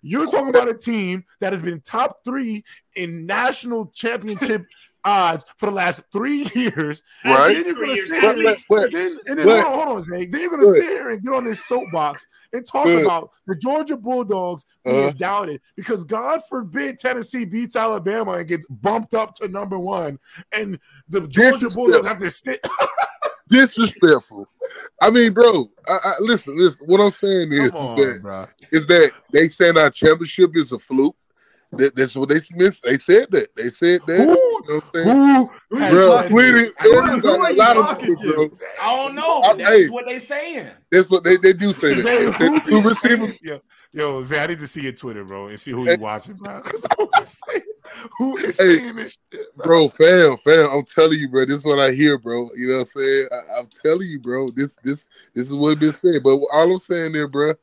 [0.02, 2.64] You're talking about a team that has been top three
[2.95, 4.65] in national championship
[5.06, 7.02] odds for the last three years.
[7.23, 7.56] Right.
[7.56, 9.98] And then you're gonna Three sit here, But- but- and then but- hold on, hold
[9.98, 10.26] on, Zay.
[10.26, 13.56] Then you're gonna sit here and get on this soapbox and talk But- about the
[13.56, 15.14] Georgia Bulldogs being Uh-huh.
[15.18, 20.19] doubted because God forbid Tennessee beats Alabama and gets bumped up to number one,
[20.52, 20.77] and
[21.07, 22.60] the Georgia Bulldogs have to sit.
[23.48, 24.48] disrespectful.
[25.02, 26.86] I mean, bro, I, I, listen, listen.
[26.88, 28.45] What I'm saying is, Come is on, that bro.
[28.72, 31.15] is that they saying our championship is a fluke.
[31.74, 32.84] That, that's what they missed.
[32.84, 33.48] They said that.
[33.57, 34.18] They said that.
[34.18, 35.49] Who- You know what I'm saying?
[35.69, 36.72] Who Bro, said Quitty.
[36.82, 38.49] Who- who are a you lot of talking people, bro.
[38.82, 39.90] I don't know, I- that's hey.
[39.90, 40.68] what they saying.
[40.91, 42.02] That's what they, they do say that.
[42.03, 43.34] Zay, They- who two receivers.
[43.41, 43.60] saying-
[43.98, 46.61] Yo, Zay, I need to see your Twitter, bro, and see who you watching, bro.
[46.99, 47.61] who is saying,
[48.15, 49.65] who is Hey, saying this shit, bro?
[49.65, 51.45] Bro, fam, fam, I'm telling you, bro.
[51.45, 52.48] This is what I hear, bro.
[52.56, 53.28] You know what I'm saying?
[53.32, 54.49] I, I'm telling you, bro.
[54.52, 56.22] This, this, this is what been said.
[56.24, 57.53] But all I'm saying there, bro,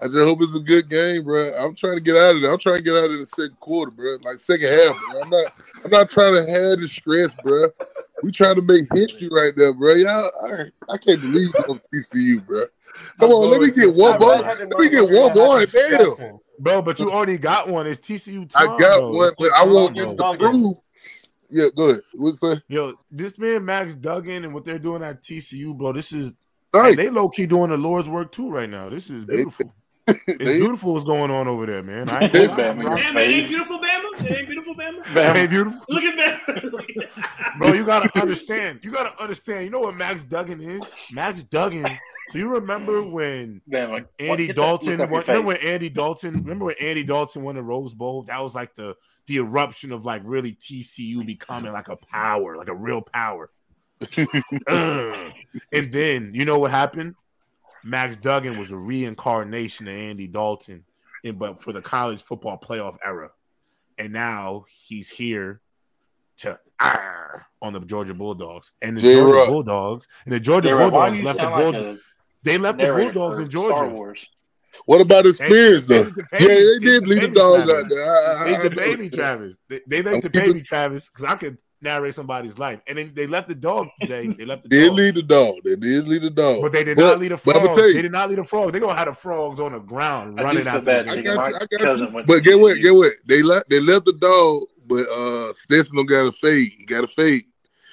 [0.00, 1.50] I just hope it's a good game, bro.
[1.60, 2.50] I'm trying to get out of there.
[2.50, 4.16] I'm trying to get out of the second quarter, bro.
[4.22, 5.20] Like second half, bro.
[5.20, 5.44] I'm not,
[5.84, 7.68] I'm not trying to have the stress, bro.
[8.22, 9.92] We trying to make history right there, bro.
[9.92, 12.64] Y'all, I, I can't believe on TCU, bro.
[13.18, 14.36] Come on, let me get one more.
[14.36, 15.66] Let me get one more.
[15.66, 16.38] Damn.
[16.58, 17.86] Bro, but you already got one.
[17.86, 19.10] It's TCU I got though.
[19.10, 20.14] one, but I want Bro.
[20.14, 20.76] them to prove.
[21.50, 22.00] Yeah, go ahead.
[22.14, 22.62] What's that?
[22.68, 25.92] Yo, this man Max Duggan and what they're doing at TCU, bro.
[25.92, 26.34] This is
[26.74, 26.96] Nice.
[26.96, 28.88] they low key doing the Lord's work too right now.
[28.88, 29.72] This is beautiful.
[30.08, 32.08] It's They- beautiful what's going on over there, man.
[32.08, 32.74] I ain't This- gonna.
[32.74, 32.98] Bama.
[32.98, 34.24] Bama, it ain't beautiful, Bama.
[34.24, 35.02] It ain't beautiful, Bama.
[35.04, 35.36] Bama.
[35.36, 35.80] Ain't beautiful.
[35.88, 37.58] Look at Bama.
[37.58, 38.80] Bro, you gotta understand.
[38.82, 39.64] You gotta understand.
[39.64, 40.92] You know what Max Duggan is?
[41.12, 41.86] Max Duggan.
[42.28, 44.06] So you remember when Bama.
[44.18, 45.56] Andy Get Dalton look won, remember when.
[45.58, 48.22] Andy Dalton remember when Andy Dalton won the Rose Bowl?
[48.24, 48.96] That was like the
[49.26, 53.50] the eruption of like really TCU becoming like a power, like a real power.
[55.72, 57.14] And then you know what happened?
[57.84, 60.84] Max Duggan was a reincarnation of Andy Dalton,
[61.24, 63.30] in, but for the college football playoff era.
[63.98, 65.60] And now he's here
[66.38, 66.58] to
[67.60, 68.72] on the Georgia Bulldogs.
[68.82, 69.32] And the J-Rock.
[69.34, 71.98] Georgia Bulldogs and the Georgia J-Rock, Bulldogs left the sound like Bull, a
[72.42, 73.88] they left the Bulldogs for in Star Georgia.
[73.94, 74.26] Wars.
[74.86, 76.02] What about his They- Spears though?
[76.04, 77.84] the Yeah, baby- they they did the leave the baby dogs Travis.
[77.84, 78.04] out there.
[78.04, 79.16] I- I- They I the baby that.
[79.16, 79.56] Travis.
[79.68, 82.80] They, they let I'm the keeping- baby Travis because I could narrate somebody's life.
[82.86, 84.28] And then they left the dog today.
[84.28, 84.96] They left the Did dog.
[84.96, 85.54] lead the dog.
[85.64, 86.62] They did leave the dog.
[86.62, 87.76] But they did But- not leave the but frogs.
[87.76, 88.72] tell you- They did not leave the frogs.
[88.72, 90.76] They're gonna have the frogs on the ground I running out.
[90.76, 92.24] after bad the I got you, I got you.
[92.26, 92.78] But get what?
[92.78, 93.12] Get what?
[93.26, 93.68] They left.
[93.68, 96.70] They left the dog, but uh, Stetson don't got a fade.
[96.78, 97.44] He got a fade.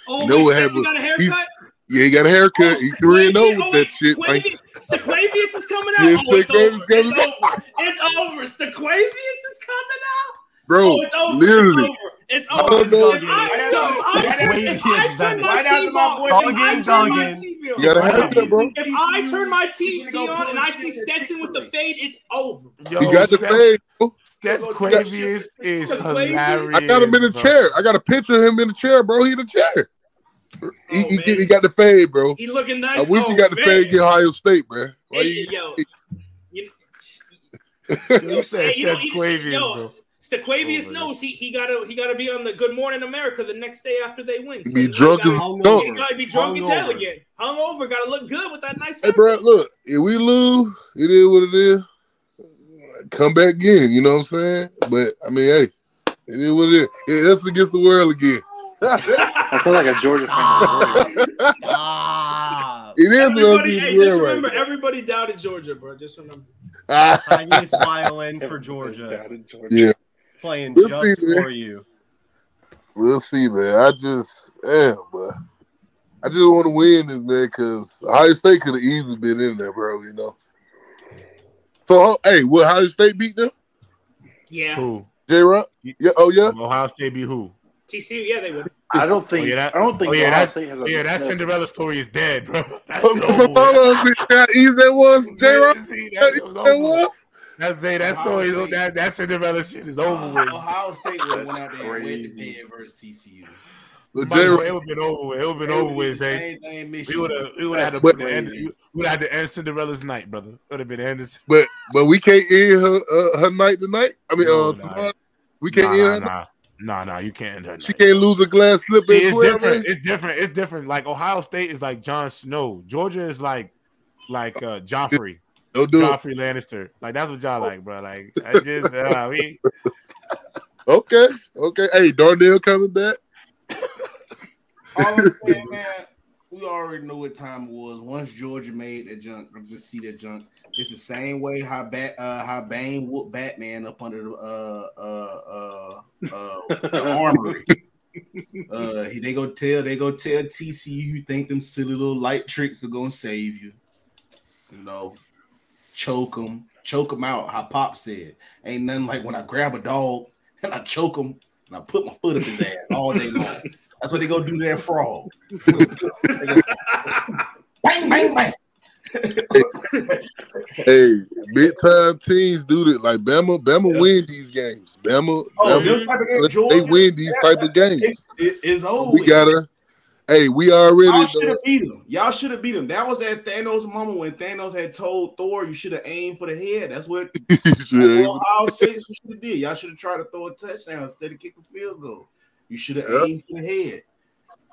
[0.07, 0.85] Oh, You know what Stetson happened?
[0.85, 1.47] got a haircut?
[1.89, 2.77] Yeah, he got a haircut.
[2.77, 4.17] he oh, three and oh zero with oh, that shit.
[4.19, 4.43] Like,
[4.75, 6.05] Stequavius is coming out.
[6.05, 6.85] Yeah, oh, it's Stequavius over.
[6.85, 7.63] coming It's over.
[7.79, 8.43] It's over.
[8.43, 10.35] Stequavius is coming out.
[10.67, 11.35] bro, oh, it's over.
[11.37, 11.97] literally.
[12.29, 12.69] It's I over.
[12.69, 13.13] don't know.
[13.13, 16.27] If I, yo, I, Stequavius if I turn my Right after TV my on, boy
[16.27, 17.41] if I Duggan turn my Duggan.
[17.43, 18.71] TV You got a on, haircut, bro.
[18.75, 22.69] if I turn my TV on and I see Stetson with the fade, it's over.
[22.91, 23.81] Yo, He got the fade.
[23.97, 24.15] bro.
[24.23, 26.01] Steph Quavius is Stequavius.
[26.03, 26.75] hilarious.
[26.75, 27.41] I got him in the bro.
[27.41, 27.69] chair.
[27.75, 29.23] I got a picture of him in the chair, bro.
[29.23, 29.89] He in the chair.
[30.51, 31.23] He, Oh, he, man.
[31.25, 32.35] he got the fade, bro.
[32.35, 32.99] He looking nice.
[32.99, 33.65] I wish oh, he got the man.
[33.65, 34.87] fade against Ohio State, bro.
[35.09, 35.75] Why Hey, you- yo,
[36.51, 36.69] you,
[38.21, 39.93] You said you know, Steph you- Quavius, yo, bro.
[40.21, 43.53] Stequavius Oh, knows he, he gotta he gotta be on the Good Morning America the
[43.53, 44.61] next day after they win.
[44.65, 45.63] He be drunk gotta, as Hungover.
[45.63, 45.83] dog.
[45.83, 46.95] He gotta be drunk as hell Hungover.
[46.95, 47.15] again.
[47.39, 48.99] Hungover, gotta look good with that nice.
[49.01, 51.87] Hey, bro, look, if we lose, it is what it is.
[53.11, 54.69] Come back again, you know what I'm saying?
[54.81, 55.67] But I mean, hey,
[56.27, 56.87] it is what it is.
[57.07, 58.41] Yeah, that's against the world again.
[58.81, 60.35] I feel like a Georgia fan.
[61.63, 65.97] Ah, It is Everybody, against hey, just world remember, right everybody doubted Georgia, bro.
[65.97, 66.45] Just remember.
[67.27, 69.75] Chinese violin for Georgia Down Georgia.
[69.75, 69.91] yeah,
[70.41, 71.43] playing We'll just see, man.
[71.43, 71.85] for you.
[72.95, 73.75] we'll see, man.
[73.79, 75.31] I just, damn, bro.
[76.23, 79.57] I just want to win this, man, because Ohio State could have easily been in
[79.57, 80.01] there, bro.
[80.01, 80.35] You know.
[81.87, 83.51] So, oh, hey, will Ohio State beat them?
[84.49, 85.05] Yeah, Who?
[85.29, 85.41] J.
[85.41, 85.69] Rock?
[85.83, 86.11] Yeah.
[86.17, 86.49] Oh yeah.
[86.49, 87.51] Ohio State be who?
[87.91, 88.23] TCU.
[88.27, 88.69] Yeah, they would.
[88.93, 89.43] I don't think.
[89.43, 90.83] Oh, yeah, that- I don't think oh, yeah, Ohio that's- State has a.
[90.83, 92.63] Oh, yeah, that Cinderella story is dead, bro.
[92.87, 95.55] That's So, so, over hold on, see how easy that was, J.
[95.55, 95.75] Rock.
[95.75, 96.79] That, that was that over.
[96.79, 97.25] was.
[97.59, 98.49] That's say that story.
[98.69, 100.47] That that Cinderella shit is over with.
[100.47, 102.63] Ohio State would have went out there and went to Crazy.
[102.69, 103.47] versus TCU.
[104.15, 104.41] But Might J.
[104.43, 104.65] as well- Rock.
[104.65, 105.39] It would have been over with.
[105.39, 106.17] It would have been over with.
[106.17, 107.51] Say Same we would have.
[107.57, 108.47] We would have had to But- put the end.
[108.49, 110.49] We would have had to end Cinderella's night, brother.
[110.51, 111.29] It would have been ended.
[111.47, 114.13] But but we can't end her uh, her night tonight.
[114.31, 114.77] I mean, No, uh, nah.
[114.77, 115.11] tomorrow.
[115.59, 116.35] We can't Nah, end nah, her.
[116.41, 116.45] nah,
[116.79, 117.19] nah, nah.
[117.19, 117.79] You can't end her.
[117.79, 117.99] She night.
[117.99, 119.83] can't lose a glass slip See, it's different.
[119.83, 119.83] man.
[119.85, 120.39] It's different.
[120.39, 120.87] It's different.
[120.87, 122.83] Like Ohio State is like Jon Snow.
[122.85, 123.73] Georgia is like
[124.29, 125.39] like uh Joffrey.
[125.73, 126.05] Don't do it.
[126.05, 126.89] Joffrey Lannister.
[127.01, 128.01] Like that's what y'all like, bro.
[128.01, 129.59] Like I just uh, we
[130.87, 131.87] Okay, okay.
[131.93, 133.15] Hey, Darnell coming back.
[134.97, 135.85] All I'm saying, man,
[136.51, 137.99] we already know what time it was.
[137.99, 140.45] Once Georgia made that junk, just see that junk.
[140.77, 144.87] It's the same way how Bat, uh, how Bane whooped Batman up under the uh,
[144.97, 147.65] uh, uh, uh, the armory.
[148.71, 152.47] Uh, he, they go tell they go tell TCU you think them silly little light
[152.47, 153.73] tricks are gonna save you.
[154.71, 155.15] You know,
[155.93, 157.49] choke them, choke them out.
[157.49, 158.35] How Pop said,
[158.65, 160.25] ain't nothing like when I grab a dog
[160.63, 163.61] and I choke him and I put my foot up his ass all day long.
[164.01, 165.29] That's what they go do to that frog.
[167.83, 168.53] bang, bang, bang.
[170.75, 171.21] Hey,
[171.53, 173.01] big time teams do that.
[173.01, 173.99] Like Bama, Bama Yeah.
[174.01, 174.97] win these games.
[175.03, 178.01] Bama, Oh, Bama them type of games, they win these type of games.
[178.03, 179.11] It, it- it's over.
[179.11, 179.67] We gotta.
[180.27, 181.09] Hey, we already.
[181.09, 182.03] Y'all should have beat him.
[182.07, 182.85] Y'all should have beat him.
[182.87, 186.45] That was that Thanos moment when Thanos had told Thor, "You should have aimed for
[186.45, 189.57] the head." That's what that's Yeah, what Ohio State should have did.
[189.57, 192.29] Y'all should have tried to throw a touchdown instead of kick a field goal.
[192.69, 193.23] You should have Yeah.
[193.25, 194.03] aimed for the head.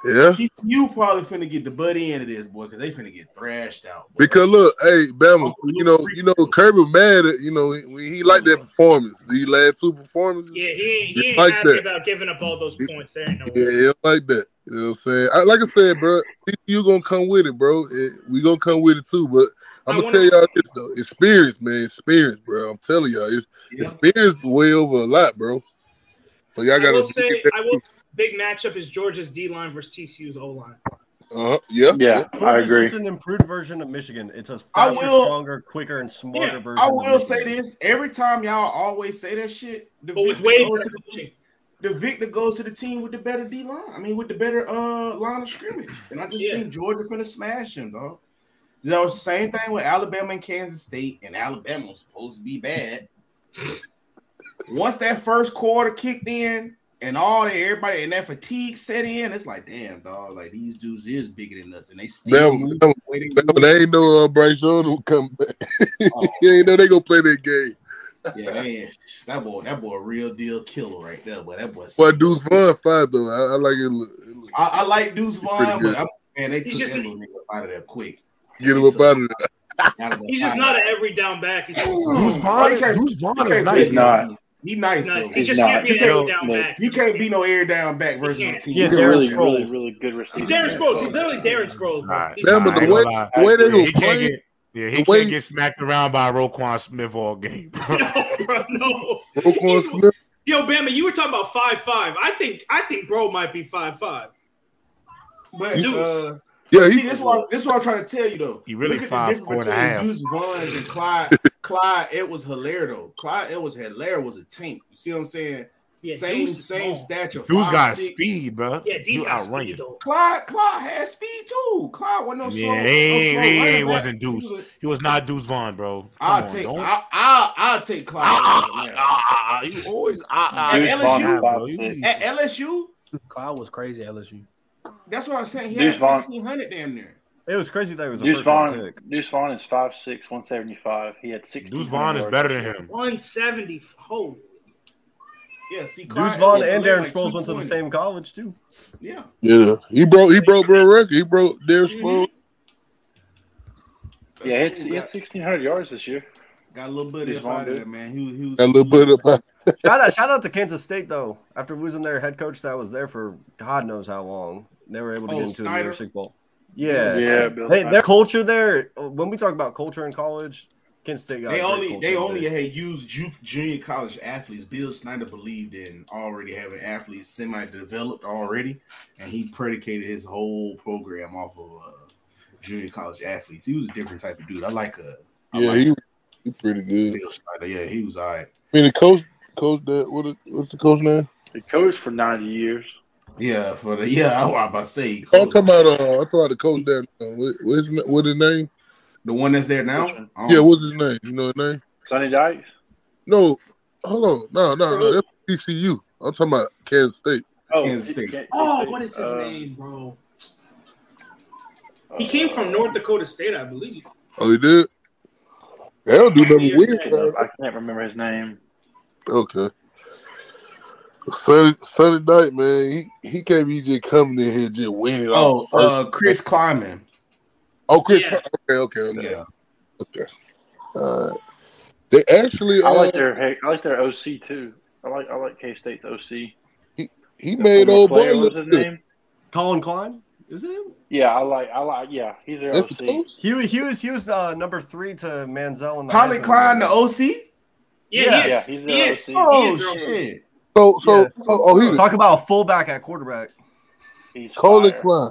[0.04, 0.36] yeah.
[0.62, 3.86] You probably finna get the butt end of this, boy, because they finna get thrashed
[3.86, 4.02] out.
[4.12, 4.16] boy.
[4.18, 7.98] Because look, hey, Bama, oh, you know, you know, Kirby mad at you know when
[7.98, 9.24] he liked that performance.
[9.28, 10.52] These last two performances.
[10.54, 11.80] Yeah, he ain't, he ain't like happy that.
[11.80, 13.14] about giving up all those points.
[13.14, 13.46] There ain't no.
[13.54, 14.46] Yeah, yeah, like that.
[14.66, 15.28] You know what I'm saying?
[15.32, 16.20] I, like I said, bro,
[16.66, 17.86] you gonna come with it, bro.
[17.90, 19.26] It, we gonna come with it too.
[19.28, 19.46] But
[19.86, 22.70] I'm I gonna wanna- tell y'all this though, experience, man, experience, bro.
[22.70, 23.90] I'm telling y'all, it's Yeah.
[23.90, 25.62] experience way over a lot, bro.
[26.56, 27.82] So y'all I gotta will say, I will.
[28.14, 30.76] Big matchup is Georgia's D line versus TCU's O line.
[31.30, 32.84] Uh, yeah, Yeah, I agree.
[32.84, 34.32] just an improved version of Michigan.
[34.34, 36.82] It's a I faster, will- stronger, quicker, and smarter Yeah, version.
[36.82, 40.38] I of will say this: every time y'all always say that shit, the But with
[40.38, 41.32] victor way goes to the
[41.82, 43.90] the victor goes to the team with the better D line.
[43.92, 46.00] I mean, with the better uh line of scrimmage.
[46.10, 46.54] And I just Yeah.
[46.54, 48.20] think Georgia finna smash him, dog.
[48.82, 52.42] That was the same thing with Alabama and Kansas State, and Alabama was supposed to
[52.42, 53.08] be bad.
[54.70, 59.30] Once that first quarter kicked in, and all that everybody and that fatigue set in,
[59.32, 62.60] it's like, damn, dog, like these dudes is bigger than us, and they still Bama-
[62.60, 65.54] move Bama- the they But they ain't know uh, Bryce Young will come back.
[66.14, 66.26] Oh.
[66.40, 67.76] he ain't know they gonna play that game.
[68.34, 68.88] Yeah, man,
[69.26, 71.42] that boy, that boy, a real deal killer right there.
[71.44, 73.30] But that boy, But Deuce Vaughn fine though.
[73.30, 73.88] I, I like it.
[73.88, 76.94] Look, it look- I, I like Deuce Vaughn, but I'm, man, they He's took just
[76.94, 78.22] that an- little nigga out of there quick.
[78.60, 79.28] Get him up out of there.
[80.00, 81.66] Out of there He's just not an every down back.
[81.68, 83.78] He's just Deuce Vaughn, you Deuce Vaughn is nice.
[83.86, 84.36] He's not.
[84.66, 85.28] He nice nice.
[85.28, 85.34] though.
[85.34, 85.70] He just not.
[85.70, 86.76] can't be an Yo, every down Nick, back.
[86.80, 88.74] You can't be no air down back versus You the team.
[88.76, 89.38] Yeah, He's a Darren really, Sproles.
[89.38, 90.38] really, really good receiver.
[90.40, 91.00] He's Darren Sproles.
[91.00, 92.04] He's literally Darren Sproles.
[92.04, 92.18] bro.
[92.18, 93.30] Nah, He's Yeah, but the way gonna lie.
[93.36, 94.42] the way they Yeah, gonna he can't get
[94.74, 97.70] yeah, he can't get smacked around by Roquan Smith all game.
[97.70, 97.96] bro.
[97.96, 98.12] no,
[98.44, 99.20] bro, no.
[99.38, 100.14] Roquan Smith.
[100.44, 102.14] Yo, Bama, you were talking about five five.
[102.20, 104.28] I think I think bro might be five five.
[105.58, 105.94] But Deuce.
[105.94, 106.38] uh,
[106.70, 108.62] Yeah, see, he this what this what I'm trying to tell you though.
[108.66, 110.02] He really Look five, the four difference and a between half.
[110.02, 111.30] Deuce Vaughn and Clyde.
[111.62, 113.12] Clyde, Edwards-Helaire though.
[113.16, 114.82] Clyde, Edwards-Helaire was a tank.
[114.90, 115.66] You see what I'm saying?
[116.02, 116.96] Yeah, same Deuce same small.
[116.96, 117.38] stature.
[117.40, 118.12] Dude's five, got six.
[118.14, 118.82] speed, bro.
[118.84, 119.76] Yeah, these He guys outrun speed you.
[119.76, 119.92] though.
[120.00, 121.90] Clyde, Clyde had speed too.
[121.92, 122.72] Clyde wasn't no slow.
[122.74, 124.50] Yeah, no he, slow he, ain't wasn't He Deuce.
[124.50, 126.02] was a- He was not Deuce Vaughn, bro.
[126.02, 126.78] Come I'll on, take don't.
[126.80, 128.24] I, I, I'll take Clyde.
[128.26, 131.34] Ah, ah, ah, you always ah, ah, At Deuce Vaughn LSU?
[131.36, 131.66] is five bro.
[131.66, 131.96] You six.
[131.96, 132.84] need- At LSU,
[133.28, 134.42] Cloud was crazy at LSU.
[135.08, 135.70] That's what I'm saying.
[135.70, 137.12] He Deuce had Vaughn- 1500 damn near.
[137.48, 139.08] It was crazy that it was a Deuce first round Vaughn, pick.
[139.08, 141.14] Deuce Vaughn is 5'6", 175.
[141.22, 141.70] He had six.
[141.70, 142.86] Deuce Vaughn is better than him.
[142.88, 143.80] One seventy.
[143.96, 144.36] Holy.
[145.72, 147.66] Yeah, see, Clyde Deuce Vaughn and Darren like Sproles went to the 220.
[147.66, 148.54] same college too.
[149.00, 149.22] Yeah.
[149.40, 150.32] Yeah, he broke.
[150.32, 151.10] He broke bro record.
[151.12, 152.00] He broke Darius Mhm.
[152.02, 152.28] Sproles.
[154.44, 155.00] Yeah, he had, That's he cool.
[155.00, 156.24] had sixteen hundred yards this year.
[156.74, 158.16] Got a little buddy Deuce up Vaughn out of there, man.
[158.16, 159.44] He, was- he was Got a little bit about.
[159.84, 161.38] Shout out, shout out to Kansas State though.
[161.56, 165.12] After losing their head coach that was there for God knows how long, they were
[165.12, 165.84] able to Oh, get into the Snyder?
[165.88, 166.34] Music Bowl.
[166.74, 167.92] Yeah, Yeah, Bill They, Snyder.
[167.94, 168.90] their culture there.
[168.96, 170.68] When we talk about culture in college,
[171.04, 171.48] Kansas State got.
[171.48, 172.50] a They great only they only there.
[172.50, 174.64] had used ju- junior college athletes.
[174.64, 178.80] Bill Snyder believed in already having athletes semi developed already,
[179.18, 181.90] and he predicated his whole program off of uh,
[182.60, 183.64] junior college athletes.
[183.64, 184.64] He was a different type of dude.
[184.64, 185.16] I like a
[185.52, 185.94] I Yeah, like he
[186.44, 187.20] he pretty good.
[187.20, 187.72] Bill Snyder.
[187.72, 188.46] Yeah, he was all right.
[188.74, 189.22] I mean, the coach,
[189.54, 190.26] coach that what?
[190.26, 191.28] is- What's the coach name?
[191.54, 192.84] He coached for ninety years.
[193.38, 195.86] Yeah, for the yeah, I was about to say Oh, I'm talking about.
[195.86, 197.00] Uh, I'm talking about the coach there.
[197.20, 198.70] Uh, what, what's his, what his name?
[199.24, 200.28] the one that's there now.
[200.36, 201.18] Oh, Yeah, what's his name?
[201.22, 201.82] You know his name?
[202.06, 202.70] Sonny Dykes.
[203.26, 203.56] No,
[204.04, 204.48] hold on.
[204.52, 205.12] No, no, no.
[205.12, 205.26] That's
[205.66, 205.98] TCU.
[206.22, 207.42] I'm talking about Kansas State.
[207.72, 208.30] Oh, Kansas State.
[208.30, 210.16] Kansas Oh, what is his Uh, name, bro?
[212.16, 214.04] He came from North Dakota State, I believe.
[214.38, 214.86] Oh, he did.
[216.04, 217.34] They don't do nothing Yeah, weird.
[217.36, 218.58] I can't remember his name.
[219.28, 219.68] Okay.
[221.28, 222.90] Sunday, Sunday night, man.
[223.22, 225.28] He he can't be just coming in here just winning.
[225.28, 227.00] Oh, off the first- uh, Chris Klieman.
[227.88, 228.22] oh, Chris.
[228.22, 228.38] yeah.
[228.70, 229.44] Okay, okay, okay, Yeah.
[230.00, 230.24] okay.
[230.94, 231.30] Uh,
[232.10, 234.72] they actually, I uh, like their hey, I like their OC too.
[235.04, 236.52] I like I like K State's OC.
[236.96, 237.08] he
[237.38, 239.00] The made old boy what's his name?
[239.50, 240.22] Collin Klein.
[240.48, 240.92] Is it him?
[241.10, 242.34] Yeah, I like I like yeah.
[242.44, 242.98] He's their That's OC.
[243.06, 243.30] coach.
[243.40, 246.44] He, was- he was he was uh, number three to Manziel in the Collin Heisman
[246.44, 246.86] Klein, the.
[246.88, 247.18] OC.
[247.18, 248.66] Yeah, Yeah, he yeah, is.
[248.66, 249.22] he's he their is.
[249.22, 249.26] OC.
[249.28, 249.98] He Oh is their OC.
[249.98, 250.45] shit!
[250.76, 251.28] So, so, Yeah.
[251.48, 253.48] oh, oh, he Talk about a fullback at quarterback.
[254.34, 255.00] He's Collin fire.
[255.00, 255.30] Klein.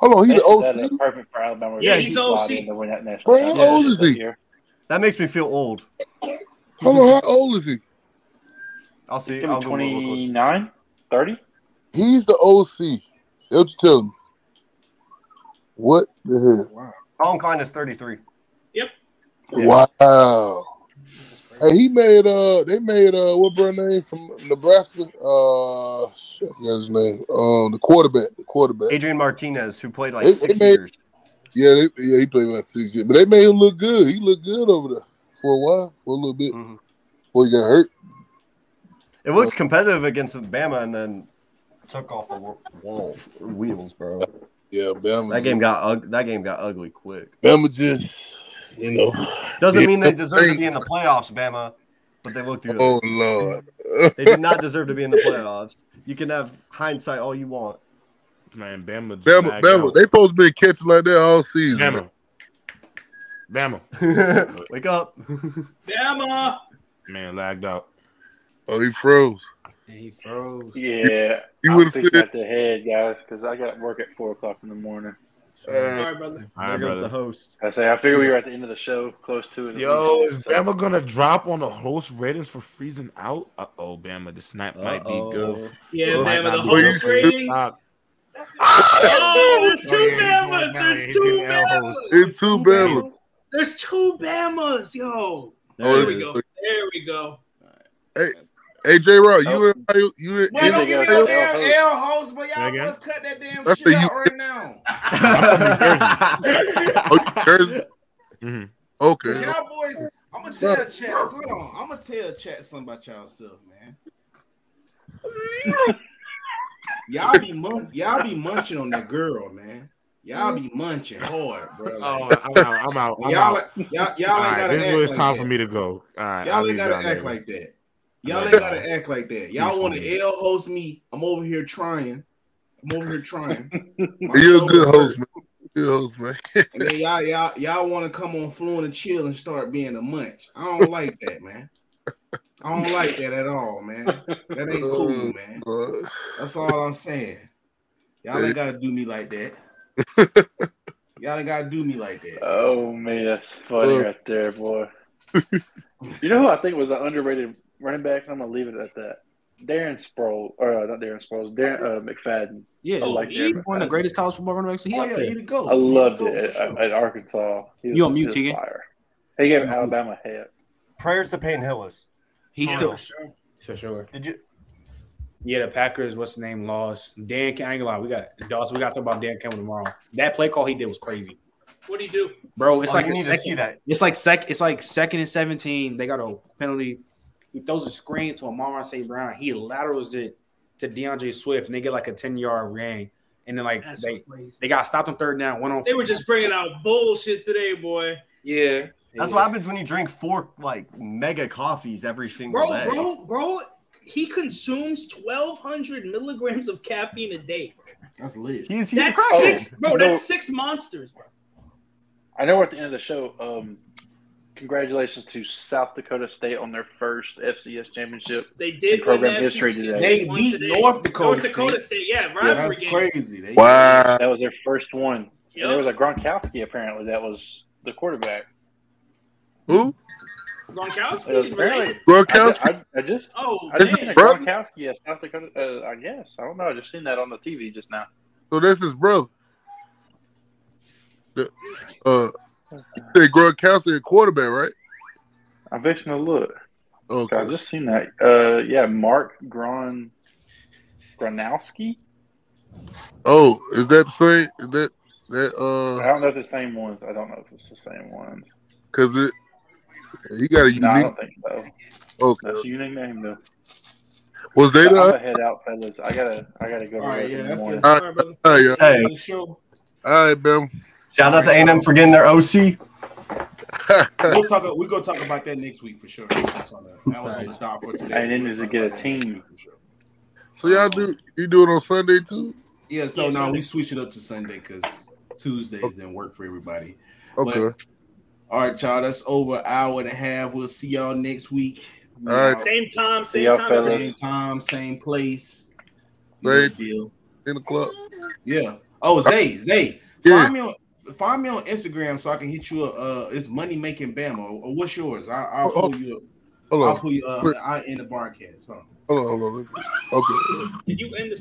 [0.00, 0.90] Hold on, he's the That- that OC.
[0.92, 1.78] is perfect for Alabama.
[1.80, 2.50] Yeah, to he's slide OC.
[2.58, 4.24] in to win that national Bro, how championship old is that he?
[4.88, 5.86] That makes me feel old.
[6.82, 7.76] Hold on, how old is he?
[9.08, 9.40] I'll see.
[9.40, 10.04] gonna I'll be go real quick.
[10.04, 10.70] 29,
[11.10, 11.38] 30?
[11.94, 13.02] He's the OC.
[13.50, 14.10] That's what you tell me.
[15.76, 16.94] What the hell?
[17.20, 18.18] Collin Klein is 33.
[18.74, 18.84] Yeah.
[19.50, 20.66] Wow.
[21.60, 25.02] Hey, he made uh they made uh what bro name from Nebraska?
[25.02, 27.24] Uh shit, I forgot his name.
[27.30, 28.28] Um the quarterback.
[28.36, 28.88] The quarterback.
[28.92, 30.92] Adrian Martinez, who played like They- six they made- years.
[31.54, 33.04] Yeah, they, yeah, he played like six years.
[33.04, 34.06] But they made him look good.
[34.06, 35.02] He looked good over there
[35.40, 36.52] for a while, for a little bit.
[36.52, 36.78] Mhm.
[37.26, 37.88] Before he got hurt.
[39.24, 41.26] It looked competitive against Bama, and then
[41.88, 44.20] took off the wa- wall wheels, bro.
[44.70, 45.32] Yeah, Bama.
[45.32, 47.40] That game got ug- that game got ugly quick.
[47.42, 48.37] Bama just
[48.78, 49.12] you know.
[49.60, 51.74] Doesn't mean they deserve to be in the playoffs, Bama,
[52.22, 52.76] but they looked good.
[52.78, 53.66] Oh Lord.
[54.16, 55.76] They did not deserve to be in the playoffs.
[56.04, 57.78] You can have hindsight all you want.
[58.54, 59.16] Man, Bama.
[59.16, 59.94] just Bama, Bama, out.
[59.94, 61.94] they supposed to be catching like that all season.
[63.50, 63.80] Bama.
[64.00, 64.66] Bama.
[64.70, 65.18] Wake up.
[65.88, 66.58] Bama.
[67.08, 67.88] Man, lagged out.
[68.68, 69.42] Oh, he froze.
[69.88, 70.72] And he froze.
[70.76, 74.08] Yeah, You I'm would've fixing said- at the head, guys, because I got work at
[74.16, 75.16] four o'clock in the morning.
[75.66, 76.50] All Uh, right, brother.
[76.56, 77.56] All right, There goes the host.
[77.62, 79.76] I say I figure we were at the end of the show, close to it.
[79.76, 83.50] Yo, is so- Bama gonna drop on the host ratings for freezing out?
[83.58, 85.70] Uh oh, Bama, the snap might be good.
[85.92, 87.24] Yeah, This might man, but not the host good.
[87.24, 87.54] ratings.
[87.54, 87.80] Stop.
[88.60, 90.72] Oh, there's Oh, two yeah, he's going Bamas.
[90.72, 91.80] There's two Bamas.
[91.82, 92.00] host.
[92.12, 93.12] it's too bad.
[93.52, 95.06] There's two Bamas, yo.
[95.10, 96.32] Oh, There it we go.
[96.34, 97.40] There we go.
[98.16, 98.28] Hey,
[98.96, 99.18] J.
[99.18, 99.50] Rock, Oh.
[99.50, 101.74] you and you, you, you, don't give me no damn host.
[101.76, 102.86] L host, but y'all Again?
[102.86, 104.80] must cut that damn That's shit out right now.
[107.10, 107.82] oh, you Jersey?
[108.40, 108.70] Mhm.
[109.00, 109.40] Okay.
[109.42, 111.10] Y'all boys, I'm gonna tell chat.
[111.10, 113.96] Hold on, I'm gonna tell chat something about y'all self, man.
[117.08, 119.88] y'all be mun- y'all be munching on that girl, man.
[120.22, 121.98] Y'all be munching hard, bro.
[122.00, 122.88] Oh, I'm out.
[122.90, 123.18] I'm out.
[123.24, 123.70] I'm y'all, out.
[123.76, 125.40] y'all, y'all All ain't right, gotta this is act where it's like time that.
[125.40, 126.04] for me to go.
[126.16, 127.22] All right, Y'all leave ain't gotta act there.
[127.22, 127.74] like that.
[128.22, 129.52] Y'all ain't gotta act like that.
[129.52, 131.02] Y'all want to L host me?
[131.12, 132.24] I'm over here trying.
[132.82, 133.70] I'm over here trying.
[134.20, 134.94] My You're a shoulder good hurt.
[134.94, 135.26] host, man.
[135.74, 136.36] Good host, man.
[136.54, 139.96] And then y'all, y'all, y'all want to come on fluent and chill and start being
[139.96, 140.48] a munch.
[140.56, 141.70] I don't like that, man.
[142.62, 144.06] I don't like that at all, man.
[144.06, 146.10] That ain't oh, cool, man.
[146.38, 147.48] That's all I'm saying.
[148.24, 149.54] Y'all ain't gotta do me like that.
[151.20, 152.38] Y'all ain't gotta do me like that.
[152.42, 154.88] Oh man, that's funny right there, boy.
[156.20, 158.24] you know who I think was an underrated running back?
[158.28, 159.16] I'm gonna leave it at that.
[159.64, 162.62] Darren Sproles, or uh, not Darren Sproles, Darren uh, McFadden.
[162.82, 163.66] Yeah, I like he's that.
[163.66, 164.84] one of the greatest college football running backs.
[164.84, 165.26] He Oh yeah, there.
[165.26, 165.68] he the goat.
[165.68, 167.62] I loved He the it goat at, at Arkansas.
[167.82, 168.54] He You on mute, he was Tegan?
[168.54, 168.84] fire.
[169.38, 170.46] He gave You on Alabama a head.
[170.98, 172.06] Prayers to Peyton Hillis.
[172.52, 173.34] He's Yeah, still for sure.
[173.62, 174.06] for sure.
[174.12, 174.34] Did you?
[175.44, 176.16] Yeah, the Packers.
[176.16, 176.64] What's the name?
[176.66, 177.16] Lost.
[177.26, 177.46] Dan.
[177.46, 177.98] I ain't gonna lie.
[177.98, 178.74] We got Dawson.
[178.76, 179.92] We got to talk about Dan Campbell tomorrow.
[180.14, 181.38] That play call he did was crazy,
[181.86, 182.30] What do you do?
[182.56, 182.82] bro.
[182.82, 183.78] It's Oh, like you a need to see that.
[183.86, 184.50] It's like sec.
[184.50, 185.96] It's like second and seventeen.
[185.96, 187.00] They got a penalty.
[187.52, 189.06] He throws a screen to Amon-Ra St.
[189.08, 189.34] Brown.
[189.34, 190.38] He laterals it
[190.78, 193.10] to D'Andre Swift, and they get like a ten yard gain.
[193.46, 194.58] And then like That's they crazy.
[194.60, 195.60] they got stopped on third down.
[195.60, 195.82] Went on.
[195.84, 198.16] They were just bringing out bullshit today, boy.
[198.42, 198.86] yeah.
[199.14, 199.36] That's yeah.
[199.36, 202.84] what happens when you drink four like mega coffees every single Bro, day.
[202.90, 203.58] bro, bro,
[204.02, 207.74] he consumes 1,200 milligrams of caffeine a day.
[208.18, 208.66] That's lit.
[208.68, 209.96] He's, he's a That's six, bro.
[209.96, 211.24] That's six monsters, bro.
[212.38, 213.34] I know we're at the end of the show.
[213.40, 213.78] Um,
[214.58, 218.48] congratulations to South Dakota State on their first FCS championship.
[218.58, 220.00] They did In program the history today.
[220.00, 220.80] They won beat today.
[220.80, 222.06] North Dakota North Dakota State.
[222.08, 222.90] Yeah, Yeah, rivalry that's game.
[222.90, 223.40] crazy.
[223.40, 224.18] They, wow.
[224.18, 225.30] That was their first one.
[225.54, 225.62] Yep.
[225.64, 228.46] And there was a Gronkowski apparently that was the quarterback.
[229.68, 229.94] Who?
[230.70, 231.80] Gronkowski It was apparently.
[231.86, 231.96] related.
[232.06, 232.84] I, Gronkowski.
[232.94, 234.38] I, I just Oh, I Is just seen a brother?
[234.40, 235.48] Gronkowski at South Dakota.
[235.56, 236.64] Uh, I guess I don't know.
[236.68, 238.04] I just seen that on the TV just now.
[238.52, 239.26] So this is brother.
[241.34, 241.48] The,
[242.04, 242.28] uh,
[243.14, 244.72] they Gronkowski a quarterback, right?
[245.70, 246.54] I'm fixing to look.
[247.32, 248.08] I just seen that.
[248.20, 250.10] Uh, yeah, Mark Gron
[251.20, 251.96] Gronowski.
[253.24, 254.48] Oh, is that the same?
[254.58, 254.90] Is that
[255.30, 256.12] that I uh?
[256.12, 256.98] don't know if it's the same ones.
[257.02, 258.44] I don't know if it's the same ones.
[258.90, 259.32] Because it
[260.38, 261.02] he got a No, I unique.
[261.02, 261.64] don't think so.
[262.20, 262.38] Okay.
[262.42, 263.38] That's a unique name though.
[264.54, 265.98] Was they But I'm gonna head out, fellas.
[265.98, 267.84] I gotta, I gotta go to All work right, yeah, that's it.
[267.84, 268.34] All All right, brother.
[268.44, 268.76] right, yeah.
[268.78, 269.58] Hey, The show.
[270.04, 270.70] All right, Bam.
[271.18, 272.78] Shout out to A&M for getting their OC.
[274.22, 274.76] We'll talk.
[274.76, 276.26] We gonna talk about that next week for sure.
[276.28, 278.22] That's on the, that was on the stop for today.
[278.22, 279.42] And then We'll is to talk get a about that next team.
[279.50, 279.72] for sure.
[280.54, 282.54] so y'all do you do it on Sunday too?
[282.90, 283.58] Yeah, so Yeah, now Sunday.
[283.58, 284.82] we switch it up to Sunday because
[285.38, 285.90] Tuesdays oh.
[285.90, 286.96] didn't work for everybody.
[287.38, 287.60] Okay.
[287.60, 287.86] But-
[288.50, 289.00] All right, y'all.
[289.00, 290.54] That's over an hour and a half.
[290.54, 291.84] We'll see y'all next week.
[292.22, 292.52] We All right.
[292.52, 292.60] out.
[292.60, 293.68] Same time, same y'all, time.
[293.70, 293.92] fellas.
[293.94, 295.70] Same time, same place.
[296.42, 297.12] You Same- deal.
[297.46, 297.88] In the club.
[298.44, 298.76] Yeah.
[299.00, 300.50] Oh, Zay, Zay, Yeah.
[301.14, 302.84] Find me on find me on Instagram so I can hit you.
[302.84, 304.38] A, uh, it's money making Bama.
[304.38, 305.28] Or what's yours?
[305.28, 306.16] I, I'll Oh, pull you.
[306.16, 306.22] Up.
[306.70, 307.00] Hold I'll on.
[307.00, 307.26] pull you.
[307.26, 307.56] Uh, Wait.
[307.56, 308.66] I in the barcast.
[308.68, 308.74] Huh?
[309.08, 309.40] Hold on.
[309.40, 309.68] Hold on.
[310.12, 310.72] Okay.
[310.86, 311.36] Did you end the